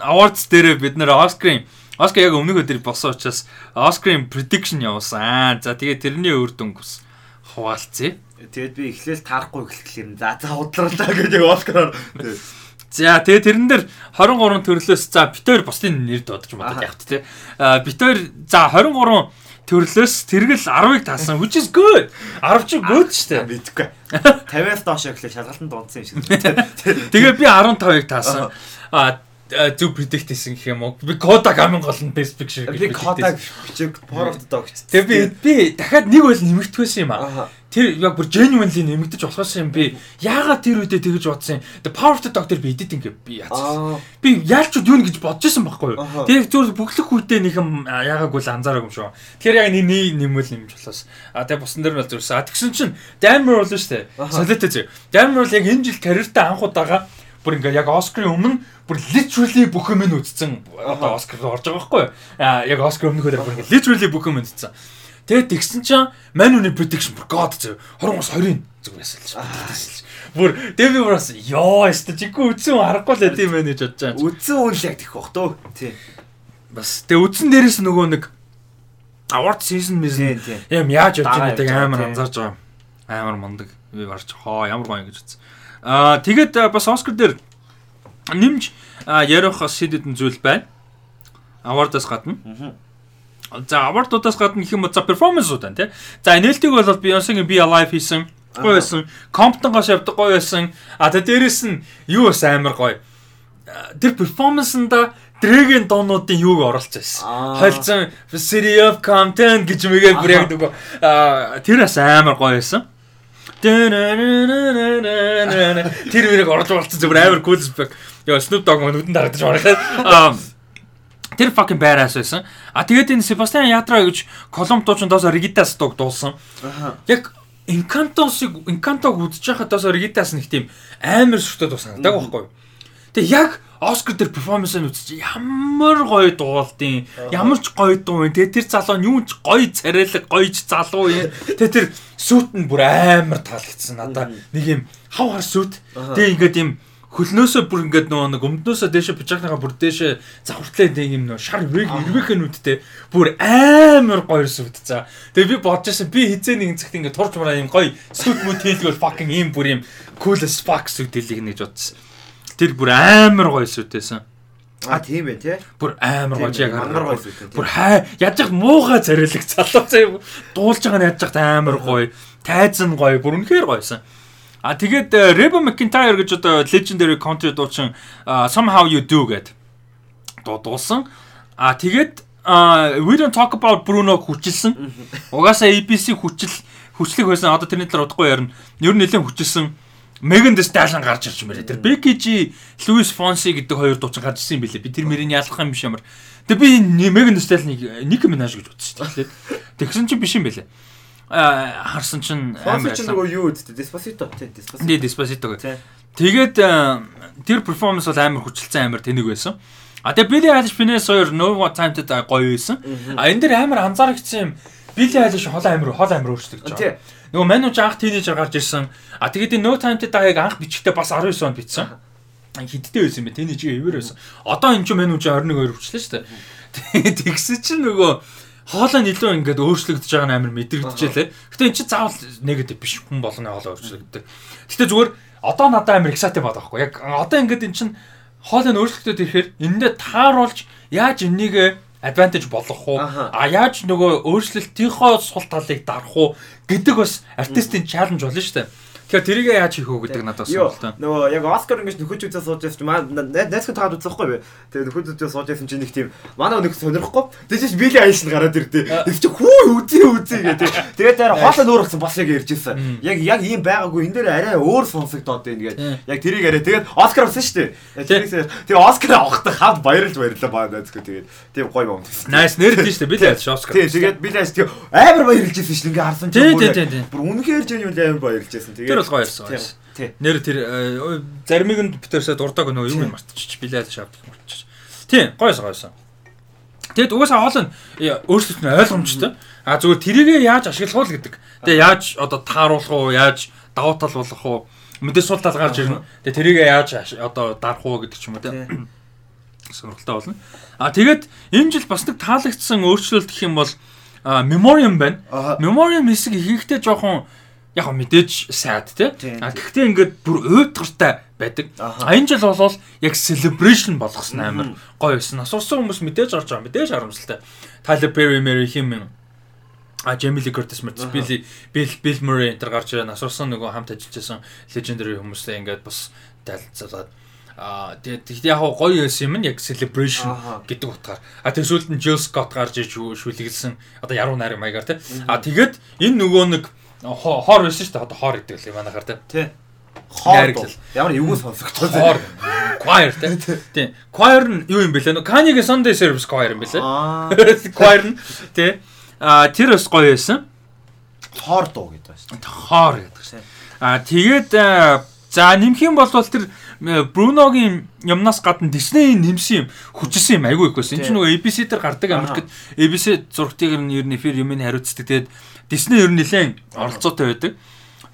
[0.00, 1.66] Awards дээр бид нэр Oscar-ийн
[1.98, 5.18] Oscar яг өмнөх өдөр болсон учраас Oscar-ийн prediction явуулсан.
[5.18, 7.02] Аа за тэгээд тэрний үр дүнг бас
[7.54, 8.14] хуваалцъя.
[8.38, 9.66] Тэгээд би эхлээл таарахгүй
[9.98, 10.14] юм.
[10.14, 11.90] За за удларлаа гэж Оскараар.
[12.88, 13.84] За тэгээ тэрэн дээр
[14.14, 16.86] 23 төрлөөс за бит хоёр бусдын нэр дуудаж Аха.
[16.86, 17.24] явт те.
[17.58, 19.28] А бит хоёр за 23
[19.68, 22.08] төрлөөс тэргэл 10-ыг таасан which is good.
[22.40, 23.44] 10 чи good штэ.
[23.44, 23.90] Мэдхгүй.
[24.48, 26.24] 50-аас доош эхлэх шалгалтанд дунсан юм шиг.
[27.12, 28.48] Тэгээ би 15-ыг таасан.
[28.88, 30.96] А, зөв predict хийсэн гэх юм уу?
[31.00, 33.38] Би кода гамын гол нь best picture гэж Би хийсэн.
[33.66, 34.88] бичиг Power of the Dog гэж.
[34.92, 37.48] Тэгээ би би дахиад нэг үйл нэмэгдэхсэн юм аа.
[37.68, 39.92] Тэр яг бүр genuinely нэмэгдэж болохоос юм би
[40.24, 41.64] яагаад тэр үедээ тэгэж бодсон юм.
[41.84, 43.92] The Power of the Dog дээр би editing ингээ би яацсан.
[43.92, 44.00] Аа.
[44.24, 46.24] Би яалчуд юу гэж бодож исэн байхгүй юу.
[46.24, 49.12] Тэр зүгээр бүглэх үедээ нэг юм яагаагүй л анзаараагүй юм шүү.
[49.44, 49.84] Тэгэхээр яг нэг
[50.16, 51.04] нэмэл нэмж болохоос.
[51.36, 52.36] А тэгээ бусан дээр нь бол зүрсэн.
[52.40, 54.04] А тэгсэн чинь Damn Roll шүү дээ.
[54.16, 54.84] Солиотой зөө.
[55.12, 57.04] Damn Roll яг энэ жил карьертаа анх удаага
[57.44, 58.58] бүр ингээ яг Оскарын өмнө
[58.88, 60.64] бүр literally бүх юм нь үзсэн.
[60.78, 62.10] Одоо Оскар руу орж байгаа байхгүй юу.
[62.38, 64.72] А яг Оскар өмнөхөөр бүр ингээ literally бүх юм үзсэн.
[65.28, 67.76] Тэгээд тэгсэн чинь Man United prediction бүр god зөө.
[68.00, 70.08] 20-оос 20-ын зүг байсан л шүү.
[70.32, 74.24] Бүр Дэви Брас ёо өстө чиггүй үтсэн харахгүй л юм байна гэж бодож байгаа.
[74.24, 75.48] Үдсэн үн л яг тэх бах төө.
[75.76, 75.92] Тий.
[76.72, 78.22] Бас тэгээ үдсэн дээрээс нөгөө нэг
[79.36, 80.40] award season мэсэн
[80.72, 82.56] юм яаж явж байгааг амар анзаарч байгаа.
[83.08, 83.68] Амар мундаг.
[83.92, 85.40] Би барч хоо ямар гоё гэж үзсэн.
[85.82, 87.38] Аа тэгээд бас Оскар дээр
[88.34, 88.72] нэмж
[89.06, 90.66] ярих шийдэдэн зүйл байна.
[91.64, 92.36] Award-аас гадна.
[93.68, 95.88] За award-удаас гадна гэх юм за performance-ууд байна тий.
[96.22, 98.28] За нээлтийг бол Beyoncé-гийн Be Alive хийсэн.
[98.56, 99.08] Гоё байсан.
[99.32, 100.72] Compton гаш явдаг гоё байсан.
[100.98, 102.98] А тэ дээрэс нь юу бас амар гоё.
[104.00, 107.22] Тэр performance-нда Дрэгийн доонуудын юуг оруулж байсан.
[107.62, 110.70] Хойлцсон City of Compton гэж мэгээл бүр яг нөгөө
[111.62, 112.90] тэр бас амар гоё байсан.
[113.62, 113.90] Тэр
[116.30, 117.90] үрийг орж болцсон зүгээр амар cool fuck.
[118.26, 119.78] Яа Snoop Dogg нүдэн дарагдаж ороход.
[120.04, 120.36] Аа
[121.38, 122.42] Тэр fucking badass байсан.
[122.74, 126.34] А тэгээд энэ Себастьян Ятра гэж Колумб дуучин доосо Ригитас дууг дуулсан.
[127.06, 127.34] Яг
[127.68, 130.66] Encanto-сыг Encanto-г байхад доосо Ригитас нэг тийм
[130.98, 132.50] амар сүртэй дуу санагдаг байхгүй юу?
[133.14, 138.34] Тэгээ яг Оскар дээр перформанс-ыг үзчих ямар гоё дуулдیں۔ Ямар ч гоё дуу юм.
[138.34, 141.30] Тэгээ тэр залуу нь юу ч гоё царайлаг, гоёч залуу юм.
[141.46, 141.86] Тэгээ тэр
[142.18, 144.34] сүт нь бүр амар таалагдсан надаа.
[144.50, 144.80] Нэг юм
[145.14, 145.78] хав хар сүт.
[145.94, 146.70] Тэгээ ингээд юм
[147.08, 150.12] хөлнөөсөө бүр ингээд нөгөө нэг өмднөөсөө дээшээ пижакныгаа бүр дээшээ
[150.44, 152.76] завхартлаа нэг юм нөгөө шар ирвэг ирвэхэ нүдтэй
[153.08, 155.08] бүр амар гоё сүт за.
[155.32, 159.00] Тэгээ би бодчихсон би хизээ нэгэн цагт ингээд турж мараа юм гоё сүт мөт хийлгэл
[159.00, 159.80] fucking юм бүр юм
[160.20, 161.96] cool as fuck сүт хийлгэнэ гэж бодсон.
[162.58, 164.20] Тэр бүр амар гоё сүтээсэн.
[164.86, 165.56] А тийм байх тий.
[165.78, 167.14] Бүр амар гоё яг хараа.
[167.14, 167.50] зүйл.
[167.54, 170.18] Бүр хай яаж яг муухай царилэг залуу заа
[170.54, 172.10] дуулж байгаа нь яаж яг амар гоё.
[172.42, 173.22] Тайзан гоё.
[173.22, 174.02] Бүр үнэхээр гоёсэн.
[174.62, 177.94] А тэгээд э, Reba McEntire гэж одоо legendary country дуучин
[178.26, 179.54] Somehow You Do гэд
[180.42, 181.06] дуу дуулсан.
[181.54, 182.26] А тэгээд
[183.06, 184.72] We don't talk about Bruno хүчилсэн.
[185.30, 186.48] Угаасаа ABC хүчил
[186.96, 187.52] хүчлэг байсан.
[187.52, 188.50] Одоо тэрний талаар удахгүй ярина.
[188.80, 189.76] Ер нь нэлээд хүчилсэн.
[190.20, 191.62] Megan Thee Stallion гарч ирж мэрэ.
[191.62, 191.78] Тэр
[192.18, 192.52] G,
[192.88, 194.82] Louis Fonsi гэдэг хоёр дуучин гарч ирсэн юм билээ.
[194.82, 196.02] Би тэр мөрийг ялах юм биш ямар.
[196.50, 199.28] Тэгээ би Megan Thee Stallion-ыг Nicki Minaj гэж бодсон шүү дээ.
[199.78, 200.66] Тэгсэн чинь биш юм билээ.
[201.28, 203.12] Аа харсан чинь Фонси ч байсан.
[203.12, 204.88] нөгөө юу үстэ Despacito тий Despacito.
[204.88, 205.60] Дээ Despacito гэх.
[205.60, 205.76] Тий.
[206.16, 206.56] Тэгээд
[207.44, 209.60] тэр перформанс бол амар хүчилсэн амар тэнэг байсан.
[210.02, 212.80] А тэгээ Billie Eilish Finesse хоёр No Time to Die гоё байсан.
[213.14, 214.50] А энэ дээр амар анзаарчихсан юм.
[214.98, 216.98] Billie Eilish хол амар хол амар өөрчлөгдөж байгаа.
[217.30, 218.90] Нөгөө манууч анх тийнейжер гарч ирсэн.
[219.22, 221.86] А тэгээд энэ No Time to Die-г анх бичгтээ бас 19 онд бичсэн.
[222.58, 223.38] Хидтэй байсан юм бэ?
[223.38, 224.18] Тийнейж эвэр байсан.
[224.42, 226.26] Одоо энэ ч манууч 21 2 хүрчлээ шүү дээ.
[227.22, 228.12] Тэгсэн чинь нөгөө
[228.68, 231.30] хоолой нь илүү ингээд өөрчлөгдөж байгаа нь амар мэдрэгдэжээ.
[231.32, 234.22] Гэтэ эн чинь заавал негатив биш хүн болгоны хоолой өөрчлөгддөг.
[234.68, 236.80] Гэтэ зүгээр одоо надад амар excited байгаа байхгүй.
[236.84, 237.92] Яг одоо ингээд эн чинь
[238.44, 242.98] хоолой нь өөрчлөгдөд ирэхээр энэндээ тааруулж яаж энийг advantage болгох уу?
[242.98, 246.36] А яаж нөгөө өөрчлөлтийнхөө сул талыг дарах уу
[246.70, 248.66] гэдэг бас артистийн чаленж болно шүү дээ.
[249.08, 250.92] Тэгэхээр тэрийг яаж хийх үү гэдэг надад сонирхолтой.
[251.00, 254.36] нөгөө яг Оскар ингэж нөхөж үзээ сууж байсан чинь маа найзхан таад үзэхгүй бэ.
[254.68, 257.24] Тэгээ нөхөж үзээ сууж байсан чинь нэг тийм манай нэг сонирхгүй.
[257.48, 258.84] Тэгэж Билли Айлш нь гараад ирдээ.
[259.08, 260.70] Тэг чи хүү үзээ үзээ гэдэг.
[261.00, 263.00] Тэгээд тэр хоолой нуурсан бас яг ярьж ирсэн.
[263.00, 266.04] Яг яг ийм байгаагүй энэ дээр арай өөр сонсогдоод байна гэдэг.
[266.04, 267.72] Яг тэрийг арай тэгээд Оскар авсан шүү
[268.04, 268.44] дээ.
[268.68, 272.04] Тэгээ Оскар авахтаа хавд баярлж баярлаа баа найзгүй тэгээд тийм гоё юм.
[272.28, 273.12] Nice нэр дээ шүү дээ.
[273.12, 273.72] Би л ялш Оскар.
[273.72, 275.92] Тий, тэгээд Билли Айлш тэгээ амар баярлж ирсэн шүү дээ.
[275.96, 277.02] Ингээ харсан тий.
[277.08, 278.76] Бүр үнэхээр жин юм амар баярлж ирсэн.
[278.76, 279.60] Тэгээд Тэр бол гоё гоё.
[279.94, 280.14] Тий.
[280.18, 283.58] Нэр тэр э, заримыг нь битэрсээ дурдаг нөгөө юм мартчих.
[283.58, 284.66] Билээд шавдаг мартчих.
[285.10, 285.90] Тийм, гойс гойсон.
[286.94, 287.70] Тэгэд угаасаа хоол нь
[288.26, 289.34] өөрсдөлт нь ойлгомжтой.
[289.66, 291.34] А зүгээр тэрийгээ яаж ашиглах уу гэдэг.
[291.66, 294.58] Тэгээ яаж одоо тааруулах уу, яаж давуу тал болох уу,
[295.02, 296.02] мэдээ сул тал гарч ирнэ.
[296.22, 298.54] Тэгээ тэрийгээ яаж одоо дарах уу гэдэг ч юм уу те.
[299.70, 300.34] Сонирхолтой болно.
[300.78, 303.70] А тэгээд энэ жил бас нэг таалагдсан өөрчлөлт гэх юм бол
[304.24, 305.20] Memoriam байна.
[305.60, 307.28] Memoriam хэсэг ихэнхдээ жоохон
[307.74, 309.10] яг мэдээж сайд тий.
[309.40, 311.68] А гэхдээ ингээд бүр уйтгартай байдаг.
[311.76, 315.42] А энэ жил бол яг celebration болгосон амар гоё байсан.
[315.44, 316.64] Асуусан хүмүүс мэдээж орж байгаа.
[316.64, 317.38] Мэдээж харамсалтай.
[317.84, 319.08] Tyler Perry, Mary Him
[320.04, 324.14] А Lee Curtis мэрц Bill Bill Murray энэ төр гарч ирэн асуусан нөгөө хамт ажиллаж
[324.14, 324.38] байсан
[324.70, 326.14] legendary хүмүүстэй ингээд бас
[326.46, 327.10] тайлцаад
[327.58, 330.38] а тэгээд яг гоё байсан юм нь яг celebration
[330.70, 331.18] гэдэг утгаар.
[331.42, 335.02] А тэр сүүлд нь Jill Scott гарч иж шүлгэлсэн одоо яруу найраг маягаар тий.
[335.26, 336.64] А тэгээд энэ нөгөө нэг
[337.02, 338.04] хоор байсан шүү дээ.
[338.06, 339.46] Одоо хоор гэдэг л юм манайхаар тий.
[339.46, 340.72] Л.
[340.94, 341.90] Ямар эвгүй сонсогдсон.
[341.94, 342.18] Хоор
[342.82, 343.12] choir
[343.74, 343.94] тий.
[344.14, 345.22] Choir нь юу юм бэлээ?
[345.22, 346.82] Kanye-гийн Sunday Service choir юм бэлээ.
[346.82, 347.30] Аа.
[347.78, 348.18] Choir нь
[348.54, 348.80] тий.
[349.20, 350.46] А тэр бас гоё байсан.
[351.38, 352.68] Хоор дуу гэдэг байна шүү.
[352.68, 353.42] Хоор гэдэг шээ.
[353.80, 354.50] А тэгээд
[355.30, 356.48] за нэмэх юм бол тэр
[356.80, 359.66] Бруногийн юмнаас гадна Disney нэмсэн юм
[359.98, 360.98] хүчсэн юм айгүй их байсан.
[360.98, 362.46] Энд чинь нөгөө ABC дээр гардаг Америкт
[362.78, 365.02] ABC зургатыг нь ер нь эфир юмыг хариуцдаг.
[365.02, 365.26] Тэгээд
[365.68, 367.52] Disney ер нь нэлээд оролцоотой байдаг.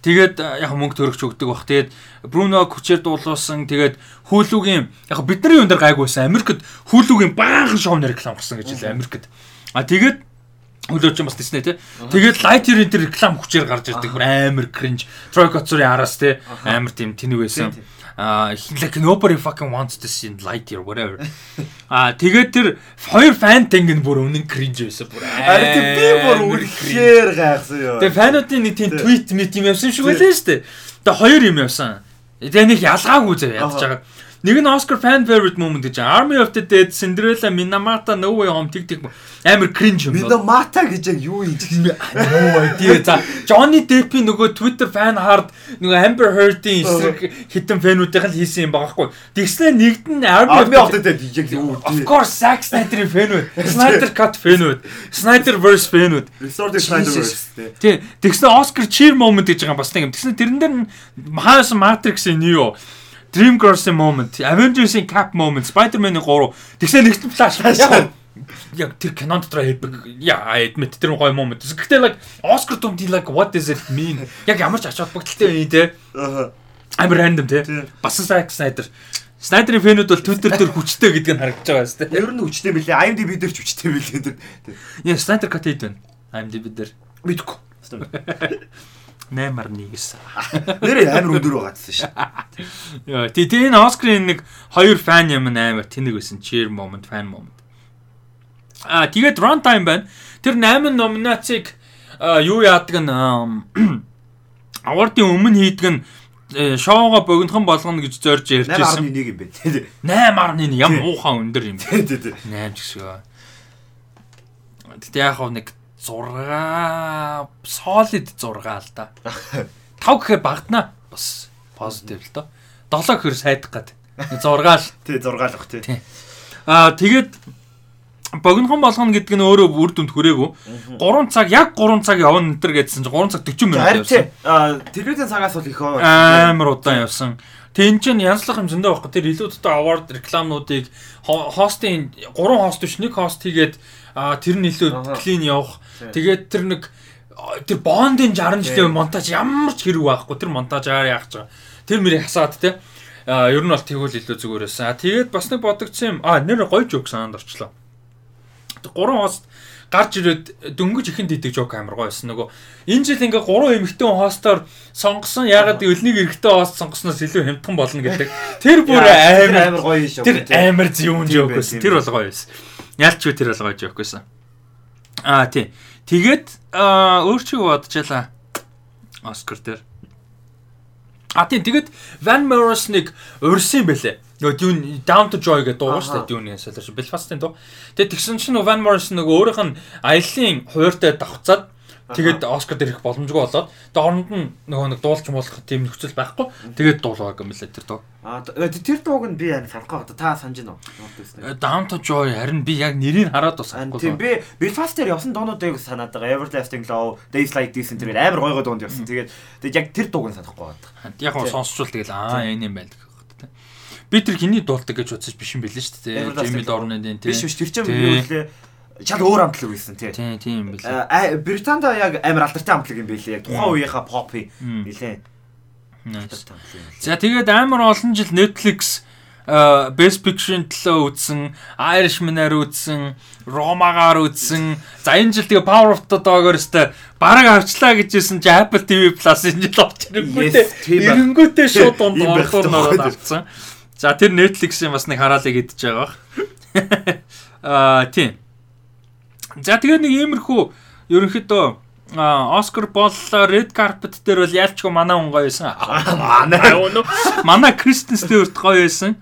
[0.05, 1.65] Тэгээд а, яг мөнгө төрөгч өгдөг бах.
[1.65, 1.89] Тэгээд
[2.29, 3.65] Бруно хүчээр дуулуулсан.
[3.65, 3.97] Тэгээд
[4.29, 6.29] Hulu-гийн яг бидний юм дээр гайгүй байсан.
[6.29, 6.61] Америкт
[6.93, 9.33] Hulu-гийн баахан шоуны реклам гарсан гэж хэлээ Америкт.
[9.73, 10.21] А тэгээд
[10.93, 11.81] Хөлөөч юм бас Disney тий.
[12.13, 14.13] Тэгээд Lightyear энэ реклам хүчээр гарч ирдэг.
[14.21, 15.09] Амар cringe.
[15.33, 16.37] Troy Kotsur-ийн араас тий
[16.69, 17.73] амар тийм тэнэг байсан.
[18.17, 21.19] А like nobody fucking wants to see light or whatever.
[21.91, 22.79] А тэгээд тэр
[23.11, 25.27] хоёр фан тэнг нь бүр үнэн кринж байсан бүр.
[25.27, 27.99] Ари тийм би бүр үнэхээр гайхсан ёо.
[27.99, 30.63] Тэгээ фануудын нэг тийм твит мэт юм явсан шиг байлаа шүү дээ.
[31.03, 32.07] Тэгээ хоёр юм явсан.
[32.39, 34.01] Тэгээ нэг ялгаагүй зав ядж байгаа.
[34.45, 38.53] Нэг нь Oscar fan favorite moment гэж Army of the Dead, Cinderella, Minamata, No Way
[38.53, 39.01] Home тэг тэг
[39.41, 40.13] амар cringe юм.
[40.21, 41.81] Minamata гэж яг юу юм чи?
[41.81, 41.95] No
[42.61, 43.01] idea.
[43.01, 45.49] За Johnny Depp-ийн нөгөө Twitter fan hard
[45.81, 49.09] нөгөө Amber Heard-ийн эсрэг хитэн фэнүүдийн л хийсэн юм байгаа хгүй.
[49.33, 51.81] Тэгснэ нэгд нь Army of the Dead яг юу?
[51.81, 56.29] Of course Zack Snyder-ийн фэнүүд, Snyder Cut фэнүүд, Snyderverse фэнүүд.
[56.45, 58.05] Resort Snyderverse тий.
[58.21, 60.13] Тэгснэ Oscar cheer moment гэж байгаа юм бас нэг юм.
[60.13, 60.75] Тэгснэ тэрэн дээр
[61.33, 62.77] хаасан Matrix-ийн Neo
[63.35, 66.55] Dreamgirls-ийн moment, Avengers-ийн Cap moment, Spider-Man-ийн 3.
[66.79, 67.59] Тэгсэн нэгт флаш.
[67.65, 68.15] Яг
[68.75, 71.63] яг тэр кинон дотор epic яа admit тэр гоё moment.
[71.63, 74.27] Гэхдээ like Oscar дүмд like what does it mean?
[74.47, 75.95] Яг ямар ч ач холбогдолтой юм те.
[76.15, 76.51] Аа.
[76.99, 77.63] Амар random те.
[78.03, 78.91] Бас Zack Snyder.
[79.39, 82.19] Snyder-ийн фэнүүд бол Twitter дээр хүчтэй гэдг нь харагдаж байгаа шүү дээ.
[82.19, 83.03] Ер нь хүчтэй билээ.
[83.07, 84.39] IMDb дээр ч хүчтэй тэр.
[85.07, 85.99] Яа Snyder cut хийд байна.
[86.35, 86.91] IMDb дээр.
[87.23, 87.59] Мэдгүй.
[89.33, 90.21] 8.1 гэсэн.
[90.85, 92.11] Нэр амар өндөр байгаадсэн шүү.
[93.09, 94.45] Яа, тий тий энэ Оскарын нэг
[94.75, 96.43] хоёр фан юм амар тэнэг байсан.
[96.45, 97.57] Cheer moment, fan moment.
[98.85, 100.05] Аа, тэгээд runtime байна.
[100.45, 101.73] Тэр 8 номинацийг
[102.21, 103.09] юу яадаг нь
[104.85, 106.01] award-ийн өмнө хийдэг нь
[106.77, 109.09] шоуга богинохон болгоно гэж зорж ярьжсэн.
[109.09, 110.61] 8.1 юм байна.
[110.61, 111.79] 8.1 ям муухан өндөр юм.
[111.81, 112.35] Тий, тий, тий.
[112.45, 113.25] 8 гэсэн.
[115.01, 115.73] Тэгтээ яг нэг
[116.05, 119.09] 6 solid 6 л да.
[120.05, 120.93] 5 гэхээр багдана.
[121.11, 121.49] Бас
[121.79, 122.47] positive л доо.
[122.93, 123.89] 7 гэхээр сайдах гад.
[124.21, 124.85] 6 л.
[125.09, 125.81] Тий 6 л бах тий.
[126.69, 127.33] Аа тэгээд
[128.45, 130.49] богинохон болгоно гэдэг нь өөрөө үр дүнд хүрээгүй.
[131.01, 134.29] 3 цаг яг 3 цаг явна энэ төр гэдсэн чинь 3 цаг 40 минут явсан.
[134.45, 137.39] Аа телевизэн цагаас бол их амар удаан явсан.
[137.75, 139.11] Тэн чинь янзлах юм зөндөө байхгүй.
[139.11, 140.87] Тэр илүү дотор award рекламнуудыг
[141.27, 143.75] хостын 3 хост биш нэг хост хийгээд
[144.15, 146.83] тэр нь илүү клин явах Тэгээд тэр нэг
[147.67, 150.37] тэр Бондын 60 жилийн монтаж ямар ч хэрэг байхгүй.
[150.39, 151.51] Тэр монтажаар яах гэж байгаа.
[151.87, 152.79] Тэр мөрийг хасаад те.
[153.27, 154.93] А ер нь бол тэгвэл илүү зүгээр байсан.
[154.93, 156.19] А тэгээд бас нэг бодогдсон юм.
[156.23, 157.73] А нэр гоё жок санаанд орчлоо.
[158.85, 159.49] Гурван хост
[159.95, 162.31] гарч ирээд дөнгөж ихэнд идэг жок амар гоё байсан.
[162.31, 162.47] Нөгөө
[162.91, 164.59] энэ жил ингээ гурван эмэгтэй хостоор
[164.93, 165.49] сонгосон.
[165.49, 168.29] Ягаад өлнийг эрэхтэй хост сонгосноос илүү хямдхан болно гэдэг.
[168.61, 170.27] Тэр бүр амар амар гоё шок.
[170.27, 171.81] Тэр амар зүүн жок байсан.
[171.81, 172.51] Тэр бол гоё байсан.
[172.99, 174.21] Ялч юу тэр бол гоё жок байсан.
[175.25, 175.73] Аа тий.
[176.05, 176.47] Тэгээд
[176.77, 178.29] өөр чи юу бодчихлаа.
[179.25, 179.81] Оскар дээр.
[181.35, 181.89] А тий тэгээд
[182.21, 183.11] Van Morrison-ыг
[183.41, 184.21] урьсан бэлээ.
[184.45, 187.57] Нөгөө Dune Down to Joy гэдэг дуу шүү дээ Dune-ийн солиорч Belfast-ын дуу.
[187.97, 191.73] Тэгээд тэгсэн чинь Van Morrison нөгөө өөрийнх нь аяллаа хууртай давхцаад
[192.05, 196.53] Тэгээд Оскар дээр их боломжгүй болоод доорнд нь нөгөө нэг дуулч болох тийм нөхцөл байхгүй.
[196.77, 198.01] Тэгээд дуулааг юм лээ тэр дуу.
[198.21, 201.57] Аа тэр дууг нь би яг санахгүй та санаж байна уу?
[201.57, 204.05] Down to Joy харин би яг нэрийг хараад бас санахгүй.
[204.05, 206.45] Тийм би Belfast дээр явсан доонуудыг санаад байгаа.
[206.45, 209.09] Everlasting Love, Days Like This энэ амар гой гой дуунд явсан.
[209.09, 209.33] Тэгээд
[209.73, 211.17] яг тэр дууг нь санахгүй байгаа.
[211.25, 213.01] Яг нь сонсчул тэгэл аа энэ юм байл гэх
[213.41, 213.49] байна.
[214.13, 216.37] Би тэр хиний дуулдаг гэж бодсоч биш юм бэлээ шүү дээ.
[216.37, 217.17] Jamie Dornan тийм.
[217.33, 218.53] Биш биш тэр чинь юу вэ?
[219.03, 220.13] Шал өөр амтлаг байсан тий.
[220.15, 221.07] Тийм тийм юм билээ.
[221.11, 223.41] А Британд яг амар алдартай амтлаг юм билээ.
[223.41, 225.19] Яг тухайн үеийнхаа попи нилээ.
[227.01, 229.03] За тэгээд амар олон жил Netflix
[229.45, 231.41] Best Picture-ийн төлөө үзсэн,
[231.77, 233.13] Irishman-аар үзсэн,
[233.45, 234.81] Roma-гаар үзсэн.
[235.05, 239.13] За энэ жил тэгээ Power of the Dog-оор өстэй бараг авчлаа гэжсэн чи Apple TV
[239.13, 240.65] Plus энэ жил орж ирэнгүүтээ.
[240.89, 243.45] Ирэнгүүтээ шууд дунд орлоор нөрөөд авцсан.
[244.01, 246.09] За тэр Netflix-ийн бас нэг хараалыг идэж байгаа.
[247.65, 248.41] Аа тийм.
[249.63, 250.63] За тэгээ нэг иймэрхүү
[251.15, 251.67] ерөнхийдөө
[252.15, 255.73] Оскар боллоо Red Carpet дээр бол ялчгүй манай хүн гоё байсан.
[256.21, 256.61] Манай
[257.45, 259.17] манай Кристен Стюарт гоё байсан.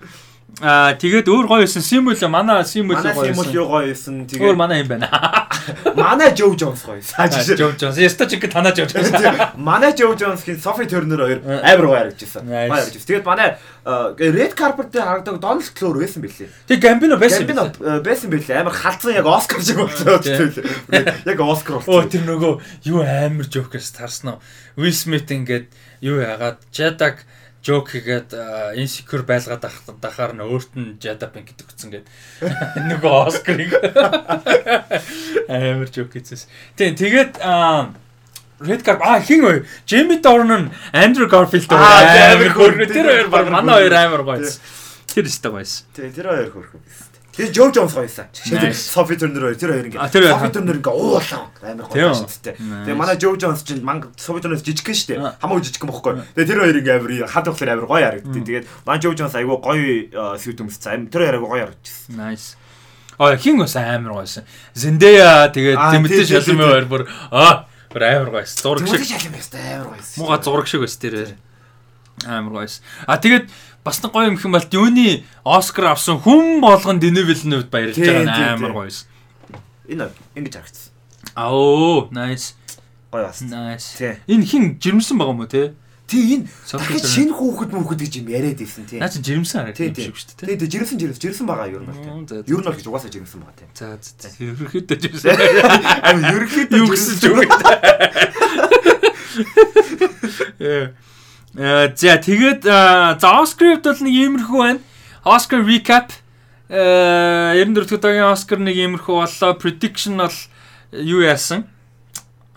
[0.61, 1.81] Аа тэгээд өөр гоё байсан.
[1.81, 3.33] Симул манай Симул гоё байсан.
[3.33, 4.29] Симул юу гоё байсан.
[4.29, 5.09] Тэгээд өөр манай юм байна.
[5.97, 7.01] Манай Joe Jones гоё.
[7.57, 7.97] Joe Jones.
[7.97, 9.09] Яста чиг танаа Joe Jones.
[9.57, 12.45] Манай Joe Jones-гийн Sophie Turner хоёр амар гоё харагдчихсан.
[12.45, 13.07] Гоё харагдчихсан.
[13.09, 13.57] Тэгээд манай
[14.19, 16.49] Red Carpet дээр харагдаг Donald Glover байсан бэлээ.
[16.69, 17.47] Тэг Gambino байсан.
[17.49, 17.65] Gambino
[18.05, 18.61] байсан бэлээ.
[18.61, 20.53] Амар халдсан яг Оскар шиг болчихсон.
[21.33, 21.97] Яг Оскар болчихсон.
[21.97, 22.53] Оо тэр нөгөө
[22.93, 24.39] юу амар тарсан уу?
[24.77, 25.71] Will Smith ингээд
[26.03, 27.25] юу яагаад Jadak
[27.63, 28.35] жок хийгээд
[28.75, 29.63] insecure байлгаад
[30.03, 32.07] дахаар нь өөрт нь Jada Pink гэдэг үтсэн гээд
[32.91, 33.71] нөгөө Оскарыг
[35.47, 36.43] амар жок хийсэн.
[36.75, 37.39] Тийм тэгээд
[38.63, 39.65] Red Carpet а хин вэ?
[39.87, 42.87] Jamie Dornan, Andrew Garfield амар хөргөө.
[42.91, 44.51] Тэр хоёр баг манай хоёр амар гоё.
[45.11, 45.83] Тэр өстэй гоёс.
[45.95, 47.12] Тийм тэр хоёр хөргөө байсан.
[47.33, 48.29] Тэгээ Жо Джонс гоёсан.
[48.77, 50.05] Софи Тернер хоёр тэр хоёр ингээ.
[50.05, 52.55] Софи Тернер ингээ уулаа амар гоё шүү дээ.
[52.61, 55.33] Тэгээ манай Жо Джонс чинь манг Софи Тернер жижигхэн шүү А.
[55.33, 55.41] дээ.
[55.41, 56.13] Хамаагүй жижигхэн бохгүй.
[56.37, 58.43] Тэгээ тэр хоёр ингээ амар хад болохоор амар гоё харагдтыг.
[58.45, 60.61] Тэгээд манай Жо Джонс айгүй гоё сүйт.
[60.61, 62.13] Амар тэр хоёр айгүй гоё харагдчихсан.
[62.13, 62.47] Nice.
[63.17, 64.43] Аа хин бас амар гойсон.
[64.77, 67.01] Зендея тэгээд Аа, Тимоти Шалмын хоёр бүр
[67.33, 68.61] аа бүр амар гойсон.
[68.61, 70.05] Зураг шиг шалам ястай амар гоё.
[70.21, 71.33] мууга зураг шиг бас тэр
[72.25, 72.81] амар гойсон.
[73.05, 73.49] А тэгээд
[73.83, 78.55] бас нэг гоё юм хэм бол юуны Оскар авсан хүн болгон Дэни Вилневд баярлж байгаа
[78.55, 79.07] амар гойсон.
[79.87, 80.91] Энэ ингэж харагдсан.
[81.35, 82.55] Аа nice.
[83.11, 83.43] Гоё бас.
[83.43, 84.17] Nice.
[84.27, 85.75] Энэ хин жирэмсэн байгаа мó те?
[86.07, 86.99] Тий энэ Тернер.
[86.99, 88.99] шинэ хүүхэд мөнхөд гэж юм яриад ирсэн тий.
[88.99, 90.47] Наа чи жирэмсэн харагдсан юм шиг шүү дээ.
[90.47, 92.43] Тий тий жирэмсэн жирэмсэн жирэмсэн байгаа юу юм за, тий.
[92.43, 92.51] за.
[92.51, 93.67] Юу бол гэж угаасаа жирэмсэн байгаа тий.
[93.73, 94.27] За за.
[94.43, 95.31] Ерөнхийдөө жирэмсэн.
[96.03, 97.51] Ами ерөнхийдөө Юу гэсэн ч үг.
[100.59, 100.93] Э.
[101.55, 104.81] Э за тэгээд а, за Оскар бол нэг иймэрхүү байна.
[105.21, 106.09] Оскар recap
[106.69, 109.53] э 94 дахь удаагийн Оскар нэг иймэрхүү боллоо.
[109.53, 110.33] Prediction бол
[110.91, 111.69] юу яасан?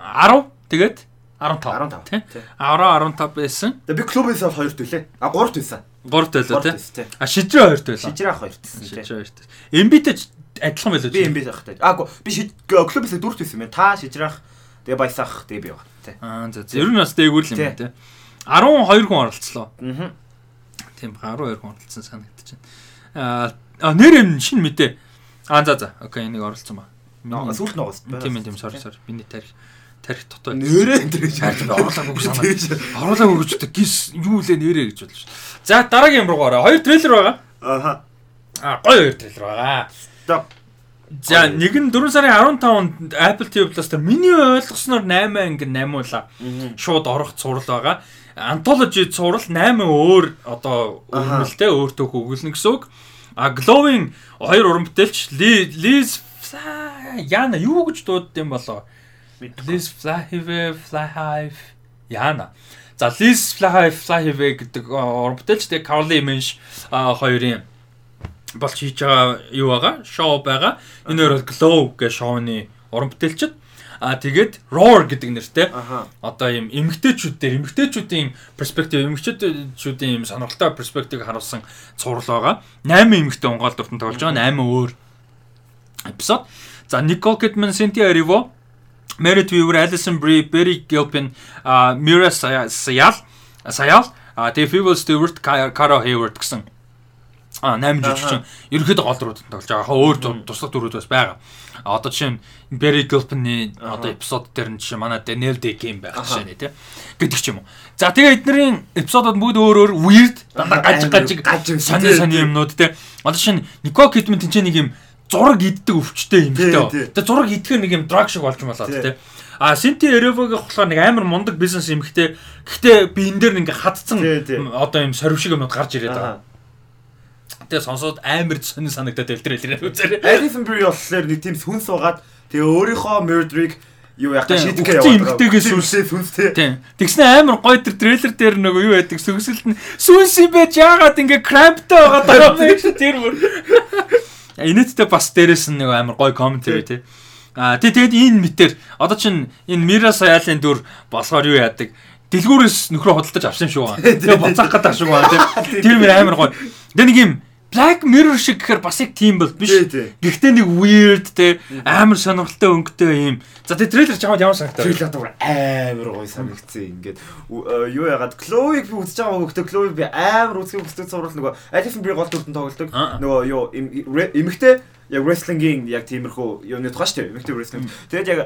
[0.00, 1.04] 10 тэгээд
[1.36, 1.60] 15.
[1.60, 2.04] 15.
[2.08, 2.20] Тий.
[2.32, 2.42] Тий.
[2.56, 2.80] 10
[3.12, 3.76] 15 байсан.
[3.84, 5.04] Тэгээ би клубээс бол хоёрт үлээ.
[5.20, 5.84] А гуравт байсан.
[6.08, 7.04] 3 төлөө Гуравт тий.
[7.20, 8.00] А шижрээ 2 төлөө.
[8.00, 9.04] Шижрээ ах хоёрт байсан тий.
[9.04, 9.48] Шижрээ 2 төлөө.
[9.76, 10.16] Эмбитэй
[10.64, 11.12] адилхан байлоо.
[11.12, 11.76] Би ах тий.
[11.84, 12.30] А би
[12.72, 13.68] клубээс дөрөвт байсан юм.
[13.68, 14.40] Та шижрээ ах
[14.88, 16.16] тэгээ баясаах тэгээ би байгаа тий.
[16.24, 16.64] Аа за.
[16.72, 17.92] Ер нь бас дээгүүр л юм Тий.
[18.46, 18.86] Байна тий.
[18.86, 19.70] 12 хүн оролцлоо.
[19.80, 20.10] Аа.
[21.00, 23.52] Тийм 12 хүн оролцсон байна.
[23.82, 24.96] Аа нэр юм шин мэдээ.
[25.48, 25.94] Аа за за.
[26.00, 26.84] Окей энийг оролцсон ба.
[27.26, 28.02] Сүлт ногоос.
[28.06, 28.96] Тийм тийм sorry sorry.
[29.06, 29.50] Миний тарих
[30.06, 30.54] тарих дотоо.
[30.54, 33.02] Нэрээ энэ тэр Шаард оруулаагүй гэж санаа.
[33.02, 35.30] Оруулаагүй гэж одоо гис юу лээ нэрээ гэж бодлоо шүү.
[35.66, 36.62] За дараагийн юм руу гараа.
[36.62, 37.34] Хоёр трейлер байгаа.
[37.60, 37.92] Аха.
[38.62, 40.46] Аа гоё хоёр трейлер байгаа.
[41.22, 45.94] За нэг нь 4 сарын 15-нд Apple TV Plus дээр миний ойлгосноор 8 анги 8
[45.94, 46.26] уулаа
[46.74, 48.02] шууд орох цуврал байгаа.
[48.36, 52.84] Anthology цуврал 8 өөр одоо өрнөлтэй өөр төөх өгүүлнэ гэсэн үг.
[53.36, 56.20] А Glowing хоёр уран бүтээлч Li- Liz
[57.32, 58.84] Яна юу гэж дуудд юм болоо?
[59.40, 61.56] Liz Flyhive Flyhive
[62.12, 62.52] Яна.
[62.96, 66.60] За Liz Flyhive Flyhive гэдэг уран бүтээлч тэгээ Carly Mensch
[66.92, 67.64] хоёрын
[68.56, 70.04] болж хийж байгаа юу байгаа?
[70.04, 70.76] Шоу байгаа.
[71.08, 73.52] Энэ хоёр Glow гэх шоуны уран бүтээлчд.
[74.00, 75.66] А тэгээд Roar гэдэг нэртэй
[76.20, 81.64] одоо юм эмгтээчүүд дээр эмгтээчүүдийн перспектив эмгтээчүүдийн юм сонирхолтой перспектив харуулсан
[81.96, 82.54] цуврал байгаа.
[82.84, 84.52] 8 эмгтээ Монголд дуртан тоглож байгаа.
[84.52, 84.90] 8 өөр
[86.12, 86.44] эпизод.
[86.88, 88.52] За Nicole Kidman, Cynthia Erivo,
[89.18, 94.04] Meredith Weaver, Alison Brie, Barry Gilpin, а Mira Sayal, Sayal,
[94.36, 96.68] а тэгээ Phoebe Stewart, Cara Hayward гэсэн
[97.64, 99.86] А 8 жүжигчин ерөөхдөө гол руу тоглож байгаа.
[99.88, 101.36] Хаа өөр туслах дүрүүд бас байгаа.
[101.86, 102.40] Одоо жишээ нь
[102.74, 106.70] Barry Gilpin-ы одоо эпизод дээр нь жишээ манай Daniel Day-ийн байх жишээ нэ тий.
[107.22, 107.66] Гэдэг ч юм уу.
[107.94, 111.78] За тэгээ эднэрийн эпизодууд бүгд өөр өөр weird дандаа гаж гаж Гаж юм.
[111.80, 112.90] сони сони юмнууд тий.
[113.22, 114.88] Одоо жишээ нь Nicole Kidman тэнцээ нэг юм
[115.30, 116.70] зураг иддэг өвчтэй юм Тий.
[117.14, 119.14] Тэгээ зураг идэхээр нэг юм drug шиг болж болоод Тий.
[119.58, 122.36] А Cynthia Erivo-гийн болохоор нэг амар мундаг бизнес юм хтэй.
[122.68, 124.20] Гэхдээ би энэ дээр нэг ингээ хатцсан
[124.74, 126.40] одоо юм сорив шиг юмуд гарч ирээд байгаа.
[127.66, 130.20] Тэгээ сонсоод амар сонир санагдаад дэлтрэлэр үзээрэй.
[130.22, 132.22] Alison Brie болохоор нэг тийм сүнс угаад
[132.54, 133.72] тэгээ өөрийнхөө murder-ыг
[134.16, 136.78] юу яах Тийм, шийдэхээ үхсэн эмэгтэйгээс сүнс- сүнстэй.
[136.96, 141.18] Тэгснэ амар гоё тэр трейлер дээр нөгөө юу байдаг сүнсэлт нь сүнс юм байж яагаад
[141.20, 143.34] ингээ крамптай байгаа даа юм шиг тэр бүр.
[144.56, 147.00] Инээдтэй бас дээрээс нь нөгөө амар гоё комментари тий.
[147.52, 150.80] Аа тий тэгэд энэ мэтэр одоо чин энэ Мира Саялын дүр
[151.12, 151.92] болохоор юу яадаг
[152.32, 154.00] дэлгүүрээс нөхрөө худалдаж авсан юм шиг байна.
[154.20, 155.80] Тэгээ буцаах гэдэг шиг байна тий.
[155.84, 156.50] Тэр мөр амар гоё.
[156.96, 157.32] Тэгээ нэг юм
[157.76, 159.68] Black Mirror шиг гэхээр бас яг тийм бол биш.
[160.24, 163.36] Гэхдээ нэг weird те амар сонирхолтой өнгөтэй юм.
[163.68, 164.80] За тэгээ трейлер чамд ямар санагдав?
[164.88, 169.90] Трейлер дуур амар гоё санагдсан ингээд э, юу яагаад Chloe-г би үзэж байгаа хөхтө Chloe
[169.92, 173.18] би амар үзэх хөстөд цуврал нөгөө Alison Brie гол дүртэн тоглодог Аа.
[173.20, 174.80] нөгөө юу эмэгтэй
[175.10, 178.40] яг wrestling-ийн яг тиймэрхүү юуны тухай шүү дээ эмэгтэй wrestling тэгээд яг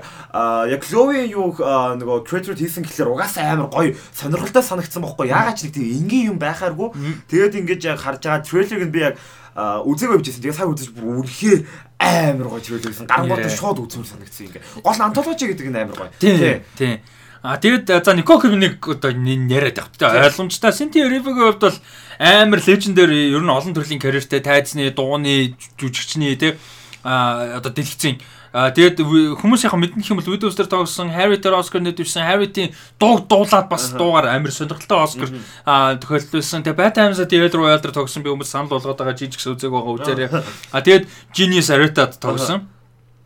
[0.68, 5.68] яг Chloe юу нөгөө creator хийсэн гэхэлэр угаасаа амар гоё сонирхолтой санагдсан бохоггүй яагаад ч
[5.68, 6.88] нэг тийм энгийн юм байхааргүй
[7.32, 9.16] тэгээд ингэж яг харж байгаа трейлерыг нь би яг
[9.56, 11.60] үзээгүй бичсэн тэгээд сая үзэж бүр үнэхээр
[12.00, 13.56] амар гоё трейлер байсан гарангууд Yeah.
[13.56, 16.60] шууд үзмэр санагдсан ингээ гол нь антологи гэдэг нь амар гоё Тийм.
[16.76, 17.00] Тийм.
[17.42, 20.28] А тэгээд за Никол Кивнийг одоо яриад явах.
[20.28, 20.72] Ойлгомжтой.
[20.72, 21.78] Синти Ревигийн хувьд бол
[22.20, 26.54] амар лежендэр ер нь олон төрлийн карьертэй тайзны, дууны, жүжигчний тий
[27.02, 28.20] а одоо дэлгэцийн
[28.50, 32.74] А тэгээд ви- хүмүүсийнхэн мэднэх юм бол Windows дээр тоглосон Harry дээр Oscar нэдвэрсэн Harry-ийн
[32.98, 35.30] дууг дуулаад бас дуугаар амар сонирхолтой Oscar
[35.62, 36.66] а тохиолдуулсан.
[36.66, 39.94] Тэгээд Bad Times-а Devil Royale дээр тоглосон би хүмүүс санал болгоод байгаа жижиг үзег байгаа
[40.02, 40.28] үзээрэй.
[40.74, 42.66] А тэгээд Genius Areta-д тоглосон.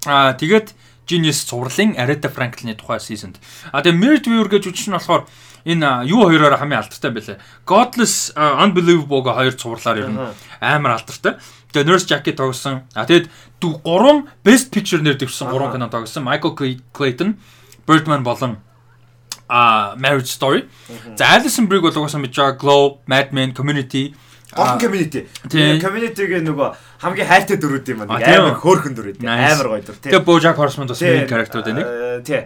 [0.04, 0.76] А тэгээд
[1.08, 3.32] Genius цувралын Aretha Franklin-ы тухай season.
[3.72, 5.24] А тэгээ Merit Viewer гэж үжиж нь болохоор
[5.64, 7.36] энэ юу хоёроор хамгийн алдартай байлаа.
[7.66, 10.18] Godless Unbelievable-г хоёр цувралаар ер нь
[10.60, 11.40] амар алдартай.
[11.72, 12.84] Тэгээ Nurse Jackie тогсон.
[12.94, 13.28] А тэгээд
[13.60, 16.28] гурван Best Picture нэр дэвшсэн гурван кино тогсон.
[16.28, 17.40] Michael Clayton,
[17.86, 18.58] Birdman болон
[19.48, 20.68] а Marriage Story.
[21.16, 24.14] За Alison Brie бол угаасаа мэдж байгаа Glow, Mad Men, Community
[24.54, 25.26] Голдон community.
[25.82, 26.68] Community-г нөгөө
[27.02, 28.22] хамгийн хайртай дөрүүд юм байна.
[28.22, 29.24] Амар хөөрхөн дөрүүд.
[29.26, 29.98] Амар гоё дүр.
[29.98, 31.86] Тэгээ BoJack Horseman бас character дээ нэг.
[32.22, 32.42] Тий.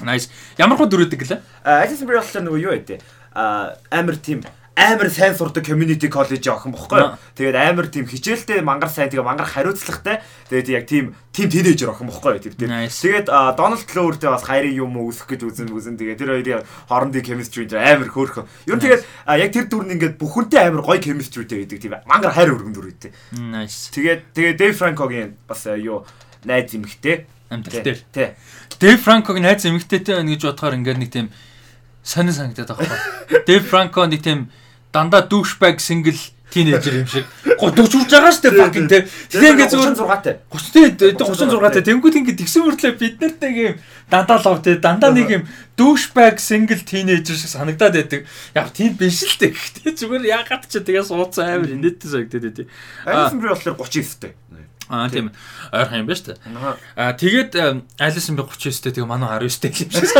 [0.00, 0.32] Nice.
[0.56, 1.40] Ямар гоо дөрүүд гэлээ?
[1.68, 3.04] Alison Brie болохоор нөгөө юу байдэ?
[3.36, 4.40] А амар тийм
[4.76, 7.04] амар сайн сурдаг community college охин бохгүй.
[7.36, 10.24] Тэгээд амар тийм хичээлтэй мангар сайн тэгээ мангар хариуцлагатай.
[10.48, 12.72] Тэгээд яг тийм тийм тинейжер охин бохгүй тэр тийм.
[12.72, 17.68] Тэгээд Donald Glover-тэй бас хайрын юм үүсэх гэж үзэн үзэн тэгээд тэр хоёрын хоорондын chemistry
[17.68, 18.48] амар хөөрхөн.
[18.64, 22.32] Ер нь тэгээд яг тэр дүр нь ингээд бүхэнтэй амар гоё chemistryтэй байдаг тийм мангар
[22.32, 23.12] хайр өргөн дүр үйтэй.
[23.36, 23.92] Nice.
[23.92, 26.08] Тэгээд тэгээд Dave Franco-гийн бас юу
[26.48, 27.28] найз эмэгтэй
[27.60, 28.00] дээр.
[28.08, 28.28] Тий.
[28.82, 31.26] Dave Franco-гийн найз эмэгтэйтэй байна гэж бодохоор ингээд нэг тийм
[32.02, 33.46] сонир санагдаад байгаа байхгүй.
[33.46, 34.50] Dave Franco нэг тийм
[34.90, 36.18] дандаа douchebag single
[36.52, 37.24] тинейжер юм шиг.
[37.62, 39.06] Годогч урж байгаа дээ fucking те.
[39.30, 40.34] Тэгээ ингээ зүгээр 36-тай.
[40.50, 41.82] 30 36-тай.
[41.86, 43.74] Тэнгүүд ингээ тэгсэн мөрлөө бид нартай юм
[44.10, 44.76] дандаа лав те.
[44.76, 45.44] Дандаа нэг юм
[45.78, 48.26] douchebag single teenager шиг санагдаад байдаг.
[48.52, 49.54] Яг тийм биш л те.
[49.54, 52.66] Гэхдээ зүгээр яагаад ч тэгээ суудсан амар инээдтэй санагдаад байдаг.
[53.06, 54.32] Алисон би болохоор 39-тэй.
[54.92, 55.32] Аа тийм
[55.72, 56.76] ойрхон юм байна шүү дээ.
[57.00, 57.52] Аа тэгээд
[57.96, 60.12] Алисон би 39-тэй тэгээ манай 19-тэй юм шиг.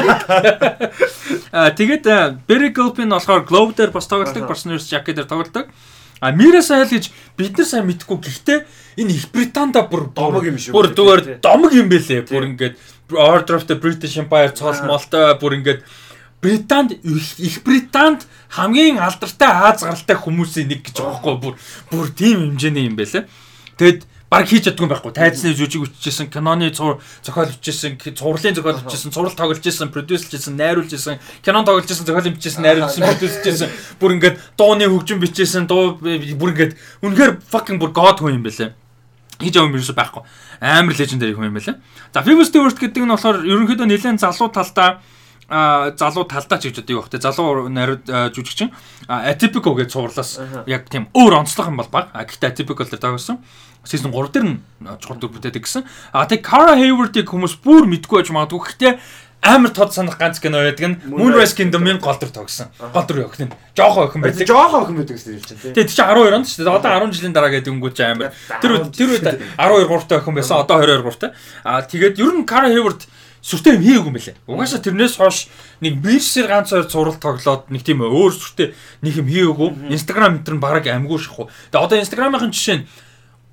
[1.52, 2.08] Аа тэгээд
[2.48, 5.68] Barry Gilpin болохоор Globe дээр бас тоглолдог, Nurse Jackie дээр тоглолдог.
[6.22, 8.58] А Мира Сайл гэж бид нар сайн мэдгүй гэхдээ
[9.02, 10.70] энэ Их Британда бүр домог юм шүү.
[10.70, 12.30] Бүр зүгээр домог юм бэлээ.
[12.30, 12.78] Бүр ингээд
[13.10, 15.82] Order of the British Empire цоол молтой бүр ингээд
[16.38, 18.22] Британд Их Британд
[18.54, 21.54] хамгийн алдартай Аз гаралтай хүмүүсийн нэг гэж байгаа хгүй бүр
[21.90, 23.26] бүр тийм хэмжээний юм байлаа.
[23.82, 25.12] Тэгэд баг хийж чаддгүй байхгүй.
[25.12, 30.88] Тайцны жүжиг үтчихсэн, киноны зохиол бичсэн, цувралын зохиол бичсэн, цуврал тоглож исэн, продюсерлж исэн, найруулж
[30.96, 33.68] исэн, кинон тоглож исэн, зохиол бичсэн, найруулж исэн, продюсерлж исэн.
[34.00, 38.72] Бүр ингээд дууны хөгжим бичсэн, дуу бүр ингээд үнэхээр fucking бүр god хүн юм байлаа.
[39.36, 40.22] Хийж байгаа юм ерөөсөй байхгүй.
[40.64, 41.76] Амар лежендари хүн юм байлаа.
[42.16, 45.04] За Famous Stewart гэдэг нь болохоор ерөнхийдөө нэлээд залуу талдаа
[45.52, 48.72] а залуу талдаа ч гэж бодъё байх те залуу нариуд жүжигчин
[49.04, 53.42] atypical гэж цуурлаас яг тийм өөр онцлог юм бол баг гэхдээ atypical дээр тагсан
[53.84, 54.56] season 3 дээр нь
[55.02, 55.82] чухал дүр бүтээдэг гэсэн.
[56.12, 58.78] А тэг Cara Hayward-ыг хүмүүс бүр мэдгүй байж магадгүй.
[58.78, 58.92] Гэхдээ
[59.42, 62.70] амар тод санах ганц кино байдаг нь Moonrise Kingdom-ын гол дүр тогсон.
[62.78, 64.46] Гол дүр охин нь жоохон охин байдаг.
[64.46, 65.74] Жоохон охин байдаг гэсэн хэлж байна.
[65.74, 66.78] Тэгээ чи 12 онд шүү дээ.
[66.78, 68.30] Одоо 10 жилийн дараа гэдэг өнгөж амар.
[68.62, 69.26] Тэр тэр үед
[69.58, 70.62] 12 3 та охин байсан.
[70.62, 71.34] Одоо 22 3 та.
[71.66, 73.02] А тэгээд ер нь Cara Hayward
[73.42, 74.38] сүртэй юм хийгээгүй юм байлээ.
[74.46, 75.50] Угаасаа тэрнээс хойш
[75.82, 78.70] нэг бирсээр ганц хоёр зураг тоглоод нэг тийм өөр сүртэй
[79.02, 79.90] нэг юм хийгээгүй.
[79.90, 81.50] Instagram мэтэр нь бараг амгүй шахуу.
[81.74, 82.86] Тэгээ одоо Instagram-ын жишээ нь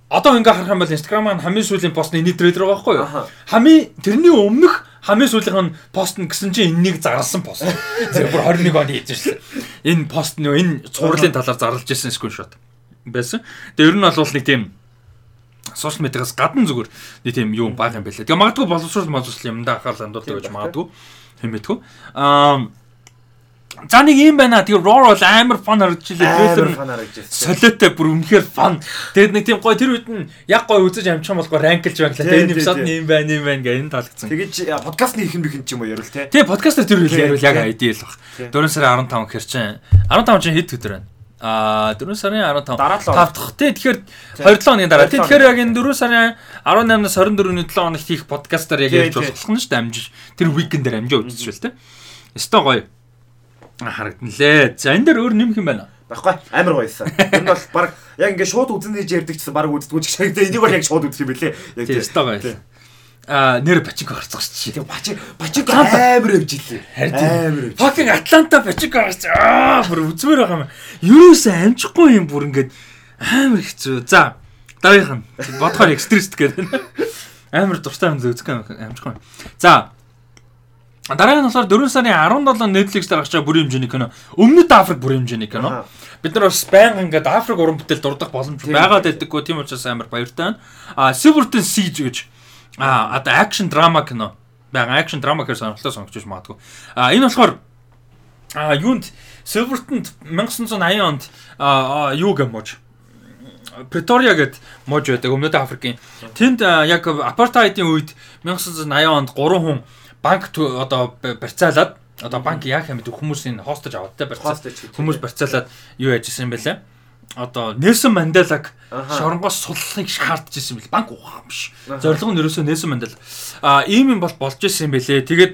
[0.09, 3.07] одоо ингээ харах юм бол Instagram маань хамгийн сүүлийн постны энэ трейлер байгаа байхгүй юу?
[3.45, 7.63] Хамгийн тэрний өмнөх хамгийн сүүлийнх нь пост нь гэсэн чинь энэнийг зарласан пост.
[8.11, 9.37] Зэрэг бүр 21 он хийж шээ.
[9.85, 12.57] Энэ пост нөө энэ цувралын талаар зарлж ирсэн скриншот
[13.05, 13.45] байсан.
[13.77, 14.61] Тэгээ ер нь бол нэг тийм
[15.77, 16.89] сошиал медиагаас гадна зүгээр
[17.23, 18.25] нэг тийм юм баг юм байлаа.
[18.25, 20.85] Тэгээ магадгүй боловсрол боловсрол юмдаа анхаарал хандуулдаг гэж магадгүй
[21.45, 21.77] хэмээтгүү.
[22.17, 22.67] Аа
[23.87, 24.65] За нэг юм байна.
[24.67, 26.27] Тэгээ Raw бол амар фан харагдаж илээ.
[26.57, 26.69] Трейлер
[27.29, 28.83] солиотой бүр үнэхээр фан.
[29.15, 31.95] Тэгээд нэг тийм гоё тэр үед нь яг гоё үзэж амжих юм бол гоё ранклж
[31.95, 32.25] байглаа.
[32.27, 34.27] Тэгээд энэ эпизод нь юм байна, юм байна гэх энэ таалагдсан.
[34.27, 34.51] Тэгээд
[34.83, 36.27] подкастны ихэн бихэн ч юм уу ярил те.
[36.27, 38.13] Тэгээ подкастаар тэр үед ярил яг ideal баг.
[38.51, 39.79] 4 сарын 15 гэхэр чинь
[40.11, 41.07] 15 чинь хэд өдөр байна?
[41.39, 43.99] А 4 сарын 15 5 дахь тий тэгэхээр
[44.43, 46.35] 27 хоногийн дараа тий тэгэхээр яг энэ 4 сарын
[46.67, 50.99] 18-наас 24-ний 7 хоногт хийх подкастаар яг ярьж болох нь шүү дээ амжиж тэр уикендээр
[50.99, 51.73] амжиж үзчихвэл тий.
[52.35, 52.83] Өстой гоё
[53.87, 54.75] харагдан лээ.
[54.75, 55.87] За энэ дээр өөр нэмэх юм байна.
[56.09, 57.07] Баггүй амар гоёсан.
[57.15, 60.59] Энэ бол баг яг ингээ шууд үзэн гэж ярьдаг гэсэн баг үздэггүй ч гэсэн энийг
[60.59, 61.53] бол яг шууд үзэх юм бэлээ.
[61.77, 62.57] Яг тийм өстой гоё.
[63.29, 64.89] А нэр Пачинко гарцгаа шүү дээ.
[64.89, 66.81] Пачи Пачинко амар явж илээ.
[66.97, 67.77] Амар.
[67.77, 70.73] Fucking Атланта Пачинко гарч аа бүр үзмээр байгаа юм.
[71.05, 72.73] Юусэн амжихгүй юм бүр ингээд
[73.21, 74.09] амар хэцүү.
[74.09, 74.41] За
[74.81, 76.73] дараагийнх нь бодохоор экстрист гэдэг.
[77.53, 79.13] Амар дуртай юм үзэх амжихгүй.
[79.61, 79.93] За
[81.09, 84.11] Дараа нь болохоор 4 сарын 17 Netflix дээр гарч байгаа бүрийн хэмжээний кино.
[84.37, 85.85] Өмнөд Африк бүрийн хэмжээний кино.
[86.21, 90.05] Бид нар бас байнга ингээд Африк уран бүтээл дурдах боломж байгаад байдаггүй тийм учраас амар
[90.05, 90.59] баяртай байна.
[90.93, 92.27] А Silverton Siege гэж
[92.77, 94.35] а одоо акшн драма кино.
[94.71, 96.57] Бага акшн драма гэхэр сонирхолтой сонгож магадгүй.
[96.93, 97.57] А энэ болохоор
[98.53, 99.09] а юунд
[99.45, 101.23] Silverton 1980 онд
[102.21, 102.77] юу гэмож
[103.89, 105.97] Претория гэд мож байдаг өмнөд Африкийн.
[106.35, 108.13] Тэнд яг апартайдын үед
[108.43, 109.79] 1980 онд 3 хүн
[110.21, 114.59] банк одоо барьцаалаад одоо банк яах юм бэ хүмүүсийн хостож аваад те барьцаа
[114.95, 115.67] хүмүүс барьцаалаад
[115.97, 116.77] юу яжсэн юм бэлээ
[117.35, 121.71] одоо Нельсон Манделаг шоронгоос суллахыг шаардж ирсэн бэл банк ухаан биш.
[121.85, 123.13] Зорилго нь ерөөсөө Нельсон Мандела.
[123.61, 125.29] А ийм юм бол болж ирсэн юм бэлээ.
[125.29, 125.53] Тэгээд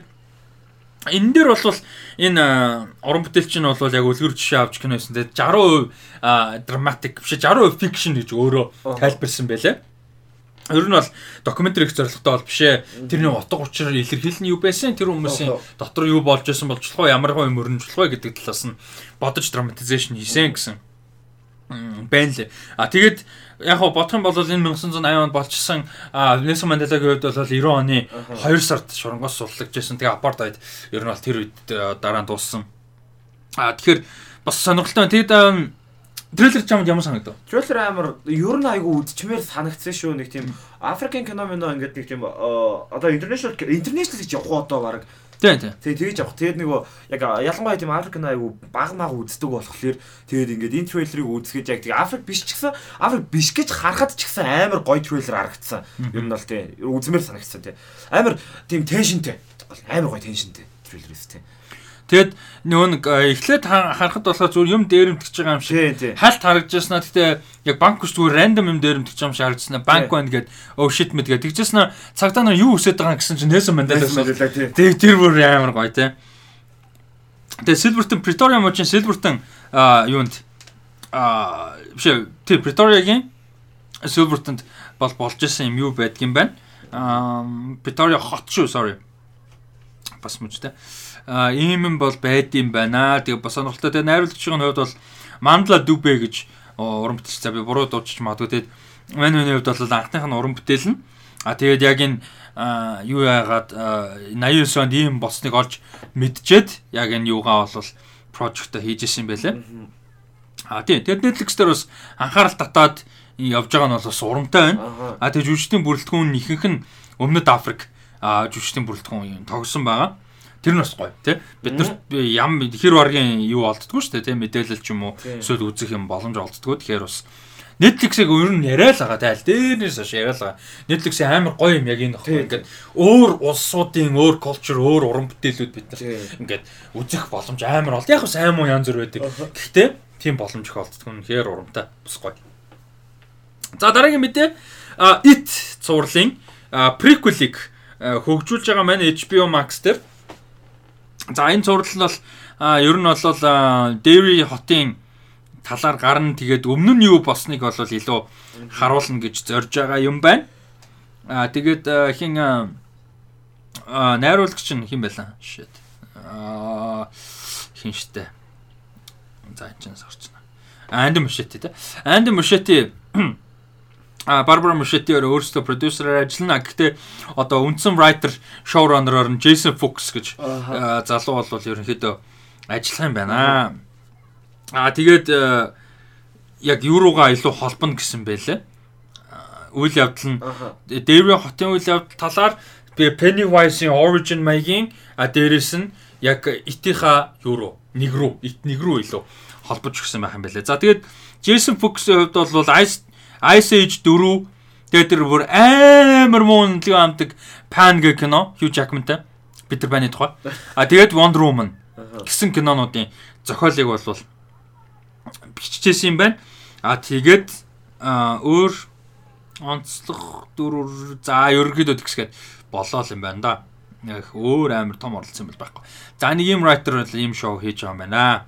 [1.12, 1.80] энэ дээр бол
[2.18, 2.44] энэ
[3.04, 5.20] уран бүтээлч нь бол яг үлгэр жишээ авч кино хийсэн.
[5.20, 5.92] Тэгээд 60%
[6.24, 9.84] а, драматик биш 60% fiction гэж өөрөө тайлбарсан байлээ.
[10.70, 11.06] Ер нь бол
[11.46, 12.86] докюментари их зорилготой бол бишээ.
[13.06, 14.98] Тэрний утга учир илэрхийлэл нь юу байсан?
[14.98, 17.14] Тэр хүмүүсийн дотор юу болж байсан болчлох вэ?
[17.14, 18.74] Ямар хүн мөрөнжлөх вэ гэдэг талаас нь
[19.22, 20.76] бодож драматизашн хийсэн гэсэн.
[22.10, 22.50] Байна лээ.
[22.78, 23.22] А тэгээд
[23.62, 27.62] яг хоо бодох юм бол энэ 1980 онд болчихсон а, Нельсон Манделагийн хувьд бол 90
[27.70, 30.02] оны 2 сард шоронгоос суллагжсэн.
[30.02, 30.58] Тэгээ апартайд
[30.90, 32.66] ер нь бол тэр үед э, дараа нь дууссан.
[33.54, 34.02] А тэгэхээр
[34.46, 35.06] бас сонирхолтой.
[35.06, 35.14] байна.
[35.14, 35.32] Тэгээд
[36.36, 37.36] трейлер чамд ямар санагдав?
[37.50, 42.08] Трейлер амар ер нь айгу үдчмээр санагдсан шүү нэг тийм Африкийн кино мино ингээд нэг
[42.08, 45.04] тийм э, одоо интернэшнл интернэшнл гэж явах одоо баг
[45.40, 45.74] Тийм тийм.
[45.84, 46.36] Тэгээ тэгэж явах.
[46.40, 46.80] Тэгээд нөгөө
[47.12, 49.98] яг ялангуяа тийм Африк айгу баг маг үздэг болохоор
[50.32, 52.72] тэгээд ингээд энэ трейлерыг үзэхэд яг тийм Африк биш ч гэсэн
[53.04, 55.84] Африк биш гэж харахад ч гэсэн амар гоё трейлер харагдсан.
[56.16, 57.76] Ер нь бол тийм үзмээр санагдсан тийм.
[58.10, 58.40] Амар
[58.72, 59.36] тийм теншнтэй.
[59.92, 61.28] Амар гоё теншнтэй трейлер өс
[62.08, 62.32] тийм.
[62.32, 62.32] Тэгээд
[62.70, 65.78] нөгөө нэг э, эхлээд ха- харахад болохоор зүгээр юм дээрэмдэж байгаа юм шиг
[66.22, 67.30] хальт харагдажснаа гэхдээ
[67.66, 69.82] яг банк биш зүгээр рандом юм дээрэмдэж байгаа юм шиг харагдсан.
[69.82, 73.50] Банк байна гэд oh shit мэд гэд тэгжсэн цагдаа нар юу өсөд байгаа гэсэн чинь
[74.14, 74.70] Мэдээлээ тийм.
[74.78, 76.14] Тэг тэр бүр амар гоё те.
[77.66, 79.42] Тэгээ Pretoria мужийн Silverton
[79.74, 80.46] а юунд
[81.12, 83.32] а биш тий Pretoria-гийн
[84.04, 84.62] Silverton-д
[85.00, 86.54] бол болж исэн юм юу байдгийм байна.
[86.92, 87.42] А
[87.82, 88.96] Pretoria хот шүү sorry.
[90.22, 90.72] Бас мужтэй.
[91.28, 93.22] Ийм юм бол байдсан байна.
[93.22, 93.92] Тэгээ бас сонирхолтой.
[93.92, 94.94] Тэгээ найруулагчийн хувьд бол
[95.42, 96.46] Mandla Dube гэж
[96.78, 98.66] уран бүтээлч за би буруу дуучиж магадгүй.
[98.66, 98.68] Тэгээд
[99.18, 101.02] мань миний хувьд бол анхных нь уран бүтээл нь.
[101.46, 102.18] А тэгээд яг энэ
[103.06, 105.82] юу яагаад а, 89 онд ийм болсныг олж
[106.16, 107.90] мэдчихэд яг энэ юугаа бол
[108.34, 109.54] прожектоо хийж исэн юм байлээ.
[110.70, 111.88] А тийм тэгээд Netflix дээр бас
[112.18, 113.06] анхаарал татаад
[113.38, 115.18] явж байгаа нь бол бас урамтай байна.
[115.20, 116.84] А тэгээд жүжигчдийн бүрэлдэхүүн ихэнх нь
[117.22, 117.88] Өмнөд Африк
[118.22, 120.18] а жүжигчдийн бүрэлдэхүүн юм тогсон байгаа.
[120.66, 121.38] Тэр нь бас гоё тий.
[121.62, 125.70] Бид нар ям хэр баргийн юу олддгоо шүү дээ тий мэдээлэл ч юм уу эсвэл
[125.70, 126.82] үзэх юм боломж олддгоо.
[126.82, 127.22] Тэгэхээр бас
[127.78, 130.58] Netflix-ийг ер нь яриа л байгаа тайл дээрнээс хойш яриа л байгаа.
[130.90, 132.42] Netflix-ийн амар гоё юм яг энэ баггүй.
[132.50, 132.66] Ингээд
[132.98, 136.02] өөр улсуудын өөр culture, өөр уран бүтээлүүд бид нар
[136.40, 136.64] ингээд
[136.98, 138.10] үзэх боломж амар бол.
[138.10, 139.22] Яг бас аймаа янз бүр байдаг.
[139.28, 139.88] Гэхдээ
[140.24, 142.40] тийм боломж их олддог нь хэр урамтай бас гоё.
[143.76, 144.56] За дараагийн мэдээ
[145.28, 145.52] It
[145.84, 146.40] цувралын
[146.72, 147.60] prequel-ийг
[148.00, 150.00] хөгжүүлж байгаа маань HBO Max дээр.
[151.34, 151.86] За энэ нь бол
[152.60, 153.40] ер нь бол
[154.06, 154.96] Derry хотын
[155.66, 158.20] талаар гарна тэгээд өмнө нь юу болсныг бол илүү
[158.70, 160.46] харуулна гэж зорж байгаа юм байна.
[161.26, 162.38] А тэгээд хин
[163.90, 165.34] найруулагч нь хэн байлаа?
[165.42, 165.74] Shit.
[166.14, 167.10] А
[167.74, 168.30] хин штэ.
[169.58, 170.38] За энэ ч сорчно.
[170.90, 171.74] Анди Мушети те.
[172.04, 172.94] Анди Мушети
[174.26, 176.60] а Барбара Мушетиор өөрөөсөө продюсераар ажиллана.
[176.60, 176.98] Гэхдээ
[177.38, 178.34] одоо үндсэн writer
[178.66, 182.14] showrunner-оор нь Jason Fuchs гэж а, залуу бол ерөнхийдөө
[182.68, 183.78] ажиллах юм байна.
[184.74, 185.30] Аа тэгээд
[186.66, 188.66] яг юуруугаа илүү холбоно гэсэн байлээ.
[189.30, 190.42] А, Үйл явдал нь.
[190.90, 192.58] Derry хотын үйл явдал талаар
[192.98, 195.92] Pennywise-ийн origin маягийн а дээрэс нь
[196.22, 199.22] яг итийнхаа юу руу нэг рүү ит нэг рүү илүү
[199.68, 200.66] холбож өгсөн байх юм байлээ.
[200.66, 201.04] За тэгээд
[201.44, 203.04] Jason Fuchs-ийн хувьд бол Ice
[203.54, 204.48] Ice Age 4
[204.90, 207.38] тэгээд тэр бүр амар муу нөлөө амдаг
[207.70, 209.22] Pan гэх кино Hugh Jackman-тай
[209.70, 210.34] Peter Pan-ы тухай.
[210.76, 211.74] А тэгээд Wonder Woman
[212.26, 213.10] гэсэн кинонуудын
[213.46, 214.18] зохиолыг бол
[215.56, 216.38] биччихсэн юм байна.
[216.82, 217.50] А тэгээд
[218.02, 218.74] өөр
[219.62, 222.32] онцлог дүр за ерөнхийдөө тэгсгээд
[222.70, 223.54] болоо л юм байна да.
[224.06, 225.84] Яг өөр амар том оролцсон юм бол байхгүй.
[226.22, 228.46] За нэг юм writer ийм шоу хийж байгаа юм байна.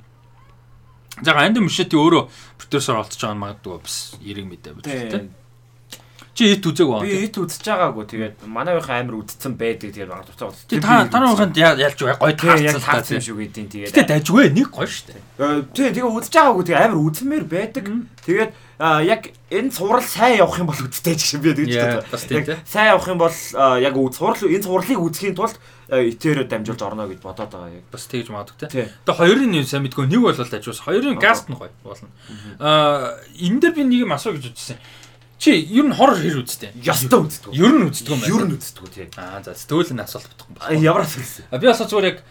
[1.22, 2.30] За Анди Мушети өөрөө
[2.62, 4.84] продюсер олцож байгаа нь магадгүй бас эрэг мэдээ үү?
[4.86, 5.34] Тийм.
[6.38, 7.02] Чи ит үзег байна.
[7.02, 8.06] Би ит үзэж байгаагүй.
[8.14, 9.90] Тэгээд манайхын амар үдцэн байдаг.
[9.90, 10.54] Тэгээд баг туцаа.
[10.54, 13.18] Чи та танайханд ялж байгаа гоё Тэгээ яг таарсан таарсан та.
[13.18, 13.66] юм шүү гэдэг.
[13.74, 15.18] Тэгээд Гэтэ дажгүй нэг гоё штэ.
[15.42, 16.64] Э, тий, тэгээ үзэж байгаагүй.
[16.70, 17.86] Тэгээ амар үзмээр байдаг.
[18.22, 22.62] Тэгээд яг энэ цуврал сайн явах юм бол үзтэй ч гэсэн би тэгж боддог.
[22.70, 23.34] Сайн явах юм бол
[23.82, 25.58] яг цуврал энэ цувралыг үзэхийн тулд
[25.90, 27.90] а, итээр дамжуулж орно гэж бодоод байгаа яг.
[27.90, 28.94] Бас тэгж магадгүй те.
[29.02, 30.86] Тэгээ хоёрын нь сайн мэдгүй нэг бол дажгүйс.
[30.86, 32.14] Хоёрын гаст нь гоё болно.
[32.62, 34.78] Аа энэ дээр би нэг юм асуу гэж үзсэн.
[35.38, 36.74] Чи ер нь хоррор хэр үзтээ?
[36.82, 37.54] Ястаа үздэг.
[37.54, 38.34] Ер нь үздэг юм байна.
[38.34, 39.08] Ер нь үздэг тий.
[39.22, 40.82] Аа за тэгвэл энэ асуулт бодох юм байна.
[40.82, 41.46] Ямар асуулт.
[41.62, 42.24] Би бас зүгээр яг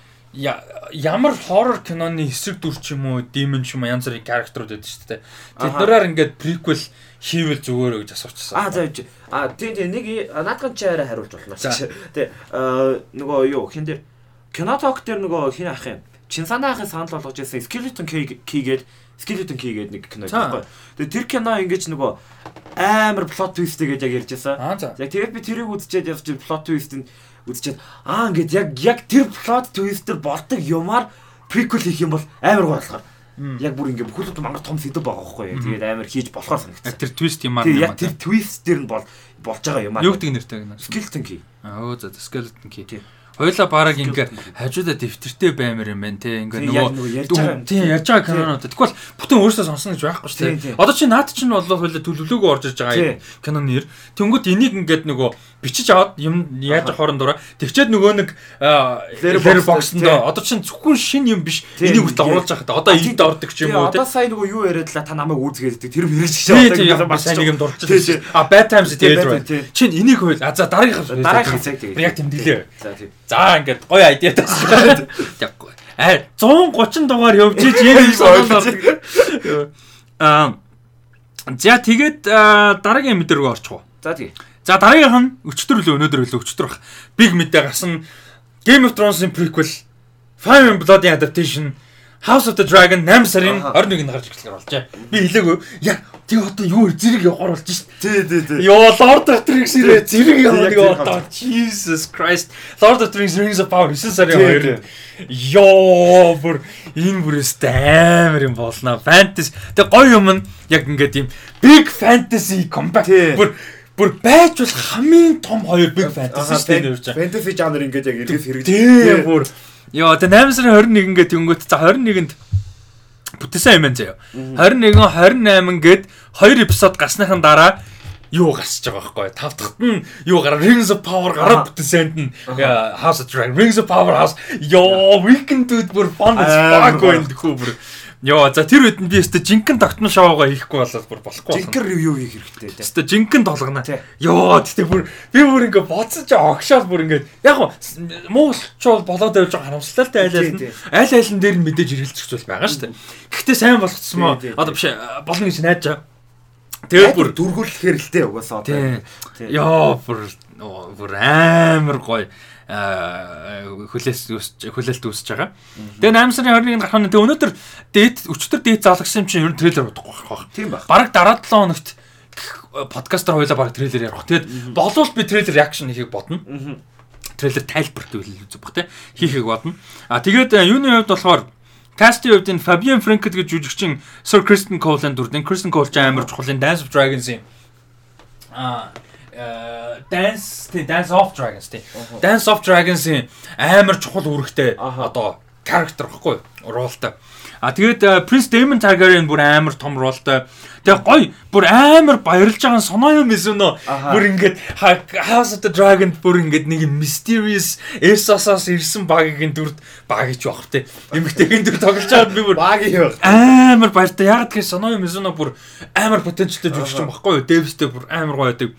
[0.92, 4.74] ямар хоррор киноны эсрэг дүр ч юм уу, демон ч юм уу янз бүрийн character-ууд
[4.74, 5.20] байдаг шүү дээ.
[5.22, 5.80] Тэд Аха.
[5.80, 6.82] нараар ингээд prequel
[7.22, 8.58] хийвэл зүгээрөө гэж асуучихсан.
[8.58, 9.06] А за явж.
[9.30, 11.56] А тий тий нэг наадхан чи арай хариулж болно.
[12.12, 12.28] Тий.
[12.52, 14.02] Нөгөө юу хин дээр
[14.52, 16.02] киноток дээр нөгөө хин ах юм.
[16.28, 18.82] Чинсанаахын санал болгож байсан Skeleton Key Key гээд
[19.16, 20.62] Skeleton Key гээд нэг кино байхгүй.
[21.00, 22.10] Тэгээ тэр кино ингэж нөгөө
[22.76, 24.56] амар plot twist гэж яг ярьж байсан.
[25.00, 27.08] Яг тэгээд би тэрийг үзчихэд явж plot twist-ийг
[27.48, 31.08] үзчихэд аа ингээд яг яг тэр plot twist-ээр болдог юмар
[31.48, 33.04] prequel хийх юм бол амар гой болохоор.
[33.60, 35.60] Яг бүр ингээд бүхэл мангар том сэдв байгаа байхгүй юу.
[35.64, 36.96] Тэгээд амар хийж болохоор Яг санагдсан.
[37.00, 37.64] тэр твист юм аа.
[37.68, 39.04] Яг тэр twist дээр нь бол
[39.44, 40.04] болж байгаа юм аа.
[40.04, 40.76] юу гэдэг нэртэй гэнэ.
[40.80, 41.40] Skeleton Key.
[41.64, 42.84] Аа өө за skeleton key.
[43.36, 48.26] Хоёлаа бараг ингээ хажуудаа дэвтэртэй баймар юм байна те ингээ нөгөө нөгөө ярьж байгаа юм.
[48.26, 48.64] кинонууд.
[48.64, 50.80] Тэгвэл бүтэн өөрөөсөө сонсно гэж байхгүй шүү дээ.
[50.80, 53.20] Одоо чи наад чинь бол хоёлаа төлөвлөгөө орж иж байгаа Тий.
[53.44, 53.84] киноны.
[54.16, 55.28] Тэнгүүд энийг ингээд нөгөө
[55.66, 58.28] бичиж аваад юм яаж хоорондоо тэгчээд нөгөө нэг
[58.62, 62.78] лэр боксонд одоо чинь зөвхөн шин юм биш энийг хүртэл оруулж байгаа хаа.
[62.86, 63.18] Одоо тий.
[63.18, 66.86] ордог ч юм уу одоо сая нөгөө юу яриадлаа та намайг үүсгээд тэр Тий тий
[66.86, 68.22] яг бас нэг юм дурч Тий, тий.
[68.22, 68.38] байгаа.
[68.38, 69.46] А bad times тэгээд bad right.
[69.46, 69.60] тий.
[69.74, 71.98] Чин энийг хөл а за дараагийнх Дараагийн цаг тэгээ.
[71.98, 72.60] Яг тэмдэглээ.
[72.78, 73.08] За тий.
[73.26, 74.52] За ингээд гоё айдиа тас.
[75.42, 75.72] Тэггүй.
[75.98, 79.72] Аа 130 дугаар явж иж яг юм сонирхол.
[80.20, 80.54] Аа
[81.46, 83.82] За тэгээд аа, дараагийн мэдээ рүү орчих уу.
[84.02, 84.34] За тий.
[84.66, 86.82] За дараагийнх нь өчтөр үлээ өнөөдөр үлээ өчтөр бах.
[87.14, 88.02] Big мэдээ гарсан
[88.66, 89.70] Game of Thrones-ын prequel
[90.34, 91.78] Fire and Blood adaptation
[92.26, 93.86] House of the Dragon 8 сарын Аха.
[93.86, 94.82] 21-нд гарч эхлэхээр болжээ.
[95.14, 95.56] Би хэлээгүй.
[95.86, 97.86] Яг тэг одоо юу зэрэг явахаар болж шít.
[98.02, 98.66] Тий тий тий.
[98.66, 102.50] Йоо Lord of the Rings ирээ зэрэг юу тэр одоо Jesus Christ
[102.82, 106.58] Lord of the Rings Rings of Power 9 сарын Тий, 2 Йоо бүр
[106.98, 108.98] энэ бүрээс амар юм болно.
[108.98, 111.26] Fantasy тэг гоё юм нь яг ингээд юм
[111.62, 113.38] big fantasy Тий.
[113.38, 113.54] бүр
[113.96, 117.06] бүр байж бол хамгийн том хоёр big fantasy шүү дээ нэрч.
[117.16, 118.66] Fantasy жанр ингээд яг эргээс хэрэгж.
[118.68, 119.24] Тий.
[119.24, 119.48] бүр.
[119.96, 122.32] Йоо тэг 8 сарын 21 гээд тэнгүүт за 21-нд
[123.40, 124.16] бүтээсэн юм заяа.
[124.36, 126.02] 21 28 гээд
[126.36, 127.80] 2 эпизод гарсныхан дараа
[128.30, 129.30] юу гарсаж байгаа байхгүй?
[129.32, 130.60] Тав дахьт нь юу гараа?
[130.60, 132.30] Rings of Power гараад бүтээсэнд нь.
[133.00, 134.34] House of Dragon Rings of Power House.
[134.60, 137.72] Ёо weekend dude бүр fun as fuck байна гэхүү бүр
[138.26, 141.62] ёо за тэр үед нь би өстө жинхэнэ тогтмол шоугаа хийхгүй болоод бүр болохгүй байна.
[141.62, 142.82] Жинкер ревю хийх хэрэгтэй тий.
[142.82, 143.86] Өстө жинхэнэ толгоно.
[143.86, 144.02] Тий.
[144.18, 147.70] Ёо тэгтээ бүр би бүр ингээ боцож огшоол бүр ингээ яг
[148.26, 151.90] муулчул болоод байж байгаа харамсалтай айл айл Тий, нь айл айл нь дээр нь мэдээж
[151.94, 152.98] ирэлцэх зүйл байгаа шүү дээ.
[153.30, 154.84] Гэхдээ сайн болгоцсон мó одоо биш
[155.22, 156.04] болно гэж найдаж байгаа.
[156.90, 159.02] Тэгээд бүр дүргүүлэхээр л тий угаасаа одоо.
[159.38, 160.26] Ёо бүр
[160.98, 162.26] бүр амар гоё
[162.66, 164.20] хүлээс
[164.66, 165.54] хүлээлт үүсэж байгаа.
[166.02, 167.52] Тэгээ 8 сарын 21-нд гарах нь тэгээ өнөөдөр
[167.94, 170.50] дээд өчтөр дээд заалгасан юм чинь ер нь трейлер бодохгүй байх.
[170.50, 170.82] Тийм баг.
[170.90, 171.94] Бараг дараа 7 хоногт
[172.90, 174.26] подкастер хойлоо бараг трейлер ярих.
[174.26, 176.42] Тэгээд болвол би трейлер реакшн хийхийг бодно.
[177.38, 179.78] Трейлер тайлбарт үзэх бах те хийхийг бодно.
[180.10, 181.46] А тэгээд э, юуны хувьд болохоор
[181.96, 186.28] Кастийн хувьд энэ Fabian Franket гэж жүжигчин Sir Kristen Cole-ын дүрдэн Kristen Cole ч амар
[186.28, 187.40] чухал энэ Dance of Dragons-ийн
[188.52, 189.06] а э,
[190.10, 191.82] Dance тий Dance of Dragons тий
[192.22, 197.12] Dance of Dragons-ийн амар чухал үүрэгтэй одоо character байхгүй ролтой.
[197.60, 200.46] А тэгээд э, Prince Daemon Targaryen бүр амар том ролтой.
[200.86, 203.26] Тэгээ гой бүр амар баярлж байгаа соноё
[203.86, 204.12] Аха.
[204.14, 204.56] бүр ингээд
[205.26, 209.74] House of the Dragon бүр ингээд нэг mysterious Essos-оос ирсэн багийн дүрд
[210.06, 210.86] баг гэж бах те.
[211.10, 212.80] Эмэгтэйгийн дүр тоглож байгаад би бүр баг.
[213.22, 214.26] амар баяртай.
[214.30, 215.56] Яг тэгэхээр соноё Mizuno бүр
[215.94, 217.46] амар потенциалтай жүжигч юм баггүй юу?
[217.46, 218.70] Дэвстэй бүр амар гоё байдаг.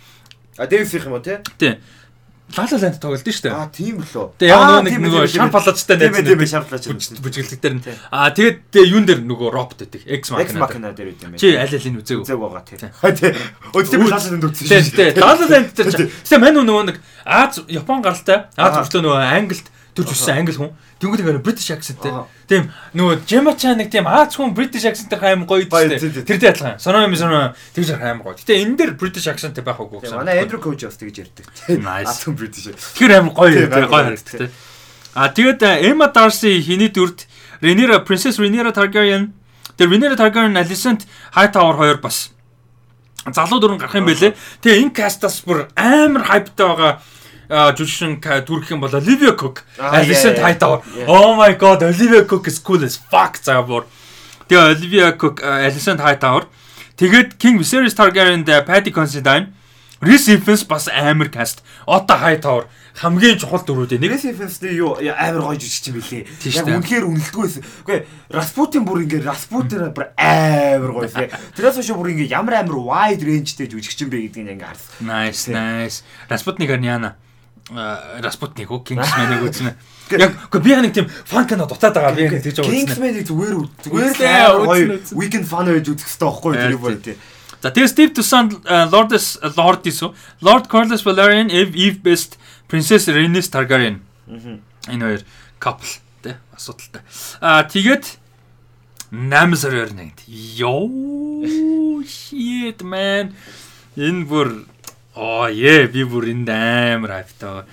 [0.57, 1.37] А Дэвис их юм уу тий?
[1.57, 1.77] Тий.
[2.55, 3.55] Лала ланд тоглолт нь шүү дээ.
[3.59, 4.39] Аа тийм лөө.
[4.39, 5.35] Тэгээ яг нөгөө нэг тийм нөгөө тийм ээ.
[5.35, 6.83] шам палацтай Тийм тийм найз шартлаач.
[7.19, 7.83] бүжгэлдэг дээр нь.
[8.07, 10.01] Аа тэгээд тэгээ юун дээр нөгөө робот байдаг.
[10.07, 10.95] X Machina.
[10.95, 11.11] дээр.
[11.11, 11.41] Үт юм байна.
[11.43, 12.23] Чи аль алийг үзээг үү?
[12.23, 12.79] Үзэг байгаа тий.
[12.87, 13.31] Ха тий.
[13.75, 15.19] Өдөрт би шалсан дүр үзсэн Тий, тий.
[15.19, 16.07] Лала ланд дээр чи.
[16.07, 16.97] Тэгээ мань нөгөө нэг
[17.27, 18.47] Аз Япон гаралтай.
[18.55, 19.67] Аз хүртэл нөгөө Англид
[19.97, 20.71] төрж өссөн англи хүн.
[21.01, 22.13] Тэнгүүд ингээ British accentтэй.
[22.45, 25.97] Тийм нөгөө Gemma Chan нэг тийм Аз хүн British accentтэй хайм гоё дээ.
[26.21, 26.77] Тэр дээр адилхан.
[26.77, 28.37] Соно юм соно тэгж хайм гоё.
[28.37, 30.21] Гэтэ энэ дээр British accentтэй байх Тий, гэсэн.
[30.21, 31.45] Манай Andrew Coach бас тэгж ярьдаг.
[31.81, 32.07] Nice.
[32.13, 32.69] Алтан British.
[32.93, 34.53] Тэр аим гоё гоё, харагддаг.
[35.17, 37.25] А тэгээд э, Emma Darcy хиний дүрд
[37.65, 39.33] Rhaenyra Princess Rhaenyra Targaryen
[39.73, 42.29] тэр Rhaenyra Targaryen Alicent Hightower хоёр бас
[43.25, 44.37] залуу дүрэн гарах юм байлээ.
[44.61, 46.93] Тэгээ энэ кастаас бүр амар хайптай байгаа
[47.49, 50.41] жүжигчин дүрх юм бол Olivia Cook, yeah.
[50.43, 50.81] Hightower.
[51.07, 53.85] Oh my god, Olivia Cook is cool as fuck за бүр.
[54.47, 56.47] Тэгээ Olivia Cook, а, Alicent Hightower.
[56.97, 59.53] Тэгээд King Viserys Targaryen-д Paddy Considine,
[60.01, 61.63] Rhys Ifans бас амар каст.
[61.85, 62.67] Otto Hightower
[62.97, 64.17] хамгийн чухал дүрүүдээ нэг.
[64.17, 66.25] Нэг Defense-ний юу амар гоё жүжигч юм билээ.
[66.41, 67.63] Тийм Яг үнэхээр үнэлтгүй байсан.
[67.85, 67.97] Үгүй
[68.33, 71.29] Распутин бүр ингээ Распутин бүр амар гоё лээ.
[71.53, 75.05] Тэрээс хойш бүр ингээ ямар амар wide range-тэй жүжигч юм бэ гэдгийг ингээ харсан.
[75.05, 76.01] Nice, nice.
[76.25, 77.13] Распутникаар Яна.
[77.71, 79.73] Распутник уу Kingsman-ыг үзнэ.
[80.15, 82.15] Яг үгүй би яг нэг тийм фан кино дутаад байгаа.
[82.15, 82.71] Би яг тэгж байгаа.
[82.71, 84.31] Kingsman-ыг зүгээр үз- зүгээр л Үзнэ,
[84.63, 85.17] үзнэ, үзнэ.
[85.19, 87.17] weekend fun байж үзэх хэрэгтэй байхгүй юу тэр тий.
[87.59, 88.51] За тэгээ Steve Toussaint
[88.93, 92.37] Lord's Lord Isu, Lord Corlys Velaryon, Eve Eve Best,
[92.69, 93.99] Princess Rhaenys Targaryen.
[94.87, 95.21] Энэ хоёр
[95.59, 95.91] couple
[96.23, 97.01] те асуудалтай.
[97.41, 98.05] Аа тэгээд
[99.11, 100.19] 8 сарын 28-нд.
[100.55, 103.33] Йоо shit man.
[103.97, 104.63] Энэ бүр
[105.17, 107.65] оо е би бүр энд амар хайптай.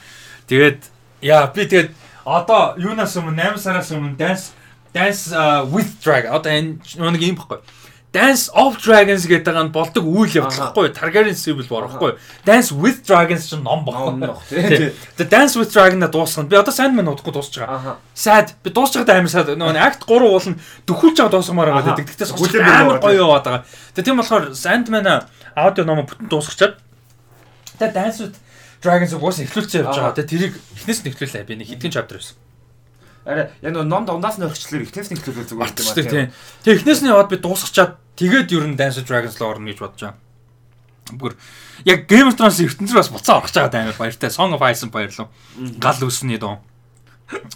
[0.49, 0.81] Тэгээд
[1.21, 1.93] яа би тэгээд
[2.25, 4.57] одоо юунаас өмнө 8 сараас өмнө dance
[4.97, 5.29] dance
[5.69, 7.61] with drag одоо энэ нэг юм баггүй.
[8.15, 12.15] Dance of Dragons гэдэг нь болдог үйл явдал байхгүй Targaryen Civil War байхгүй
[12.47, 14.23] Dance with Dragons ч ном багхгүй
[15.19, 16.47] Тэгээ Dance with Dragon-а дуусгана.
[16.47, 18.55] Би одоо Sandman удахгүй дуусч байгаа Sad.
[18.63, 19.51] Би дуусч байгаад амар sad.
[19.59, 21.99] Нөгөө акт 3 уул нь дөхүүлж байгаа дуусгамаар байгаа.
[21.99, 22.31] Гэдэг тэгтээс
[22.63, 23.63] амар гоё яваад байгаа.
[23.99, 25.27] Тэгээ тийм болохоор Sandman-а
[25.59, 26.79] аудио номо бүтэн дуусгачаад
[27.85, 28.37] Тэгээ Dance with
[28.81, 32.37] Dragons уус эхлүүлчихээ явж байгаа тэгээ тэрийг эхнээс нь эхлүүлээ би нэг хэдхэн chapter байсан
[33.25, 36.29] Араа яг нөгөө ном дундаас нь орчлоор эхнээс нь эхлүүлээ зүгээр юм байна тийм.
[36.61, 39.81] Тэгээ эхнээс нь яваад би дуусгачаад тэгээд ер нь Dance of Dragons руу орно гэж
[39.81, 40.21] бодож байгаа.
[41.17, 41.33] Бүр
[41.89, 44.29] яг Game of Thrones ертөнцөөр бас буцаа орох чагаад амар баяртай.
[44.29, 45.33] Song of Ice баярлав.
[45.81, 46.61] Гал үсний дуу.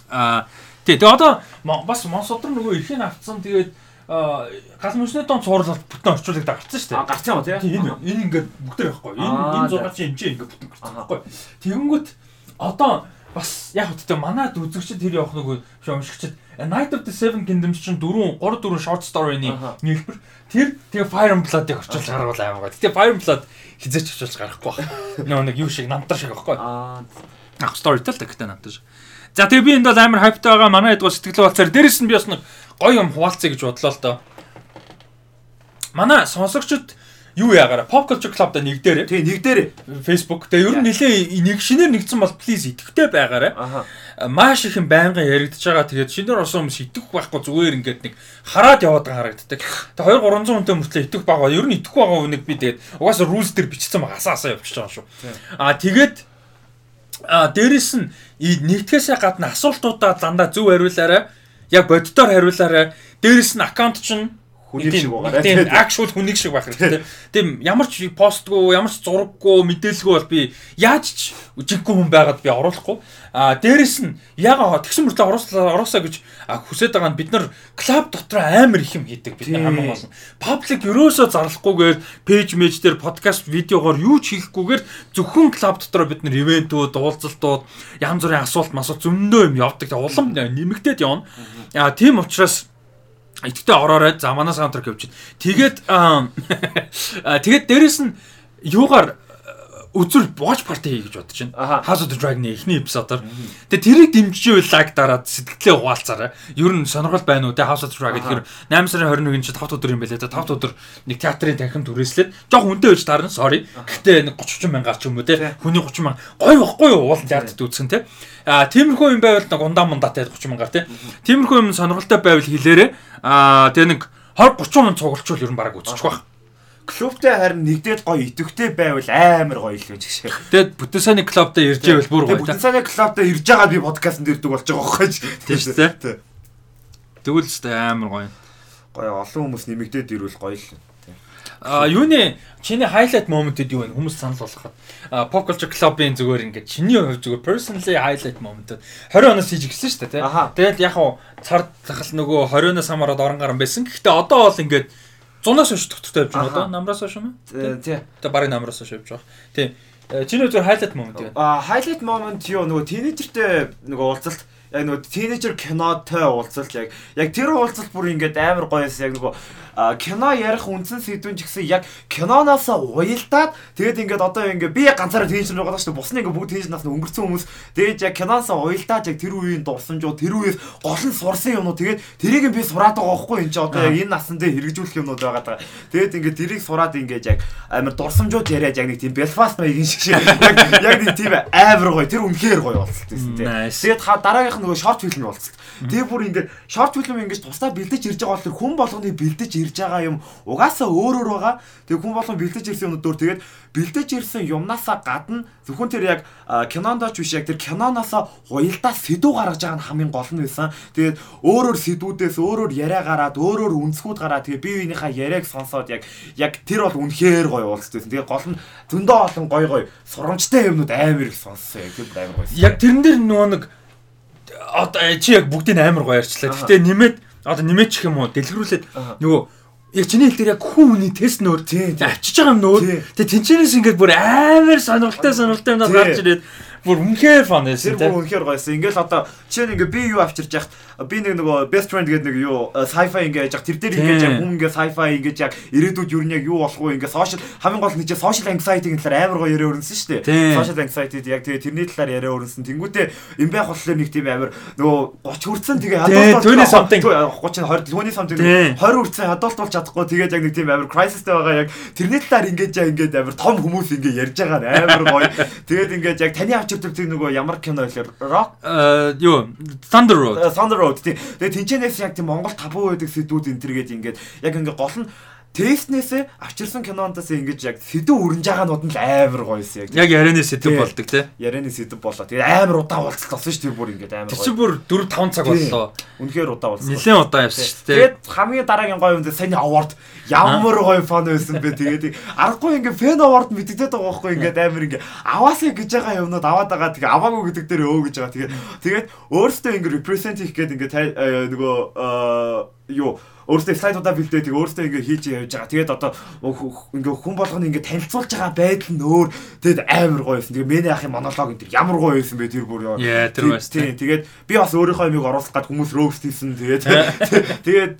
[0.09, 0.49] Аа
[0.89, 3.69] тэгээ одоо бас Монсодор нөгөө ихийн авцсан тэгээд
[4.09, 6.97] гал мөсний дон цуурлал бүтэн орчуулдаг гарцсан шүү дээ.
[6.97, 7.61] А гарцсан ба тийм.
[7.61, 9.13] Энэ энэ ингээд бүгдээр байхгүй.
[9.21, 11.19] Энэ энэ зураг чи эмчээ ингээд бүтэн гарцсан байхгүй.
[11.61, 12.07] Тэгэнгүүт
[12.57, 13.05] одоо
[13.37, 18.01] бас яг хөттэй манад үзэгчд тэр явах нөгөө уншигчд Night of the Seven Kingdoms чинь
[18.01, 19.53] 4 3 4 short story-ны
[19.85, 20.17] нийлбэр
[20.51, 22.73] тэр тэгээ Fire and Blood-ыг орчуулж гаргавал аймаг.
[22.75, 23.45] Тэгээ Fire and Blood
[23.79, 24.91] хизээч орчуулж гарахгүй байна.
[25.29, 26.57] Нөгөө нэг юу шиг намтар шиг байхгүй.
[26.59, 27.05] Аа.
[27.59, 28.83] Ах storyтэй л гэхдээ шиг.
[29.35, 30.69] За тэгээ би энд бол амар хайптай байгаа.
[30.71, 32.41] Манай эдгөө сэтгэл болцоор дээрэс нь би бас нэг
[32.79, 34.15] гоё юм хуваалцъя гэж бодлоо л доо.
[35.93, 36.95] Манай сонсогчд
[37.39, 39.05] юу яагараа pop culture club-да нэгдээрээ.
[39.05, 40.03] Тий, нэгдээрээ.
[40.03, 40.49] Facebook.
[40.49, 43.53] Тэгээ ер нь нэлээ нэг шинээр нэгдсэн бол please идэвхтэй байгаарай.
[44.27, 45.87] Маш их юм байнгын яригдж байгаа.
[45.87, 48.13] Тэгээд шинээр орсон хүмүүс идэвх байхгүй зүгээр ингээд нэг
[48.43, 49.61] хараад яваад байгаа харагддаг.
[49.95, 51.49] Тэгээ 2 300 хүнтэй мөртлөө идэвх байгаа.
[51.53, 54.19] Ер нь идэвх байгаа хүнийг би тэгээд угаасаа rules дээр бичсэн байгаа.
[54.19, 55.05] Асаа асаа явчихж байгаа шүү.
[55.55, 56.15] Аа тэгээд
[57.27, 61.27] а дээрэс нь нэгтгэхээсээ гадна асуултуудаа дандаа зөв хариулаарай.
[61.71, 62.93] Яг боддоор хариулаарай.
[63.21, 64.31] Дээрэс нь аккаунт чинь
[64.69, 65.41] хүнийг шиг байгаа.
[65.41, 67.01] Тийм actual хүнийг шиг байх хэрэгтэй.
[67.33, 71.19] Тийм ямар ч постгүй, ямар ч зураггүй, мэдээлэлгүй бол би яаж ч
[71.57, 73.01] жинхэнэ хүн байгаад би оруулахгүй.
[73.33, 76.21] А дээрэс нь яг тэгсэн мөртлөө оруулаа оруулсаа гэж
[76.69, 80.05] хүсэж байгаа нь бид нар клуб дотор амар их юм хийдэг бид нар хамгийн гол
[80.05, 80.13] нь.
[80.37, 86.21] Паблик ерөөсөө зарлахгүйгээр пэйж мэж дээр подкаст видеогоор юу ч хийхгүйгээр зөвхөн клуб дотор бид
[86.21, 87.65] нар ивентүүд, уулзалтууд,
[88.01, 89.93] янз бүрийн асуулт масуулт зөндөө юм явдаг.
[89.93, 91.25] Улам нэмэгдээд явна.
[91.73, 92.69] А тийм учраас
[93.43, 95.07] Итгэвтэй ороорой за манай саундтрак явж.
[95.39, 95.87] Тэгээд
[97.45, 98.15] тэгээд дээрэс нь
[98.67, 99.15] юугаар
[99.94, 101.82] үзүр watch party хий гэж бодож байна.
[101.86, 103.22] House of the Dragon-ы эхний эпизодоор.
[103.70, 106.30] Тэгээ тэрийг дэмжиж лайк дараад сэтгэлээ хуваалцаарай.
[106.58, 108.42] Ер нь сонирхол байна уу те House of the Dragon тэгэхээр
[108.74, 110.74] 8 сарын 21-нд чи 5 өдөр юм байлээ те 5 өдөр
[111.06, 113.70] нэг театрын танхимд түрээслээд жоо хүнтэй байж таарна sorry.
[113.70, 117.30] Гэтэ нэг 30 мянгаар ч юм уу те хүний 30 мянга гой бохгүй юу уулын
[117.30, 118.02] театрт үзсэн те.
[118.42, 120.90] А тиймэрхүү юм байвал нэг ундаа мундатай 30 мянгаар те.
[121.22, 122.98] Тиймэрхүү юм сонирхолтой байвал хэлээрэ.
[123.22, 126.26] А тэгээ нэг 20 30 хүн цуглчвал ер нь бараг үзчих واخ
[126.89, 130.33] клубтэй харин нэгдээд гоё идэвхтэй байвал амар гоё л гэж шиг.
[130.49, 132.41] Тэгээд Бүтэнсаны клубтай ирж байвал бүр гоё.
[132.41, 135.21] Бүтэнсаны клубтай ирж байгаа би подкастт ирдэг болж байгаа байхгүй ч.
[135.45, 136.17] Тийм шүү дээ.
[137.21, 138.29] Тэгвэл ч амар гоё.
[138.97, 140.81] Гоё олон хүмүүс нэмэгдээд ирвэл гоё л.
[141.61, 143.91] А юуны чиний highlight moment-д юу вэ?
[143.91, 144.71] Хүмүүс санал болгоход.
[145.11, 148.79] А Pop Culture Club-ийн зүгээр ингээд чиний хувь зүгээр personally highlight moment
[149.11, 150.23] 20 оноос хийж гисэн шүү дээ, тий.
[150.55, 153.83] Тэгээд яг хуу цар захал нөгөө 20-оноос хамаарад орон гарan байсан.
[153.83, 154.87] Гэхдээ одоо бол ингээд
[155.43, 157.37] 100-аас хойш доктортой явж байгаа одоо намраас хойш юм?
[157.49, 157.99] Тий.
[158.19, 159.25] Одоо барыг намраас хойш явж байгаа.
[159.55, 159.75] Тий.
[160.09, 161.31] Чиний зөв highlight moment юу вэ?
[161.35, 164.41] А highlight moment юу нөгөө тинейжертэй нөгөө уулзалт
[164.73, 169.33] яг нөгөө тинейжер кинотой уулзалт яг яг тэр уулзалт бүр ингээд амар гоёс яг нөгөө
[169.99, 175.29] кино ярих үндсэн сэдвэн ч гэсэн яг киноноос уялдаад тэгээд ингээд одоо ингээд би ганцаараа
[175.29, 175.99] тэншн байгаа шүү дээ.
[175.99, 177.45] Бусны ингээд бүгд тэншнаас өнгөрцөн хүмүүс
[177.79, 181.99] тэгээд яг киноноос уялдаад яг тэр үеийн дурсамжууд тэр үеэс гол нь сурсан юмнууд тэгээд
[182.19, 185.63] тэрийг би сураад байгаа байхгүй энэ ч одоо яг энэ насанд хэрэгжүүлэх юмнууд байгаа даа.
[185.95, 187.39] Тэгээд ингээд тэрийг сураад ингээд яг
[187.71, 191.89] амар дурсамжууд яриад яг нэг тийм Belfast маягийн шиг шиг яг яг нэг тийм амар
[191.93, 193.47] гоё тэр үнэхээр гоё болцсон тийм.
[193.69, 195.53] Тэгээд дараагийнх нь нөгөө short film болцсон.
[195.87, 199.75] Тэгээ бүр ингээд short film ингэж тусдаа бэлдэж ирж байгаа бол хүн болгоны бэлдэж ирж
[199.79, 201.53] байгаа юм угаасаа өөрөөр байгаа.
[201.87, 203.39] Тэгээ хүн болгон бэлдэж ирсэн юмнууд тэгээд
[203.71, 206.19] бэлдэж ирсэн юмнасаа гадна зөвхөн тэр яг
[206.73, 210.73] кинонд ч биш яг тэр киноноосоо хуйлдаа сэдв гаргаж байгаа нь хамгийн гол нь байсан.
[210.97, 211.15] Тэгээд
[211.45, 216.01] өөрөөр сэдвүүдээс өөрөөр яриа гараад өөрөөр үнсгүүд гараад тэгээ бие биенийхээ яриаг сонсоод яг
[216.35, 218.09] яг тэр бол үнэхээр гоё уулзсан.
[218.09, 221.85] Тэгээ гол нь зөндөө олон гоё гоё сурамжтай юмнууд амар их сонссон.
[221.85, 222.57] Яг тэр амар гоё.
[222.57, 223.63] Яг тэрэн дээр нөгөө нэг
[224.59, 226.51] одоо э, чи яг бүгдийг амар гоё ярьчлаа.
[226.53, 227.15] Гэтэ нэмээд
[227.45, 228.83] одоо нэмээд чих юм уу дэлгэрүүлээд
[229.23, 229.41] нөгөө
[229.99, 232.83] яг чиний хэл дээр яг хүн хүний тест нөр авчиж байгаа юм нөр.
[233.17, 236.41] Тэгээ тэнчэнээс ингээд бүр амар сонирхолтой сонирхолтой юмнаас гарч ирээд
[236.79, 238.15] Бүр үнэхээр фан Тэр байсан бүр тийм.
[238.23, 238.75] үнэхээр гоёсэн.
[238.79, 240.71] Ингээл одоо чи ингээ би юу авчирч яхад
[241.07, 244.33] би нэг нөгөө best friend гэдэг нэг юу sci-fi ингээ яж тэр дээр ингээ яг
[244.43, 247.95] хүн ингээ sci-fi ингээ яг ирээдүйд юу нэг юу болох вэ ингээ social хамгийн гол
[247.95, 250.59] нь чи social anxiety-гийн талаар амар гоё яриа өрнөсөн шүү дээ.
[250.59, 252.67] Social anxiety яг тэгээ тэрний талаар яриа өрнөсөн.
[252.67, 253.05] Тэнгүүтээ
[253.39, 257.01] юм байх болохоор нэг тийм амар нөгөө 30 хүрсэн тэгээ Тийм, 20 something.
[257.03, 258.75] 30 20 20 something Тийм.
[258.75, 262.49] 20 хүрсэн adult болж чадахгүй тэгээд яг нэг тийм амар crisisтэй байгаа яг тэрний талаар
[262.51, 265.29] ингээд яг ингээд амар том хүмүүс ингээ ярьж байгаа нь амар гоё.
[265.63, 268.03] Тэгээд ингээд яг таны авчирдаг тийм нөгөө ямар кино вэ?
[268.19, 269.47] Rock Э юу
[269.91, 270.37] Thunder Road.
[270.53, 271.17] Thunder Road тийм.
[271.37, 274.95] Тэгээд тэнцэнээс яг тийм Монгол табуу байдаг сэдвүүд энэ төр гээд ингээд яг ингээ гол
[275.05, 275.09] нь
[275.49, 279.89] Тэснээсээ авчирсан кинондоос ингэж яг сэдв өрнж байгаанууд нь л амар гоёсэн яг.
[279.97, 281.25] Яг ярианы сэдв болдог тий.
[281.41, 282.23] Ярианы сэдв болоо.
[282.29, 284.45] Тэгээд амар удаа уулзалт болсон шүү дээ бүр ингээд амар Тэр гоё.
[284.45, 285.85] чинь бүр 4 5 цаг боллоо.
[286.21, 286.93] Үнэхээр удаа уулзсан.
[286.95, 287.97] Нилээн удаа явсан шүү дээ.
[287.97, 289.91] Тэгээд хамгийн дараагийн гоё юм дээр саяны award
[290.29, 292.03] ямар гоё фан байсан бэ тэгээд
[292.37, 296.69] аргагүй ингээ фэн award мэддэгдээд байгаа байхгүй ингээд амар ингээ аваасаа гэж байгаа юмнууд аваад
[296.69, 298.51] байгаа тэгээ аваагүй гэдэг дээр өө гэж байгаа тэгээд
[298.85, 303.17] тэгээд өөртөө ингээ represent хийх гээд ингээ тай- э, нөгөө э, юу
[303.49, 305.69] өөртөө слайдуудаа бэлдээ тэгээ өөртөө ингээ хийж явж байгаа.
[305.73, 306.09] Тэгээд одоо
[306.93, 309.27] ингээ хүн болгоны ингээ танилцуулж байгаа байдал нь өөр.
[309.65, 310.53] Тэгээд амар гоё байсан.
[310.53, 312.81] Тэгээ мэний ахын монолог энэ ямар гоё байсан бэ тэр бүр.
[313.01, 313.73] Яа, тэр Тий- байсан.
[313.73, 316.53] тий, Тэгээд би бас өөрийнхөө юмыг оруулах гад хүмүүс roast хийсэн.
[316.53, 316.83] Тэгээд
[317.65, 317.95] тэгээд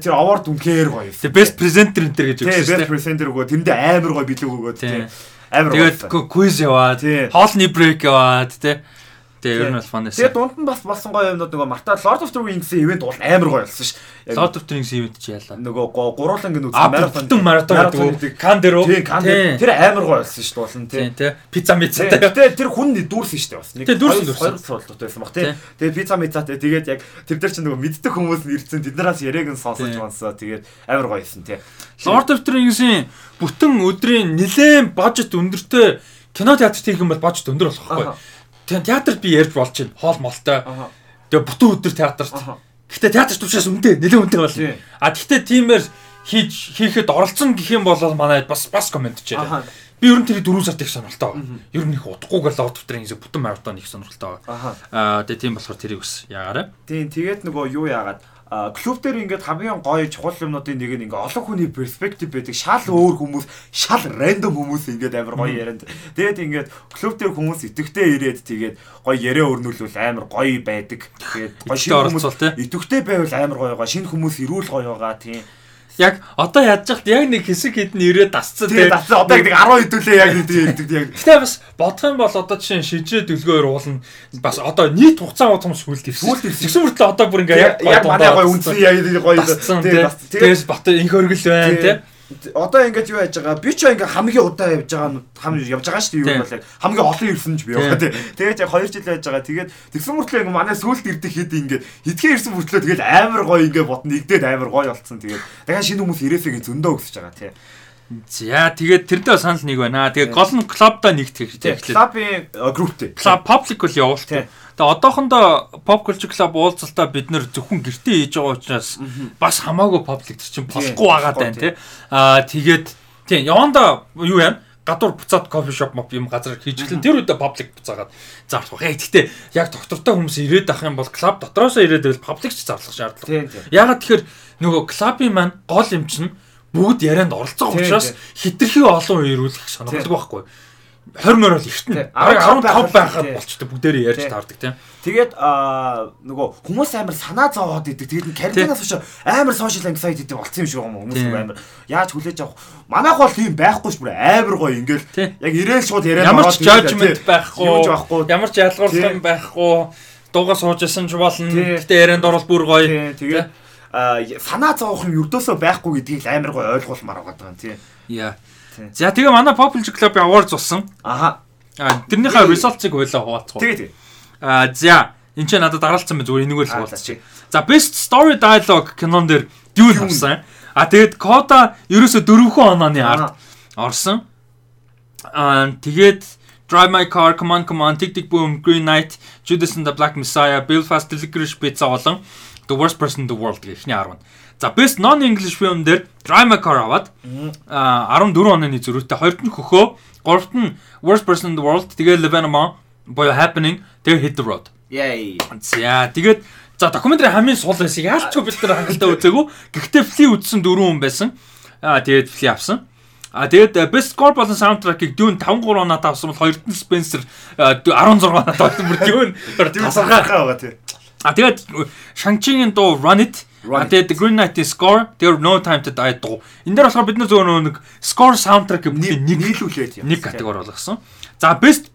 [0.00, 1.12] тэр award үнэхээр гоё.
[1.12, 4.76] Тэгээ best presenter энэ гэж өгсөн шүү best presenter өгөө тэрэндээ амар гоё билег өгөөд
[4.80, 4.88] Тий.
[4.88, 5.04] тий.
[5.52, 5.92] Амар гоё.
[5.92, 7.00] Тэгээд quiz яваад,
[7.30, 8.50] хоолны break яваад
[9.44, 9.52] тий.
[9.52, 10.32] Тэгээ ер нь бол фан байсан.
[10.32, 13.48] дунд нь бас болсон гоё юмнууд нөгөө Марта Lord of the Rings-ийн ивент бол амар
[13.52, 13.92] гоё болсон ш.
[14.24, 15.60] Lord of the Rings event чи яалаа.
[15.60, 15.84] нөгөө
[16.48, 18.32] ингэ А үзсэн бүтэн маратон гэдэг.
[18.40, 18.86] Кан дээр үү?
[18.88, 19.60] Тий, кан дээр.
[19.60, 21.00] Тэр амар гоё болсон ш дуулан тий.
[21.04, 21.30] тий, тий.
[21.52, 22.18] Пицца Тий, мицатай.
[22.24, 23.70] Гэтэ тэр хүн дүүрсэн дээ бас.
[23.76, 24.40] Нэг Тий, дүүрсэн, дүүрсэн.
[24.40, 25.44] Хоёр суултууд байсан баг тий.
[25.44, 25.54] Тий.
[25.76, 29.48] Тэгээд пицца мицаатай тэгээд яг тэр дээр чинь нөгөө мэддэг хүмүүс нь ирсэн тэднээс яриаг
[29.52, 30.00] нь сонсож Тий.
[30.00, 31.60] мансаа тэгээд амар гоё байсан тий.
[32.08, 33.04] Lord of the Rings-ийн
[33.36, 36.00] бүтэн өдрийн нилээн бажет өндөртэй
[36.32, 38.14] кино театрт хийх юм бол бажет өндөр болох байхгүй.
[38.66, 39.92] Театрт би ярьж болж байна.
[40.00, 40.64] Хоол молтой.
[41.30, 42.34] Тэгээ бүтэн өдөр театрт.
[42.88, 44.40] Гэхдээ театрт төвчээс үнэтэй нэлээд Тий.
[44.40, 44.74] болно.
[45.00, 45.82] А гэхдээ тиймэр
[46.24, 49.64] хийж хийхэд оролцсон гэх юм бол манай бас бас комент чирээ.
[50.00, 51.60] Би ер нь тэр 4 сард их сонирхолтой байгаа.
[51.72, 54.40] Ер нь их удахгүйгээр Lord of the Rings бүтэн маратон их сонирхолтой.
[54.48, 54.76] Аха.
[54.92, 56.72] Аа тэгээ тийм болохоор тэрийг ус яагаарай.
[56.88, 58.20] Тийм тэгээд нөгөө юу яагаад
[58.76, 62.54] клуб дээр ингээд хамгийн гоё чухал юмнуудын нэг нь ингээ олон хүний перспектив байдаг.
[62.54, 65.82] Шал өөр хүмүүс шал рандом хүмүүс ингээд амар гоё ярианд.
[66.14, 71.08] Тэгээд ингээд клуб дээр хүмүүс итгэвтэй ирээд тэгээд гоё яриа өрнүүлвэл амар гоё байдаг.
[71.34, 72.50] Тэгээд гоё Идэвхтэй оролцвол, тий?
[72.68, 73.90] итгэвтэй байвал амар гоё байгаа.
[73.90, 75.42] Шинэ хүмүүс ирүүл гоё байгаа тийм
[75.98, 79.78] Яг одоо яаж яхад яг нэг хэсэг хэдэн ирээд дасцсан тэгээд дацсан одоо нэг 10
[79.86, 83.66] хэдүүлээ яг нэг тэгээд яг Гэтэ бас бодох юм бол одоо жишээ нь шижээ дүлгөөр
[83.70, 84.02] уулна
[84.42, 86.34] бас одоо нийт хугацаа утгам сүлд ирсэн.
[86.34, 90.02] Тэгсэн мөртлөө одоо бүр ингээ яг яг манай гоё үнсэн яг гоё дасцсан тий, тий.
[90.02, 90.28] дасцсан.
[90.34, 91.94] Тэгээд Тэгээс бат инх хөргөл байна тий.
[92.54, 93.60] Одоо ингэж юу яаж байгаа?
[93.60, 96.22] Би ч ингээ хамгийн удаа явж байгаа нь хам явж байгаа шүү дээ.
[96.24, 98.12] Юу бол яг хамгийн олон ирсэн ч би яваа тий.
[98.38, 99.44] Тэгээд яг 2 жил байж байгаа.
[99.44, 103.62] Тэгээд тэгсэн мөртлөө ингээ манай сүулт ирдэг хэд ингээ хитгэн ирсэн мөртлөө тэгээд амар гоё
[103.68, 105.18] ингээ бот нэгдээд амар гоё болцсон.
[105.22, 107.52] Тэгээд дахиад шинэ хүмүүс ирээсэй зөндөө өсөж байгаа тий.
[108.28, 110.10] За тэгээд тэрдээ санал нэг байна.
[110.12, 111.74] Тэгээд гол нь клубда нэгтгэх Тий.
[111.74, 111.94] хэрэгтэй.
[111.94, 113.08] Клабын групптэй.
[113.14, 114.28] Клуб паблик бол явуулт.
[114.28, 114.46] Тийм.
[114.74, 118.98] Тэгээ одоохондоо pop culture club уулзалтаа бид нэр зөвхөн гэртээ хийж байгаа учраас
[119.38, 121.72] бас хамаагүй паблик тэр чинь болохгүй байгаа даа тий.
[122.10, 122.90] Аа тэгээд
[123.30, 127.38] тийм яванда юу яа гадуур буцаад кофе шоп моп юм газар хийж эхлэн тэр үедээ
[127.38, 128.10] паблик буцаагаад
[128.50, 128.98] зарлах байх.
[128.98, 132.92] Гэхдээ яг доктортой хүмүүс ирээд ах юм бол клуб дотроосоо ирээд байвал паблик ч зарлах
[132.92, 133.30] шаардлага.
[133.30, 133.62] Тийм тийм.
[133.72, 134.22] Ягаад тэгэхээр
[134.60, 136.34] нөгөө клубын маань гол юм чинь
[136.74, 140.42] бүгд ярианд оролцсон Тийм, учраас хитрхи олон ирүүлэх сонирхолтой байхгүй.
[141.14, 141.94] 20 морол ихтэн.
[141.94, 142.08] Тийм.
[142.16, 144.74] 15 15 байхад болчтой бүгдээрээ ярьж таардаг тийм.
[145.04, 148.08] Тэгээд аа нөгөө хүмүүс амар санаа зовоод идэг.
[148.08, 151.58] Тэгээд нь карантинаас хойш амар social anxiety гэдэг болцсон юм шиг байгаа хүмүүс амар
[151.92, 152.56] яаж хүлээж авах.
[152.88, 155.04] Манайх бол тийм байхгүй ш бүр амар гоё ингээл
[155.44, 158.24] яг ирээл шууд яриад Ямар ч judgment байхгүй.
[158.26, 159.12] Ямар ч ялгарлах Тийм.
[159.12, 159.76] юм байхгүй.
[160.32, 161.52] Дууга суужсэн ч болно.
[161.52, 163.12] Гэтэ ярианд орол бүр гоё.
[163.12, 163.63] Тэгээд
[163.94, 167.78] санаа зовох юм ердөөсөө байхгүй гэдгийг амар гоё ойлгуулмаар байгаа юм тийм.
[168.10, 168.34] Яа.
[168.92, 170.90] За тэгээ манай Pop Culture Club-ийн awards болсон.
[171.04, 171.46] Аха.
[171.78, 173.60] Тэрнийхээ results-ыг хойлоо хуваалцгаа.
[173.62, 173.92] Тэгээ тэгээ.
[174.42, 177.18] А за энэ ч надад дараалцсан байна зүгээр энэгээр л Аа, хуваалцчих.
[177.54, 179.46] За best story dialogue кинон дээр
[179.78, 180.42] Dune авсан.
[180.74, 183.38] А тэгээд Coda ерөөсө дөрөвхөн онооны ард
[183.78, 184.26] орсон.
[185.22, 186.26] Аа тэгээд
[186.66, 190.64] Drive My Car, Command Command, Tick Tick Boom, Green Knight, Judas and the Black Messiah,
[190.64, 192.24] Belfast, Licorice Pizza болон
[192.68, 194.18] The Worst Person in the World гэх ихний 10.
[194.60, 197.10] За Best Non-English Film дээр My Car аваад
[197.68, 199.84] аа 14 онооны зөрүүтэй хоёрт нь хөхөө,
[200.24, 202.76] гуравт нь Worst Person in the World, тэгээд Lebanon
[203.06, 204.72] боё Happening, тэгээд Hit the Road.
[204.90, 205.38] Яй.
[205.60, 206.44] За тэгээд
[206.78, 208.04] за докюментари хамгийн сул байсан.
[208.04, 209.44] Яалчгүй бид нар хангалттай үзээгүй.
[209.74, 211.28] Гэхдээ фли үзсэн дөрвөн хүн байсан.
[211.82, 212.86] Аа тэгээд фли авсан.
[213.34, 217.18] А тэгээд э, best score болон soundtrack-ыг Dune 5.3 оноод авсан бол хоёрт нь Spencer
[217.58, 220.78] э, 16 оноод авсан бүр Dune тасархаа байгаа тий.
[221.24, 221.72] А тэгээд
[222.12, 223.48] Shang-Chi-ийн дуу Run It.
[223.64, 225.08] А тэгээд The Green Knight-ийн score.
[225.16, 226.44] Тэр No Time to Die дуу.
[226.68, 231.00] Энд дээр болохоор бид нар зөвхөн нэг score soundtrack бүхэн нэг нийлүүлээд нэг категори болгосон.
[231.40, 231.88] За best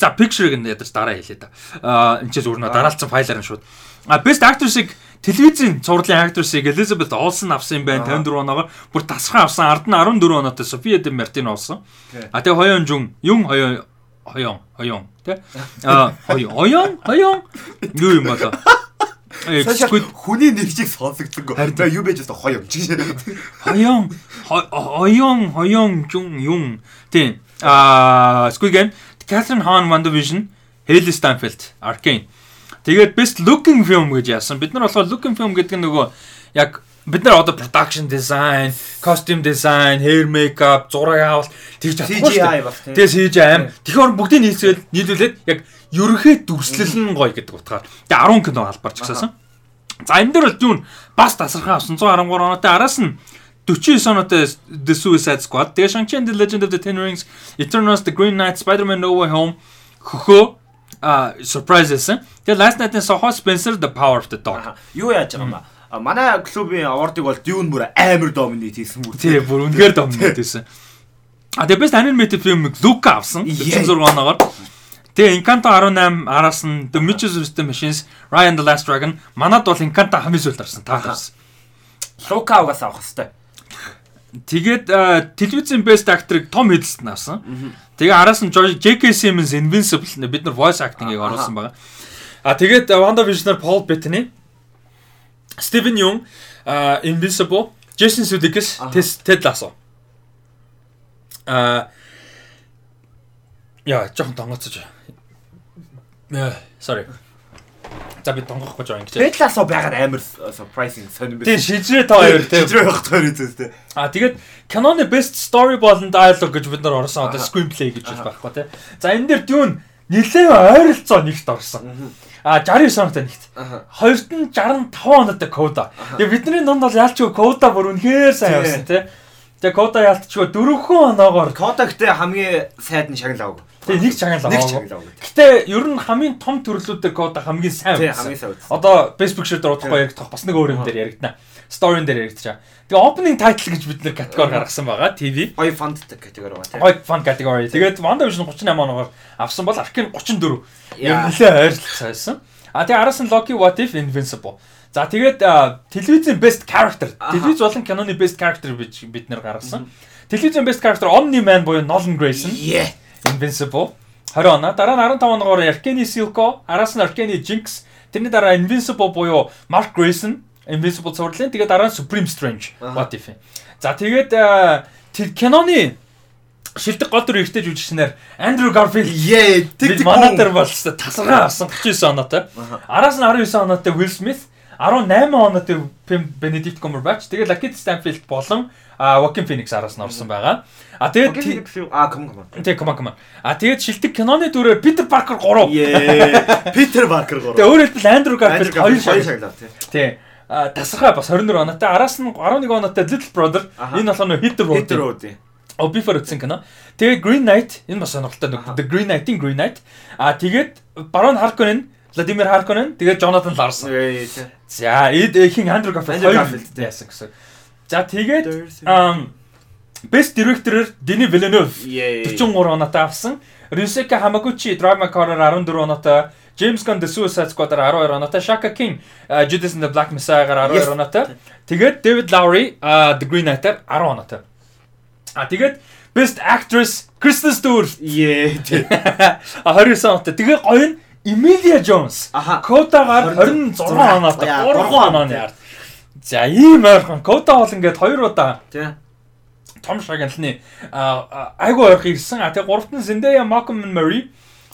[0.00, 1.52] за picture-ыг нь ядаж дараа хэлээ да.
[1.84, 3.60] А энэ ч зөвхөн дараалцсан файлаар нь шууд.
[4.08, 8.08] А best actress-ыг телевизийн цувралын актрисыг Elizabeth Olsen авсан юм байна.
[8.08, 11.84] 54 оноогоор бүр тасархан авсан ард нь 14 оноотой София де Мартин олсон.
[12.32, 13.84] А тэгээ хоёон жун юм хоёон
[14.24, 15.36] хоёон хоёон тий
[15.84, 17.42] а хоёон хоёон хоёон
[17.94, 18.52] юу юм болоо
[19.40, 21.56] Squid хүний нэрчийг сонсогдсон.
[21.76, 22.36] За юу байж байгаа?
[22.36, 22.92] Хоёон чиг.
[23.64, 24.10] Хоёон
[24.44, 26.82] хоёон хоёон жун юм.
[27.10, 28.92] Тий а Squid Game
[29.26, 30.48] Catherine Hahn WandaVision
[30.86, 32.28] Hailey Steinfeld Arcane
[32.84, 34.56] Тэгээд best looking film гэж яасан.
[34.56, 36.10] Бид нар болохоор looking film гэдэг нь нөгөө
[36.56, 41.50] яг бид нар одоо production design, costume design, hair makeup, зураг авалт
[41.80, 42.94] тэгж CGI баг тийм.
[42.94, 43.56] Тэгээ CGI.
[43.84, 45.58] Тэгэхээр бүгдийг нийлсэл нийлүүлээд яг
[45.92, 47.84] ерөнхий дүрслэл нь гоё гэдэг утгаар.
[48.08, 49.32] Тэгээ 10 кино албарч гиссэн.
[50.06, 50.78] За энэ дээр бол юун
[51.16, 53.18] бас тасархаа авсан 113 оноотой араас нь
[53.66, 57.24] 49 оноотой The Suicide Squad, тэгээ Shang-Chi and the Legend of the Ten Rings,
[57.58, 59.52] Eternals, The Green Knight, Spider-Man No Way Home,
[60.00, 60.56] хөхөө
[61.02, 62.08] а surprises.
[62.44, 64.76] Тэгээ last night-ын Soho Spencer the Power of the Dog.
[64.94, 65.64] Юу яаж байгаа юм а?
[65.90, 69.18] Манай клубын award-ыг бол Dune бүр амар dominate хийсэн бүр.
[69.18, 70.62] Тий, бүр үнэхээр dominate хийсэн.
[71.58, 74.38] А тэгээ best animated film Luca авсан 46 оноогоор.
[75.10, 79.66] Тэгээ Encanto 18 араас нь The Mitchells vs the Machines, Ryan the Last Dragon манад
[79.66, 80.86] бол Encanto хамгийн сүүлд орсон.
[80.86, 81.34] Таарсан.
[82.30, 83.34] Luca угаас авах хэвээр.
[84.46, 84.86] Тэгээд
[85.34, 87.42] телевизийн best actor-ыг Tom Hiddleston авсан.
[87.98, 89.10] Тэгээ араас нь J.K.
[89.10, 91.74] Simmons Invincible бид нар voice acting-ыг оруулсан байгаа.
[92.46, 94.30] А тэгээд WandaVision-аар Paul Bettany,
[95.60, 96.20] Steven Yeun,
[97.04, 98.80] Invincible, Jason Sudeikis,
[99.24, 99.72] Ted Lasso.
[101.46, 101.88] А
[103.84, 104.82] Яа, жоохон тонгоцож.
[106.30, 107.06] Яа, sorry.
[108.24, 109.16] За би тонгохгүй жоо ингэж.
[109.16, 110.20] Ted-Lasso байгаад амар
[110.52, 111.56] surprising сонирм байсан.
[111.56, 112.68] Тийм шижрээ та хоёр тийм.
[112.68, 113.72] Шижрээ явах хоёр үзээс тийм.
[113.96, 114.36] А тэгээд
[114.68, 118.68] киноны best story болон dialogue гэж бид нар орсон одоо screenplay гэж байхгүй тийм.
[119.00, 119.80] За энэ дээр Dune
[120.12, 122.12] нэлээд ойролцоо нэгт орсон.
[122.42, 123.42] А 69 оноотой нэгт.
[123.92, 125.90] Хоёрт нь 65 оноотой кода.
[126.16, 129.04] Тэгээ бидний дунд бол яалчгүй кода бүр үнэхээр сайн явсан тийм.
[129.60, 133.60] Тэгээ кода яалтчгүй дөрөвхөн оноогоор кода гэдэг хамгийн сайд нь шагналаагүй.
[133.90, 135.02] Тэгээ нэг чагаал аваа.
[135.18, 138.54] Гэтэ ер нь хамгийн том төрлүүдээр кода хамгийн сайн байсан.
[138.70, 141.34] Одоо Facebook share дээр удахгүй яригдах бас нэг өөр юм дээр яригдана.
[141.66, 142.62] Story дээр яригдчихаа.
[142.90, 145.14] Тэгээ opening title гэж бид нэр категори гаргасан байгаа.
[145.14, 145.54] TV.
[145.54, 146.82] Гоё fun категори байгаа тийм.
[146.82, 147.70] Гоё fun категори.
[147.70, 150.62] Тэгээд WandaVision 38 оноор авсан бол Arcane 34.
[150.98, 152.36] Ер нь нэлээ ойрлцсан байсан.
[152.74, 154.58] А тэгээ араас нь Loki What If Invincible.
[154.90, 155.38] За тэгээд
[155.94, 157.14] телевизийн best character.
[157.30, 159.86] Телевиз болон киноны best character бид нэр гаргасан.
[160.26, 162.50] Телевизийн best character Omni Man буюу Nolan Grayson.
[162.50, 162.90] Yeah.
[163.26, 163.92] Invincible.
[164.34, 164.72] 20 оноо.
[164.72, 169.92] Дараа нь 15 оноогоор Arcane Silco, араас нь Arcane Jinx, тэрний дараа Invincible буюу Mark
[169.96, 171.50] Grayson, Invincible цувралын.
[171.50, 172.72] Тэгээд дараа нь Supreme Strange.
[172.80, 173.34] What If.
[173.80, 174.30] За тэгээд
[175.34, 175.96] киноны
[176.78, 179.10] шилдэг гол дүр эртэж үжигчнээр Andrew Garfield.
[179.10, 182.46] Yeah тэг тэг манатар бол тасаргаа авсан 39 оноотой.
[182.86, 184.46] Араас нь 19 оноотой Will Smith,
[184.78, 188.70] 18 оноотой Benedict Cumberbatch, тэгээд Lakeith Stanfield болон
[189.00, 190.64] Joaquin Phoenix араас нь орсон байгаа.
[191.00, 192.44] А тэгээд а ком ком.
[192.62, 193.16] Тэг ком ком.
[193.42, 195.72] А тэгээд шилдэг киноны дүрээр Peter Parker 3.
[196.76, 197.56] Peter Parker 3.
[197.56, 199.68] Тэгээд өөрөөр хэлбэл Andrew Garfield 2 шагнал тий.
[199.88, 200.08] Тий.
[200.52, 201.88] А тасархай бас 24 оноотой.
[201.88, 203.62] Араас нь 11 оноотой Little Brother.
[203.96, 204.76] Энэ болохоор Hitler Road.
[204.84, 205.22] Hitler Road.
[205.80, 206.60] Oh before үтсэн кино.
[207.00, 209.80] Тэгээд Green Knight энэ бас сонирхолтой нэг The Green Knight-ийн Green Knight.
[210.20, 210.76] А тэгээд
[211.08, 213.88] Baron Harkonnen, Vladimir Harkonnen, тэгээд Jonathan Larson.
[214.68, 216.20] За, эд хин Andrew Garfield
[216.76, 217.32] яасан гэсэн.
[217.90, 218.46] За тэгээд
[220.14, 223.40] Best Director-ээр Denis Villeneuve 43 оноотой авсан.
[223.70, 229.02] Ryusuke Hamaguchi Drama Car-аар 14 оноотой, James Gunn The Suicide Squad-аар 12 оноотой, Shaka King
[229.50, 231.34] Judas and the Black Messiah-гаар 12 оноотой.
[231.66, 232.78] Тэгээд David Lowry
[233.18, 234.38] The Green Knight-аар 10 оноотой.
[235.34, 235.82] А тэгээд
[236.14, 237.90] Best Actress Kristen Stewart.
[237.98, 238.54] Yeah.
[239.66, 240.34] 29 оноотой.
[240.38, 240.96] Тэгээ гоё нь
[241.26, 242.30] Emilia Jones.
[242.62, 244.46] Кодагаар 26 оноотой.
[244.46, 244.78] 3
[245.10, 245.54] онооны ард.
[246.22, 248.86] За ийм ойрхон кода бол ингээд хоёр удаа тий
[249.82, 250.60] том шагналны
[250.92, 252.42] айгу ойрхон ирсэн.
[252.42, 254.28] А тэгээ гуравт нь Zendaya, Malcolm Murray,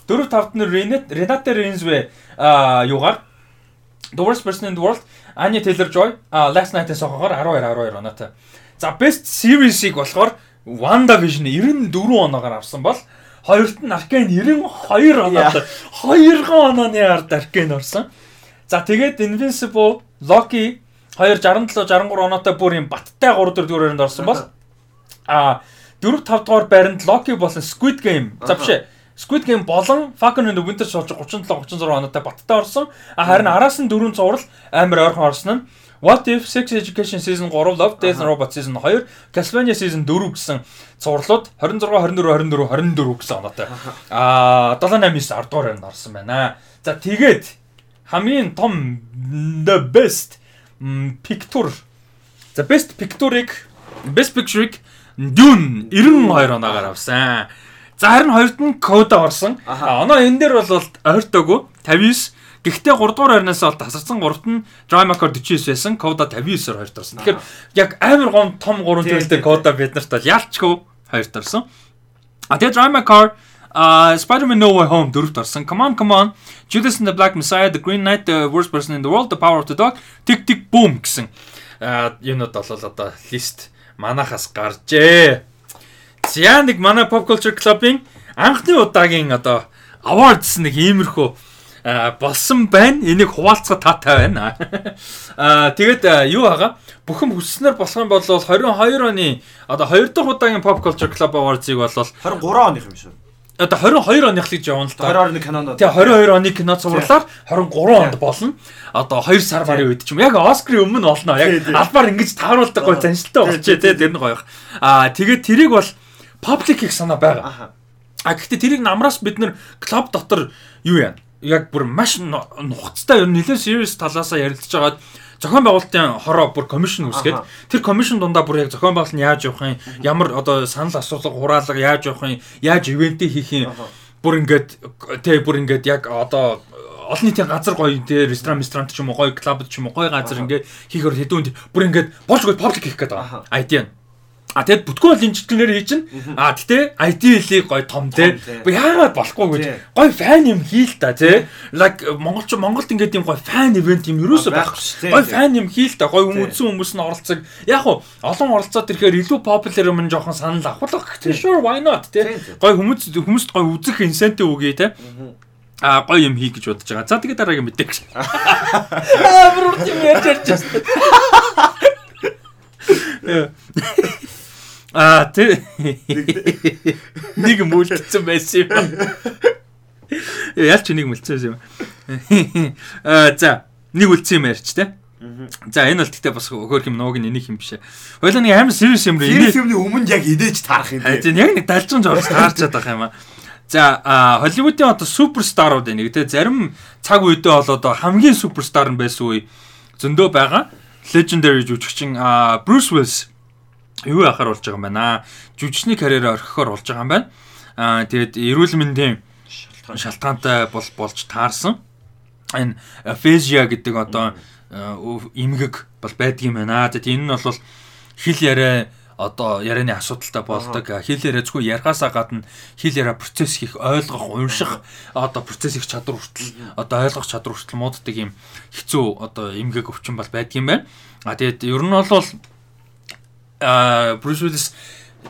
[0.09, 2.11] дөрөв тавт нь Renate, Renate Reinsve
[2.91, 3.23] юугаар
[4.15, 5.03] The Worst Person in the World,
[5.35, 8.29] Anya Taylor-Joy, Last Night-ийн сохогоор 12 12 оноотой.
[8.79, 10.35] За Best Series-ийг болохоор
[10.67, 12.99] WandaVision 94 оноогоор авсан бол
[13.47, 15.63] хоёрт нь Arcane 92 оноотой.
[16.03, 18.11] 2 онооны ард Arcane орсон.
[18.67, 20.81] За тэгээд Invincible, Loki
[21.17, 24.41] 267 63 оноотой бүр юм баттай 3 4 дүрээрэнд орсон бол
[25.27, 25.61] а
[26.03, 28.37] 4 5 дугаар байранд Loki болон Squid Game.
[28.47, 28.85] За биш ээ.
[29.17, 32.89] Squid Game болон Falcon and the Winter Soldier 37 36 оноотой баттай орсон.
[33.17, 35.61] А харин араас нь дөрөв зурвал амар ойрхон орсон нь
[36.03, 40.31] What if Sex Education Season 3, Love Death and Robots Season 2, Castlevania Season 4
[40.37, 40.61] гэсэн
[41.01, 43.67] цувралууд 26, 24, 24, 24 гэсэн оноотой.
[44.11, 46.57] Аа 7 8 9 10 дугаар байранд орсон байна.
[46.85, 47.57] За тэгээд
[48.13, 49.01] хамгийн том
[49.65, 50.37] the best
[51.23, 51.73] picture
[52.57, 53.51] За best picture-ыг
[54.15, 54.81] best picture-ыг
[55.17, 57.49] Dune 92 оноогаар авсан.
[57.99, 59.57] За харин хоёрд нь Coda орсон.
[59.67, 62.37] Оноо энэ дээр бол ойртоогүй 59
[62.67, 67.19] Гэхдээ 3 дугаар байрнаас бол тасарсан 3-т нь Drymaker 49 байсан, Coda 59-оор хоёрт орсон.
[67.23, 67.39] Тэгэхээр
[67.79, 70.75] яг амар гом том 3 төлөвтэй Coda бид нарт бол ялчгүй
[71.13, 71.71] хоёрт орсон.
[72.51, 73.39] А тэгээ Drymaker
[73.77, 75.67] Uh, Spider-Man No Way Home дөрөвт орсон.
[75.69, 76.33] Come on, come on.
[76.67, 79.37] Judas and the Black Messiah, The Green Knight, The Worst Person in the World, The
[79.37, 81.29] Power of the Dog, Tick Tick Boom гэсэн.
[81.85, 85.45] Аа, юунууд бол одоо лист манахаас гарчээ.
[86.25, 88.01] За нэг манай Pop Culture Club-ийн
[88.35, 89.69] анхны удаагийн одоо
[90.01, 91.37] awards нэг иймэрхүү
[92.17, 93.05] болсон байна.
[93.05, 94.57] Энийг хуваалцах таатай байна.
[95.37, 96.81] Аа тэгээд юу байгаа?
[97.05, 101.77] Бүхэн хүсснээр болох юм бол 22 оны одоо 2 дахь удаагийн Pop Culture Club Awards-ыг
[101.77, 103.26] бол 23 оных юм шүү.
[103.57, 105.09] Одоо 22 оных л гэж явна л та.
[105.09, 105.77] 22 оны кинонод.
[105.81, 108.53] Тэгээ 22 оны кино цувралаар 23 онд болно.
[108.93, 110.21] Одоо 2 сар марын үед ч юм.
[110.21, 111.41] Яг Оскарын өмнө болно.
[111.41, 114.37] Яг албаар ингэж тааруулдаг гой заншилтай болчихээ те тэр нь гоё.
[114.81, 115.89] Аа тэгээд тэрийг бол
[116.45, 117.73] public их санаа байгаа.
[118.25, 120.53] А гэхдээ тэрийг намраас бид нэр клуб дотор
[120.85, 121.17] юу яа?
[121.47, 124.97] яг бүр маш нухацтай ер нь нэлээд serious талаасаа ярилцж байгаад
[125.41, 129.45] зохион байгуулалтын хороо бүр комисшн үүсгээд тэр комисшн дундаа бүр яг зохион байгуулалт нь яаж
[129.45, 133.73] явах юм ямар одоо санал асуулга хураалга яаж явах юм яаж ивэнтээ хийх юм
[134.23, 134.69] бүр ингээд
[135.23, 136.63] тий бүр ингээд яг одоо
[137.07, 139.95] олон нийтийн газар гоё тий ресторан ресторан ч юм уу гоё клуб ч юм уу
[139.95, 143.45] гоё газар ингээд хийхээр хэдүүн бүр ингээд болж гоё паблик хийх гээд байгаа.
[143.51, 143.87] Айдиа.
[144.57, 146.09] А тэгэд бүтггүй бол чиглэлээр хийж чинь.
[146.33, 148.41] А гэтээ IT-ийг гой том те.
[148.65, 151.45] Яагаад болохгүй гэж гой фан юм хийл та те.
[151.77, 155.13] Like монголч Монголд ингээд юм гой фан ивент юм юусоо байхгүй.
[155.13, 156.09] Гой фан юм хийл та.
[156.09, 157.45] Гой хүмүүсэн хүмүүс нь оролцог.
[157.69, 161.37] Яг уу олон оролцоод ирэхээр илүү popular юм жоохон санал авах л гэх.
[161.37, 162.41] Sure why not те.
[162.57, 164.97] Гой хүмүүс хүмүүст гой үзэх инсентив өгье те.
[165.85, 167.05] А гоё юм хий гэж бодож байгаа.
[167.05, 168.09] За тэгээ дараагийн мэдээ гэж.
[168.17, 171.77] Аа бүр тийм ярьж ярьж байна.
[174.97, 175.61] Аа тэр
[177.37, 178.73] нэг мүлдсэн байсан юм.
[180.57, 181.61] Ялч нэг мүлдсэн юм.
[183.05, 184.97] Аа за нэг үлдсэн юм ярьч те.
[185.69, 187.77] За энэ бол тэгтээ бас хөөх юм нууг нэних юм биш.
[188.25, 189.29] Хойлоо нэг амар serious юм рүү.
[189.29, 191.05] Serious юмны өмнө яг идэж таарах юм.
[191.05, 193.13] Тийм яг нэг далжин жорж таарчаад байгаа юм аа.
[193.69, 194.01] За
[194.41, 196.73] Холливуудын одоо суперстарууд энийг те зарим
[197.05, 199.45] цаг үедээ бол одоо хамгийн суперстар нь байсан үе
[200.01, 200.73] зөндөө байгаа.
[201.13, 202.17] Legendary жүжигчин
[202.65, 203.29] Bruce Willis
[204.05, 205.25] юу яхаар болж байгаа юм байна.
[205.57, 207.31] Жүжигчний карьераа орхихоор болж байгаа юм байна.
[207.77, 209.23] Аа тэгээд эрүүл мэндийн
[209.95, 211.81] шалтгаантай бол болж таарсан.
[212.53, 214.35] Энэ апезия гэдэг одоо
[215.33, 216.89] эмгэг бол байдгийм байна.
[216.93, 217.59] Тэгээд энэ нь бол
[218.21, 220.85] хэл яриа одоо ярианы асуудалтай болдог.
[220.85, 222.45] Хэл яриа зөвхөн ярихаасаа гадна
[222.77, 227.81] хэл яриа процесс хийх, ойлгох, унших одоо процесс их чадвар хүртэл одоо ойлгох чадвар хүртэл
[227.81, 228.31] мууддаг юм
[228.77, 230.87] хэцүү одоо эмгэг өвчин бол байдгийм байна.
[231.25, 232.25] А тэгээд ер нь бол
[233.61, 234.75] а Брюс Уиллис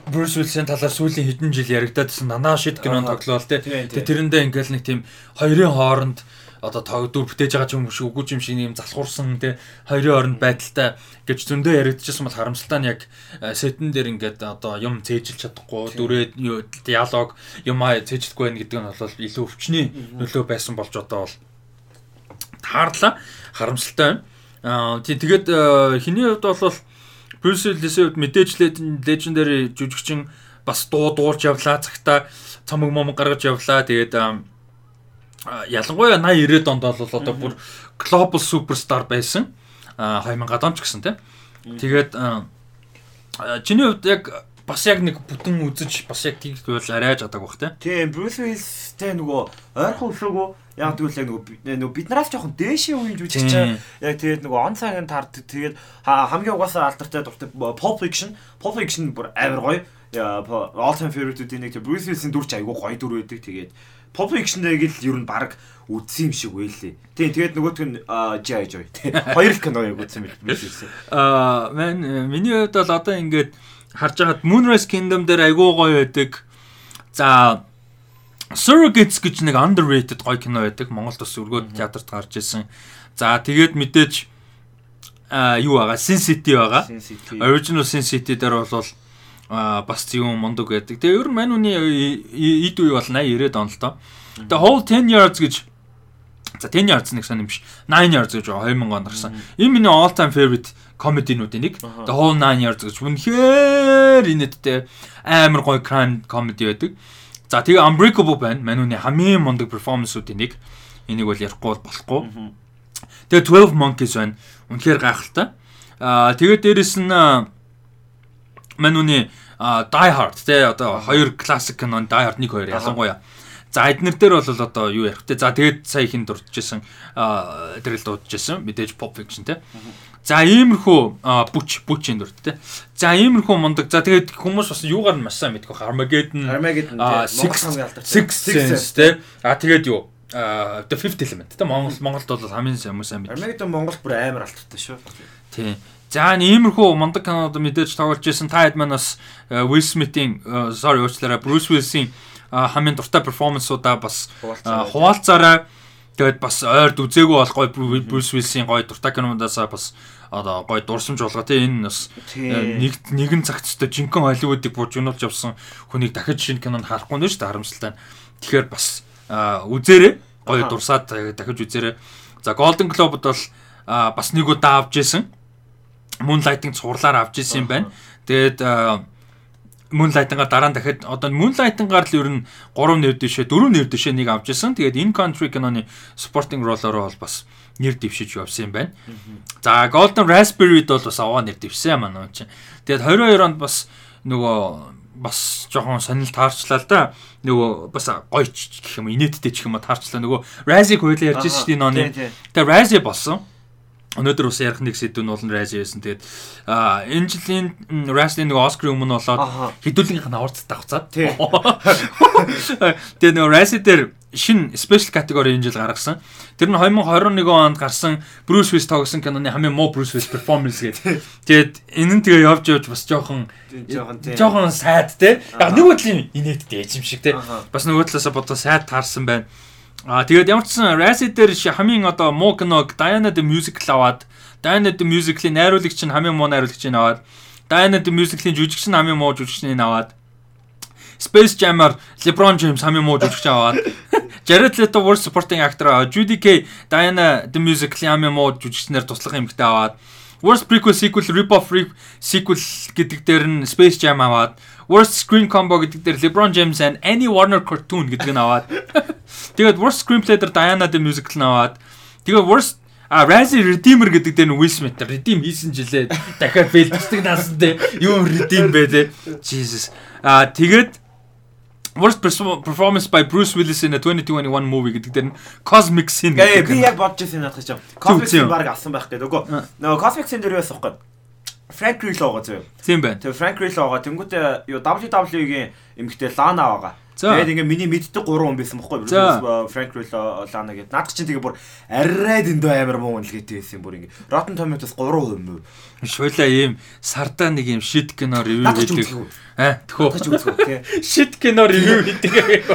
[0.06, 3.62] Брюс Уиллисийн талаар сүүлийн хэдэн жил яригадсан нанаа шид кинон тоглоал те.
[3.62, 5.00] Тэгээ тэрэндээ ингээл нэг тийм
[5.38, 6.18] хоёрын хооронд
[6.60, 9.58] одоо төгдөр бүтээж байгаа ч юм шиг үгүй юм шиг юм залхуурсан те.
[9.86, 13.00] Хоёрын хооронд байдалтай гэж зөндөө яригдчихсан бол харамсалтай нь яг
[13.40, 16.24] сетэн дээр ингээд одоо юм цээжилж чадахгүй дүрээ
[16.84, 19.86] диалог юм аа цээжлэхгүй байх гэдэг нь бол илүү өвчний
[20.18, 21.34] нөлөө байсан болж одоо бол
[22.62, 23.12] таарлаа
[23.54, 24.20] харамсалтай.
[24.20, 24.24] Байна.
[24.66, 25.46] Аа тэгээд
[26.02, 26.74] хиний хувьд бол
[27.42, 28.58] Bruce хувьд мэдээж
[29.04, 30.28] legendary жүжигчин
[30.66, 32.26] бас дуу дуурж явлаа цагта
[32.66, 33.86] цамаг момог гаргаж явлаа.
[33.86, 34.14] Тэгээд
[35.70, 37.52] ялангуяа 80 90-ад онд бол одоо бүр
[37.98, 39.54] global superstar байсан.
[39.96, 41.16] 2000-ад он ч гэсэн тийм.
[41.78, 42.10] Тэгээд
[43.62, 47.54] чиний хувьд яг бас яг нэг бүтэн үзэж бас яг тийх бол арай жадаг бах
[47.54, 47.72] тийм.
[47.78, 49.40] Тийм, Bruce Willis-тэй нөгөө
[49.78, 50.48] ойрхон өшөөгөө
[50.82, 55.06] яг тэгвэл яг нөгөө нөгөө биднээс жоохон дээшээ үеийн жүжигч яг тэгээд нөгөө он цагийн
[55.06, 59.80] тард тэгээд хамгийн угаасаа алдартай дуртай Pulp Fiction, Pulp Fiction бүр амар гоё.
[60.16, 63.70] All time favorite-үүдийн нэг Bruce Willis-ийн дүр ч айгүй гоё дүр байдаг тэгээд
[64.12, 65.54] Pulp Fiction-ыг л ер нь баг
[65.86, 66.98] үдсэн юм шиг байлээ.
[67.14, 67.96] Тийм тэгээд нөгөөтг нь
[68.42, 68.66] G.I.
[68.66, 68.84] Joe.
[69.36, 70.34] Хоёр л кино яг үдсэн мэл.
[71.14, 73.54] Аа, мен миний хувьд бол одоо ингээд
[73.96, 76.44] харж байгаад Moonrise Kingdom дээр айгүй гоё байдаг.
[77.16, 77.64] За
[78.54, 80.92] Surrogates гэж нэг underrated гоё кино байдаг.
[80.92, 82.68] Монголд бас өргөд театрт гарч ирсэн.
[83.16, 84.28] За тэгээд мэдээж
[85.30, 86.86] а юу байгаа Sin City байгаа.
[87.40, 88.86] Original Sin City дээр бол
[89.48, 91.00] а бас юм мундаг байдаг.
[91.00, 91.74] Тэгээ ер нь мань үний
[92.68, 93.98] эд үе бол 80 90-ад он л доо.
[94.36, 95.54] Тэгээ whole 10 yards гэж
[96.60, 97.62] за 10 yards нэг сан юм биш.
[97.88, 99.34] 9 yards гэж 2000 онд гарсан.
[99.58, 101.78] Энэ миний all time favorite comedy-нуудын нэг.
[101.80, 104.88] The whole 9 yards гэж үнэхээр инээдтэй
[105.24, 106.96] амар гоё crime comedy байдаг.
[107.48, 108.64] За тэгээ Unbreakable байна.
[108.64, 110.56] Мань үний хамгийн мундаг performance-уудын нэг.
[111.06, 112.50] Энийг бол ярихгүй бол болохгүй.
[113.30, 114.34] Тэгээ 12 Monkeys байна.
[114.72, 115.52] Үнэхээр гайхалтай.
[116.00, 117.12] Аа тэгээд дээрэс нь
[118.76, 123.22] мань үний Die Hard те одоо хоёр классик кинон Die Hard 1 2 ялангуяа.
[123.72, 125.38] За эднэр дээр бол одоо юу ярих те.
[125.38, 126.82] За тэгээд сая хин дурдчихсан
[127.14, 128.64] тэр л дуудчихсан.
[128.66, 129.62] Мэдээж Pop Fiction те.
[130.26, 131.22] За иймэрхүү
[131.54, 132.58] бүч бүчийн дүр те.
[132.98, 133.86] За иймэрхүү мундаг.
[133.86, 138.10] За тэгээд хүмүүс бас юугаар нь маш сайн мэдгүй Armageddon Armageddon Moнгол хамгийн алдартай.
[138.10, 139.22] Six Sense те.
[139.46, 141.62] А тэгээд юу The Fifth Element те.
[141.62, 143.38] Монгол Монголд бол хамгийн сайн сайн мэддэг.
[143.38, 144.98] Armageddon Монголд бүр амар алдартай шүү.
[145.54, 145.78] Тийм.
[146.10, 148.50] За иймэрхүү мундаг кинод мэдээж тоглож байсан.
[148.50, 150.42] Та хэд маань бас Will Smith-ийн
[150.74, 152.10] sorry уучлаарай Bruce Willis-ийн
[152.50, 155.70] хамгийн дуртай перформансуудаа бас хуваалцаарай.
[156.16, 157.68] Тэгээд бас ойрд үзээгүй бол гой
[158.00, 159.92] Bruce Willis-ийн гой дуртай киноудаасаа бас
[160.30, 165.54] одоо гой дурсамж болгоо тий энэ бас нэг нэгэн өстө жинхэнэ Холливуудыг буужуулж явсан
[165.92, 167.92] хүнийг дахиж шинэ кинонд харахгүй нэ шүү дээ харамсалтай.
[168.40, 170.12] Тэгэхээр бас үзээрэй
[170.48, 171.94] гой дурсаад дахиж үзээрэй.
[172.40, 173.42] За Golden Globe-д бол
[173.86, 175.28] бас нэг удаа авч исэн.
[176.24, 177.92] Moonlight-ing цуурлаар авч исэн юм байна.
[178.24, 178.64] Тэгээд
[179.90, 182.42] Moonlight-аар дараа нь дахиад одоо Moonlight-аар л ер нь
[182.74, 184.74] 3 нэр дэшээ 4 нэр дэшээ нэг авч исэн.
[184.74, 185.86] Тэгээд In Country киноны
[186.18, 187.46] supporting role-ороо бол бас
[187.78, 188.90] нэр дэвшиж явсан юм байна.
[189.62, 192.50] За Golden Raspberry-д бол бас аваа нэр дэвсэн маань чинь.
[192.82, 193.86] Тэгээд 22 онд бас
[194.26, 197.00] нөгөө бас жоохон сонирхол таарчлаа л да.
[197.46, 200.20] Нөгөө бас гоё гэх юм инээдтэй ч юм уу таарчлаа.
[200.20, 202.12] Нөгөө Razzie хоёлаа ярьж шүү дээ ноны.
[202.12, 203.40] Тэгээд Razzie болсон.
[204.16, 206.00] Өнөөдөр бас ярих нэг сэдв нь бол Razzie байсан.
[206.00, 206.20] Тэгээд
[206.66, 207.66] а энэ жилийн
[208.08, 211.12] Razzie нэг Оскар өмнө болоод хэдүүлгийнх нь аварцтай авцаад.
[211.12, 211.36] Тэгээд
[213.36, 216.20] нөгөө Razzie дээр шин special category энэ жил гаргасан.
[216.56, 221.22] Тэр нь 2021 онд гарсан Bruce Willis тоглосон киноны хамгийн муу Bruce Willis performance гэдэг.
[221.48, 223.48] Тэгээд энэ нь тэгээ явж явж бас жоохон
[224.36, 225.40] жоохон сайд те.
[225.56, 227.36] Яг нэг үтлийн инээдтэй юм шиг те.
[227.72, 229.48] Бас нөгөө талаасаа бодоо сайд таарсан байна.
[230.06, 234.22] Аа тэгээд ямар ч сан Razzie дээр хамгийн одоо муу киног Diana the Musical аваад
[234.62, 237.26] Diana the Musical-ийн найруулагч нь хамгийн муу найруулагчийг аваад
[237.66, 240.14] Diana the Musical-ийн жүжигч нь хамгийн муу жүжигчнийг аваад
[241.18, 243.82] Space Jam-аар LeBron James хамгийн муу жүжигч аваад
[244.46, 249.34] Jared Leto Worst Supporting Actor аваад Judy Kay Diana the Musical-ийн хамгийн муу жүжигчнэр туслах
[249.34, 249.98] эмэгтэй аваад
[250.38, 251.74] Worst Prequel Sequel Rip Off
[252.22, 252.62] Sequel
[252.94, 254.54] гэдэг дээр нь Space Jam аваад
[254.88, 258.70] Worst Screen Combo гэдэг дээр LeBron James and Any Warner Cartoon гэдэг нь аваад
[259.58, 261.74] тэгээд Worst Screenplay дээр Diana the Musical нь аваад
[262.24, 266.10] тэгээд Worst А Razzie Redeemer гэдэг дээр нь Will Smith redeem хийсэн жилээ
[266.42, 269.00] дахиад фейлдсдэг наасан те юу redeem бэ те
[269.42, 269.94] Jesus
[270.26, 270.98] а тэгээд
[271.96, 275.34] Worst performance by Bruce Willis in a 2021 movie гэдэг дээр нь
[275.64, 276.68] Cosmic Sin гэдэг.
[276.68, 277.80] Би яг бодож байсан надад чинь.
[277.96, 279.30] Cosmic Sin баг авсан байх гэдэг.
[279.80, 281.00] Нөгөө Cosmic Sin дээр байсан байхгүй.
[281.70, 282.62] Frank Grillo байгаа зөө.
[282.86, 283.18] Тийм байна.
[283.18, 284.04] Тэгээ Frank Grillo байгаа.
[284.06, 286.92] Тэнгүүтээ юу WWE-гийн эмэгтэй Lana байгаа.
[287.16, 289.08] Тэгээд ингээ миний мэддэг 3 хүн байсан бохгүй
[289.72, 290.92] Frank Grillo Lana гэдэг.
[290.92, 291.56] Наад чинь тэгээ бүр
[291.88, 294.12] арай дэндүү амар муу үнэлгээтэй байсан бүр ингээ.
[294.28, 295.64] Rotten Tomatoes 3% юм.
[296.04, 299.32] Шуулаа ийм сардаа нэг ийм shit кино ревю хийдэг.
[299.56, 300.12] Аа тэхүү.
[301.00, 302.68] Shit кино ревю хийдэг.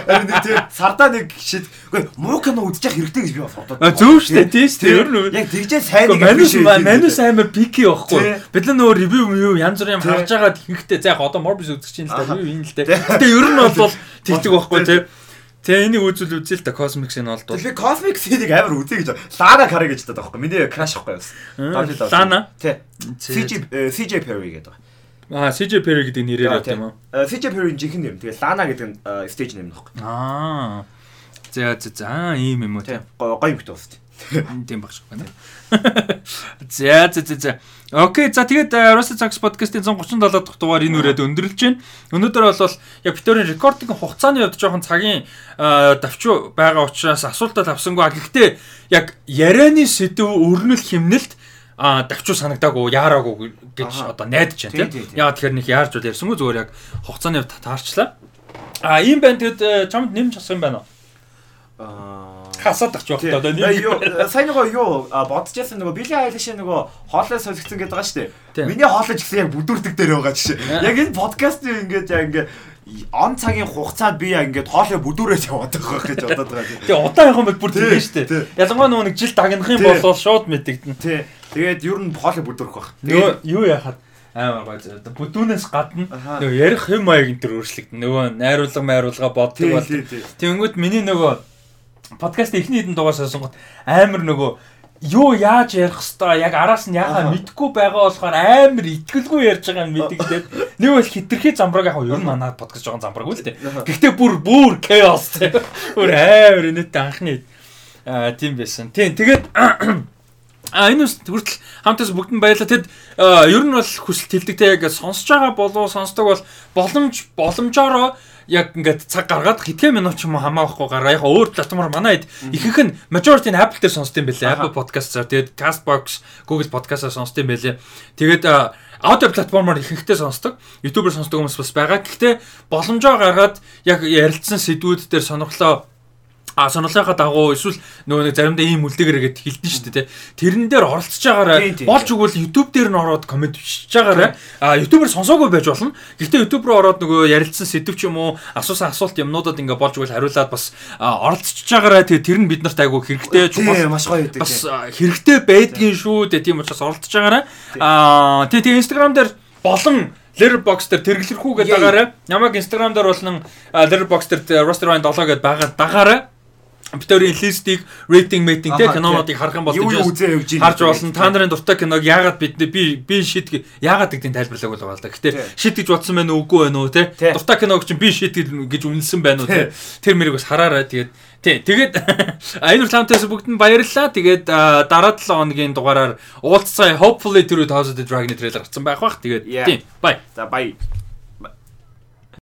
[0.74, 1.70] Сардаа нэг shit.
[1.94, 3.94] Үгүй муу кино үзчих хэрэгтэй гэж би бас бодоод.
[4.02, 4.50] Зөв шүү дээ.
[4.50, 4.98] Тийм шүү дээ.
[4.98, 8.42] Ер нь яг тэгжээ сайн нэг манус манус амар пики байхгүй.
[8.50, 11.94] Бид нар нөгөө ревю юу янз бүрийн харж байгаа тэгэхдээ за яг одоо Morbius үзэж
[11.94, 12.90] чинь л да ревю юм л дээ.
[12.90, 13.94] Гэтэ ер нь бол
[14.32, 15.00] тэгдэг байхгүй тий.
[15.62, 17.60] Тэгээ энийг үзүүл үзээ л да Cosmix-ыг олдвол.
[17.62, 19.14] Тэгээ Cosmix-ийг амар үзье гэж.
[19.38, 20.42] Lana Carey гэж даа байхгүй.
[20.42, 21.30] Миний crush байхгүй бас.
[22.10, 22.50] Lana.
[22.58, 22.82] Тий.
[23.22, 24.74] CJ CJ Perry гэдэг.
[25.30, 26.94] Аа CJ Perry гэдэг нэрээр байт юм уу?
[27.14, 28.16] CJ Perry жинхэнэ нэр.
[28.18, 28.96] Тэгээ Lana гэдэг нь
[29.30, 30.02] stage name нөхгүй.
[30.02, 30.82] Аа.
[31.54, 32.98] За за за ийм юм уу тий.
[33.22, 34.02] Гоё юм төст.
[34.68, 35.26] Тийм багш байна.
[36.70, 37.60] За за за за.
[37.92, 41.82] Окей, за тэгээд Russell Sachs podcast-ийн 137 дахь дугаар энэ үрээд өндөрлж байна.
[42.12, 45.28] Өнөөдөр бол яг битүүрийн рекординг хугацааны хувьд жоохон цагийн
[45.58, 48.08] давчуу байгаа учраас асуултад авсангүй.
[48.08, 48.58] Гэхдээ
[48.96, 51.36] яг ярианы сэдв өрнөл химнэлт
[51.82, 55.08] а давчуу санагдаагүй яараагүй гэж одоо найдаж байна тийм.
[55.18, 56.70] Яа тэгэхээр нэг яарч бол ярьсангүй зүгээр яг
[57.08, 58.16] хугацааны хувьд таарчлаа.
[58.86, 60.86] А ийм байна тэгэд чамд нэмж асах юм байна уу?
[61.82, 62.32] Аа
[62.62, 66.80] хасаад авч явах одоо нэг сайн нөгөө юу бодож яасан нөгөө Билли Айлиш нөгөө
[67.10, 68.70] хоолой солигдсон гэдэг байгаа шүү дээ.
[68.70, 70.58] Миний хоолой ч гэсэн яг бүдүүрдэг дээр байгаа жишээ.
[70.86, 72.48] Яг энэ подкаст ингээд яг ингээд
[73.12, 76.82] он цагийн хугацаанд би яг ингээд хоолой бүдүүрээс яваад байгаа гэж бодоод байгаа.
[76.86, 78.46] Тэгээ удаан явах юм бол бүр тийм шүү дээ.
[78.62, 80.96] Ялангуяа нөгөө нэг жил дагнах юм бол шууд мэдэгдэн.
[81.02, 81.20] Тий.
[81.58, 82.88] Тэгээд ер нь хоолой бүдүүрэх баг.
[83.02, 83.98] Тэгээ юу яхад
[84.32, 85.12] амар гоё зөө.
[85.18, 86.08] Бүдүүнээс гадна
[86.40, 88.00] нөгөө ярих юм маяг энэ төр өөрчлөгдөн.
[88.00, 89.92] Нөгөө найруулга майруулга боддог бол.
[90.40, 91.51] Тэнгүүд миний нөгөө
[92.20, 93.56] подкаст эхний хэдэн дугаар сонсонгот
[93.86, 94.50] амар нөгөө
[95.02, 99.90] юу яаж ярих хэвээр яг араас нь яхаа мэдгүй байгаа болохоор амар итгэлгүй ярьж байгаа
[99.90, 100.46] юм мэдэгдээд
[100.78, 103.58] нэг бол хитрхи замбраг яг нь манай подкаст жоохон замбраг үл тээ.
[103.58, 103.82] Аха.
[103.82, 105.50] Гэхдээ бүр бүр chaos тий.
[105.98, 107.34] Бүр амар инээдтэй анхны
[108.06, 108.94] аа тийм байсан.
[108.94, 109.50] Тийм тэгээд
[110.72, 112.64] А энэ үст хүртэл хамтаас бүгд нь баярлаа.
[112.64, 112.88] Тэд
[113.20, 118.16] а, ер нь бол хүсэлт хэлдэгтэй яг сонсож байгаа болов сонсдог бол боломж боломжоор
[118.48, 121.14] яг ингээд цаг гаргаад хэдхэн минут ч юм уу хамаахгүй гараа.
[121.14, 124.54] Яг өөр платформор манай хэд ихэнх нь majority нь Apple дээр сонсдог юм байлээ.
[124.56, 127.78] Apple Podcast-аар тэгээд Castbox, Google Podcast-аар сонсдог юм байлээ.
[128.18, 128.44] Тэгээд
[129.02, 130.58] аудио платформоор ихэнхдээ сонсдог.
[130.82, 132.00] YouTube-аар сонсдог хүмүүс бас байгаа.
[132.02, 132.34] Гэхдээ
[132.70, 135.91] боломжоо гаргаад яг ярилцсан сэдвүүд дээр сонирхлоо
[136.62, 140.06] А сонирхлынхаа дагуу эсвэл нөгөө нэг заримдаа ийм үлдээгээр гээд хэлдэн шүү дээ.
[140.38, 141.26] Тэрэн дээр оролцож
[141.74, 145.98] тийм, болж өгвөл YouTube дээр нь ороод комент бичиж байгаараа а YouTube-ээр сонсоогүй байж болно.
[146.22, 149.98] Гэхдээ YouTube руу ороод нөгөө ярилцсан сэдв ч юм уу асуусан асуулт юмнуудад ингээ болж
[149.98, 150.70] өгвөл хариулаад бас
[151.02, 154.46] а, оролцож байгаараа тэгээ тэр нь бид нарт айгүй хэрэгтэй чухал маш гоё байдаг.
[154.46, 156.46] бас а, хэрэгтэй байдгийн шүү дээ.
[156.46, 157.50] Тийм учраас оролцож байгаараа.
[157.82, 159.30] Аа тэгээ тэгээ Instagram дээр
[159.66, 161.78] болон Letterboxd дээр тэргэлэрхүү гэдэг Яа.
[161.78, 163.44] дагаараа намайг Instagram дээр болон
[163.76, 166.20] а, Letterboxd дээр Roster Ryan 7 гэдэг байгаа дагаараа
[166.92, 170.04] битэрийн листийг рейтинг мейтинг те кинонуудыг харах юм бол ийн.
[170.60, 171.14] харж болно.
[171.16, 173.16] Та нарын дуртай киног яагаад бид би би
[173.52, 175.10] гэ- яагаад гэдгийг тайлбарлаагүй л байгаа л да.
[175.10, 177.12] Гэтэ шид гэж бодсон уу үгүй байна уу те.
[177.34, 179.72] Дуртай киног чинь би шид гэж үнэлсэн байна уу те.
[180.04, 180.84] Тэр мэрийг бас хараарай.
[180.84, 181.10] Тэгээд
[181.42, 181.94] тий тэгээд
[182.60, 184.12] энэ уртамтаас бүгд нь баярлалаа.
[184.12, 187.66] Тэгээд дараа 7 хоногийн дугаараар уулзцай hopefully through
[187.96, 189.18] the Dragon трейлер гарсан байх бах.
[189.24, 190.20] Тэгээд тий bye.
[190.36, 190.76] За баяа.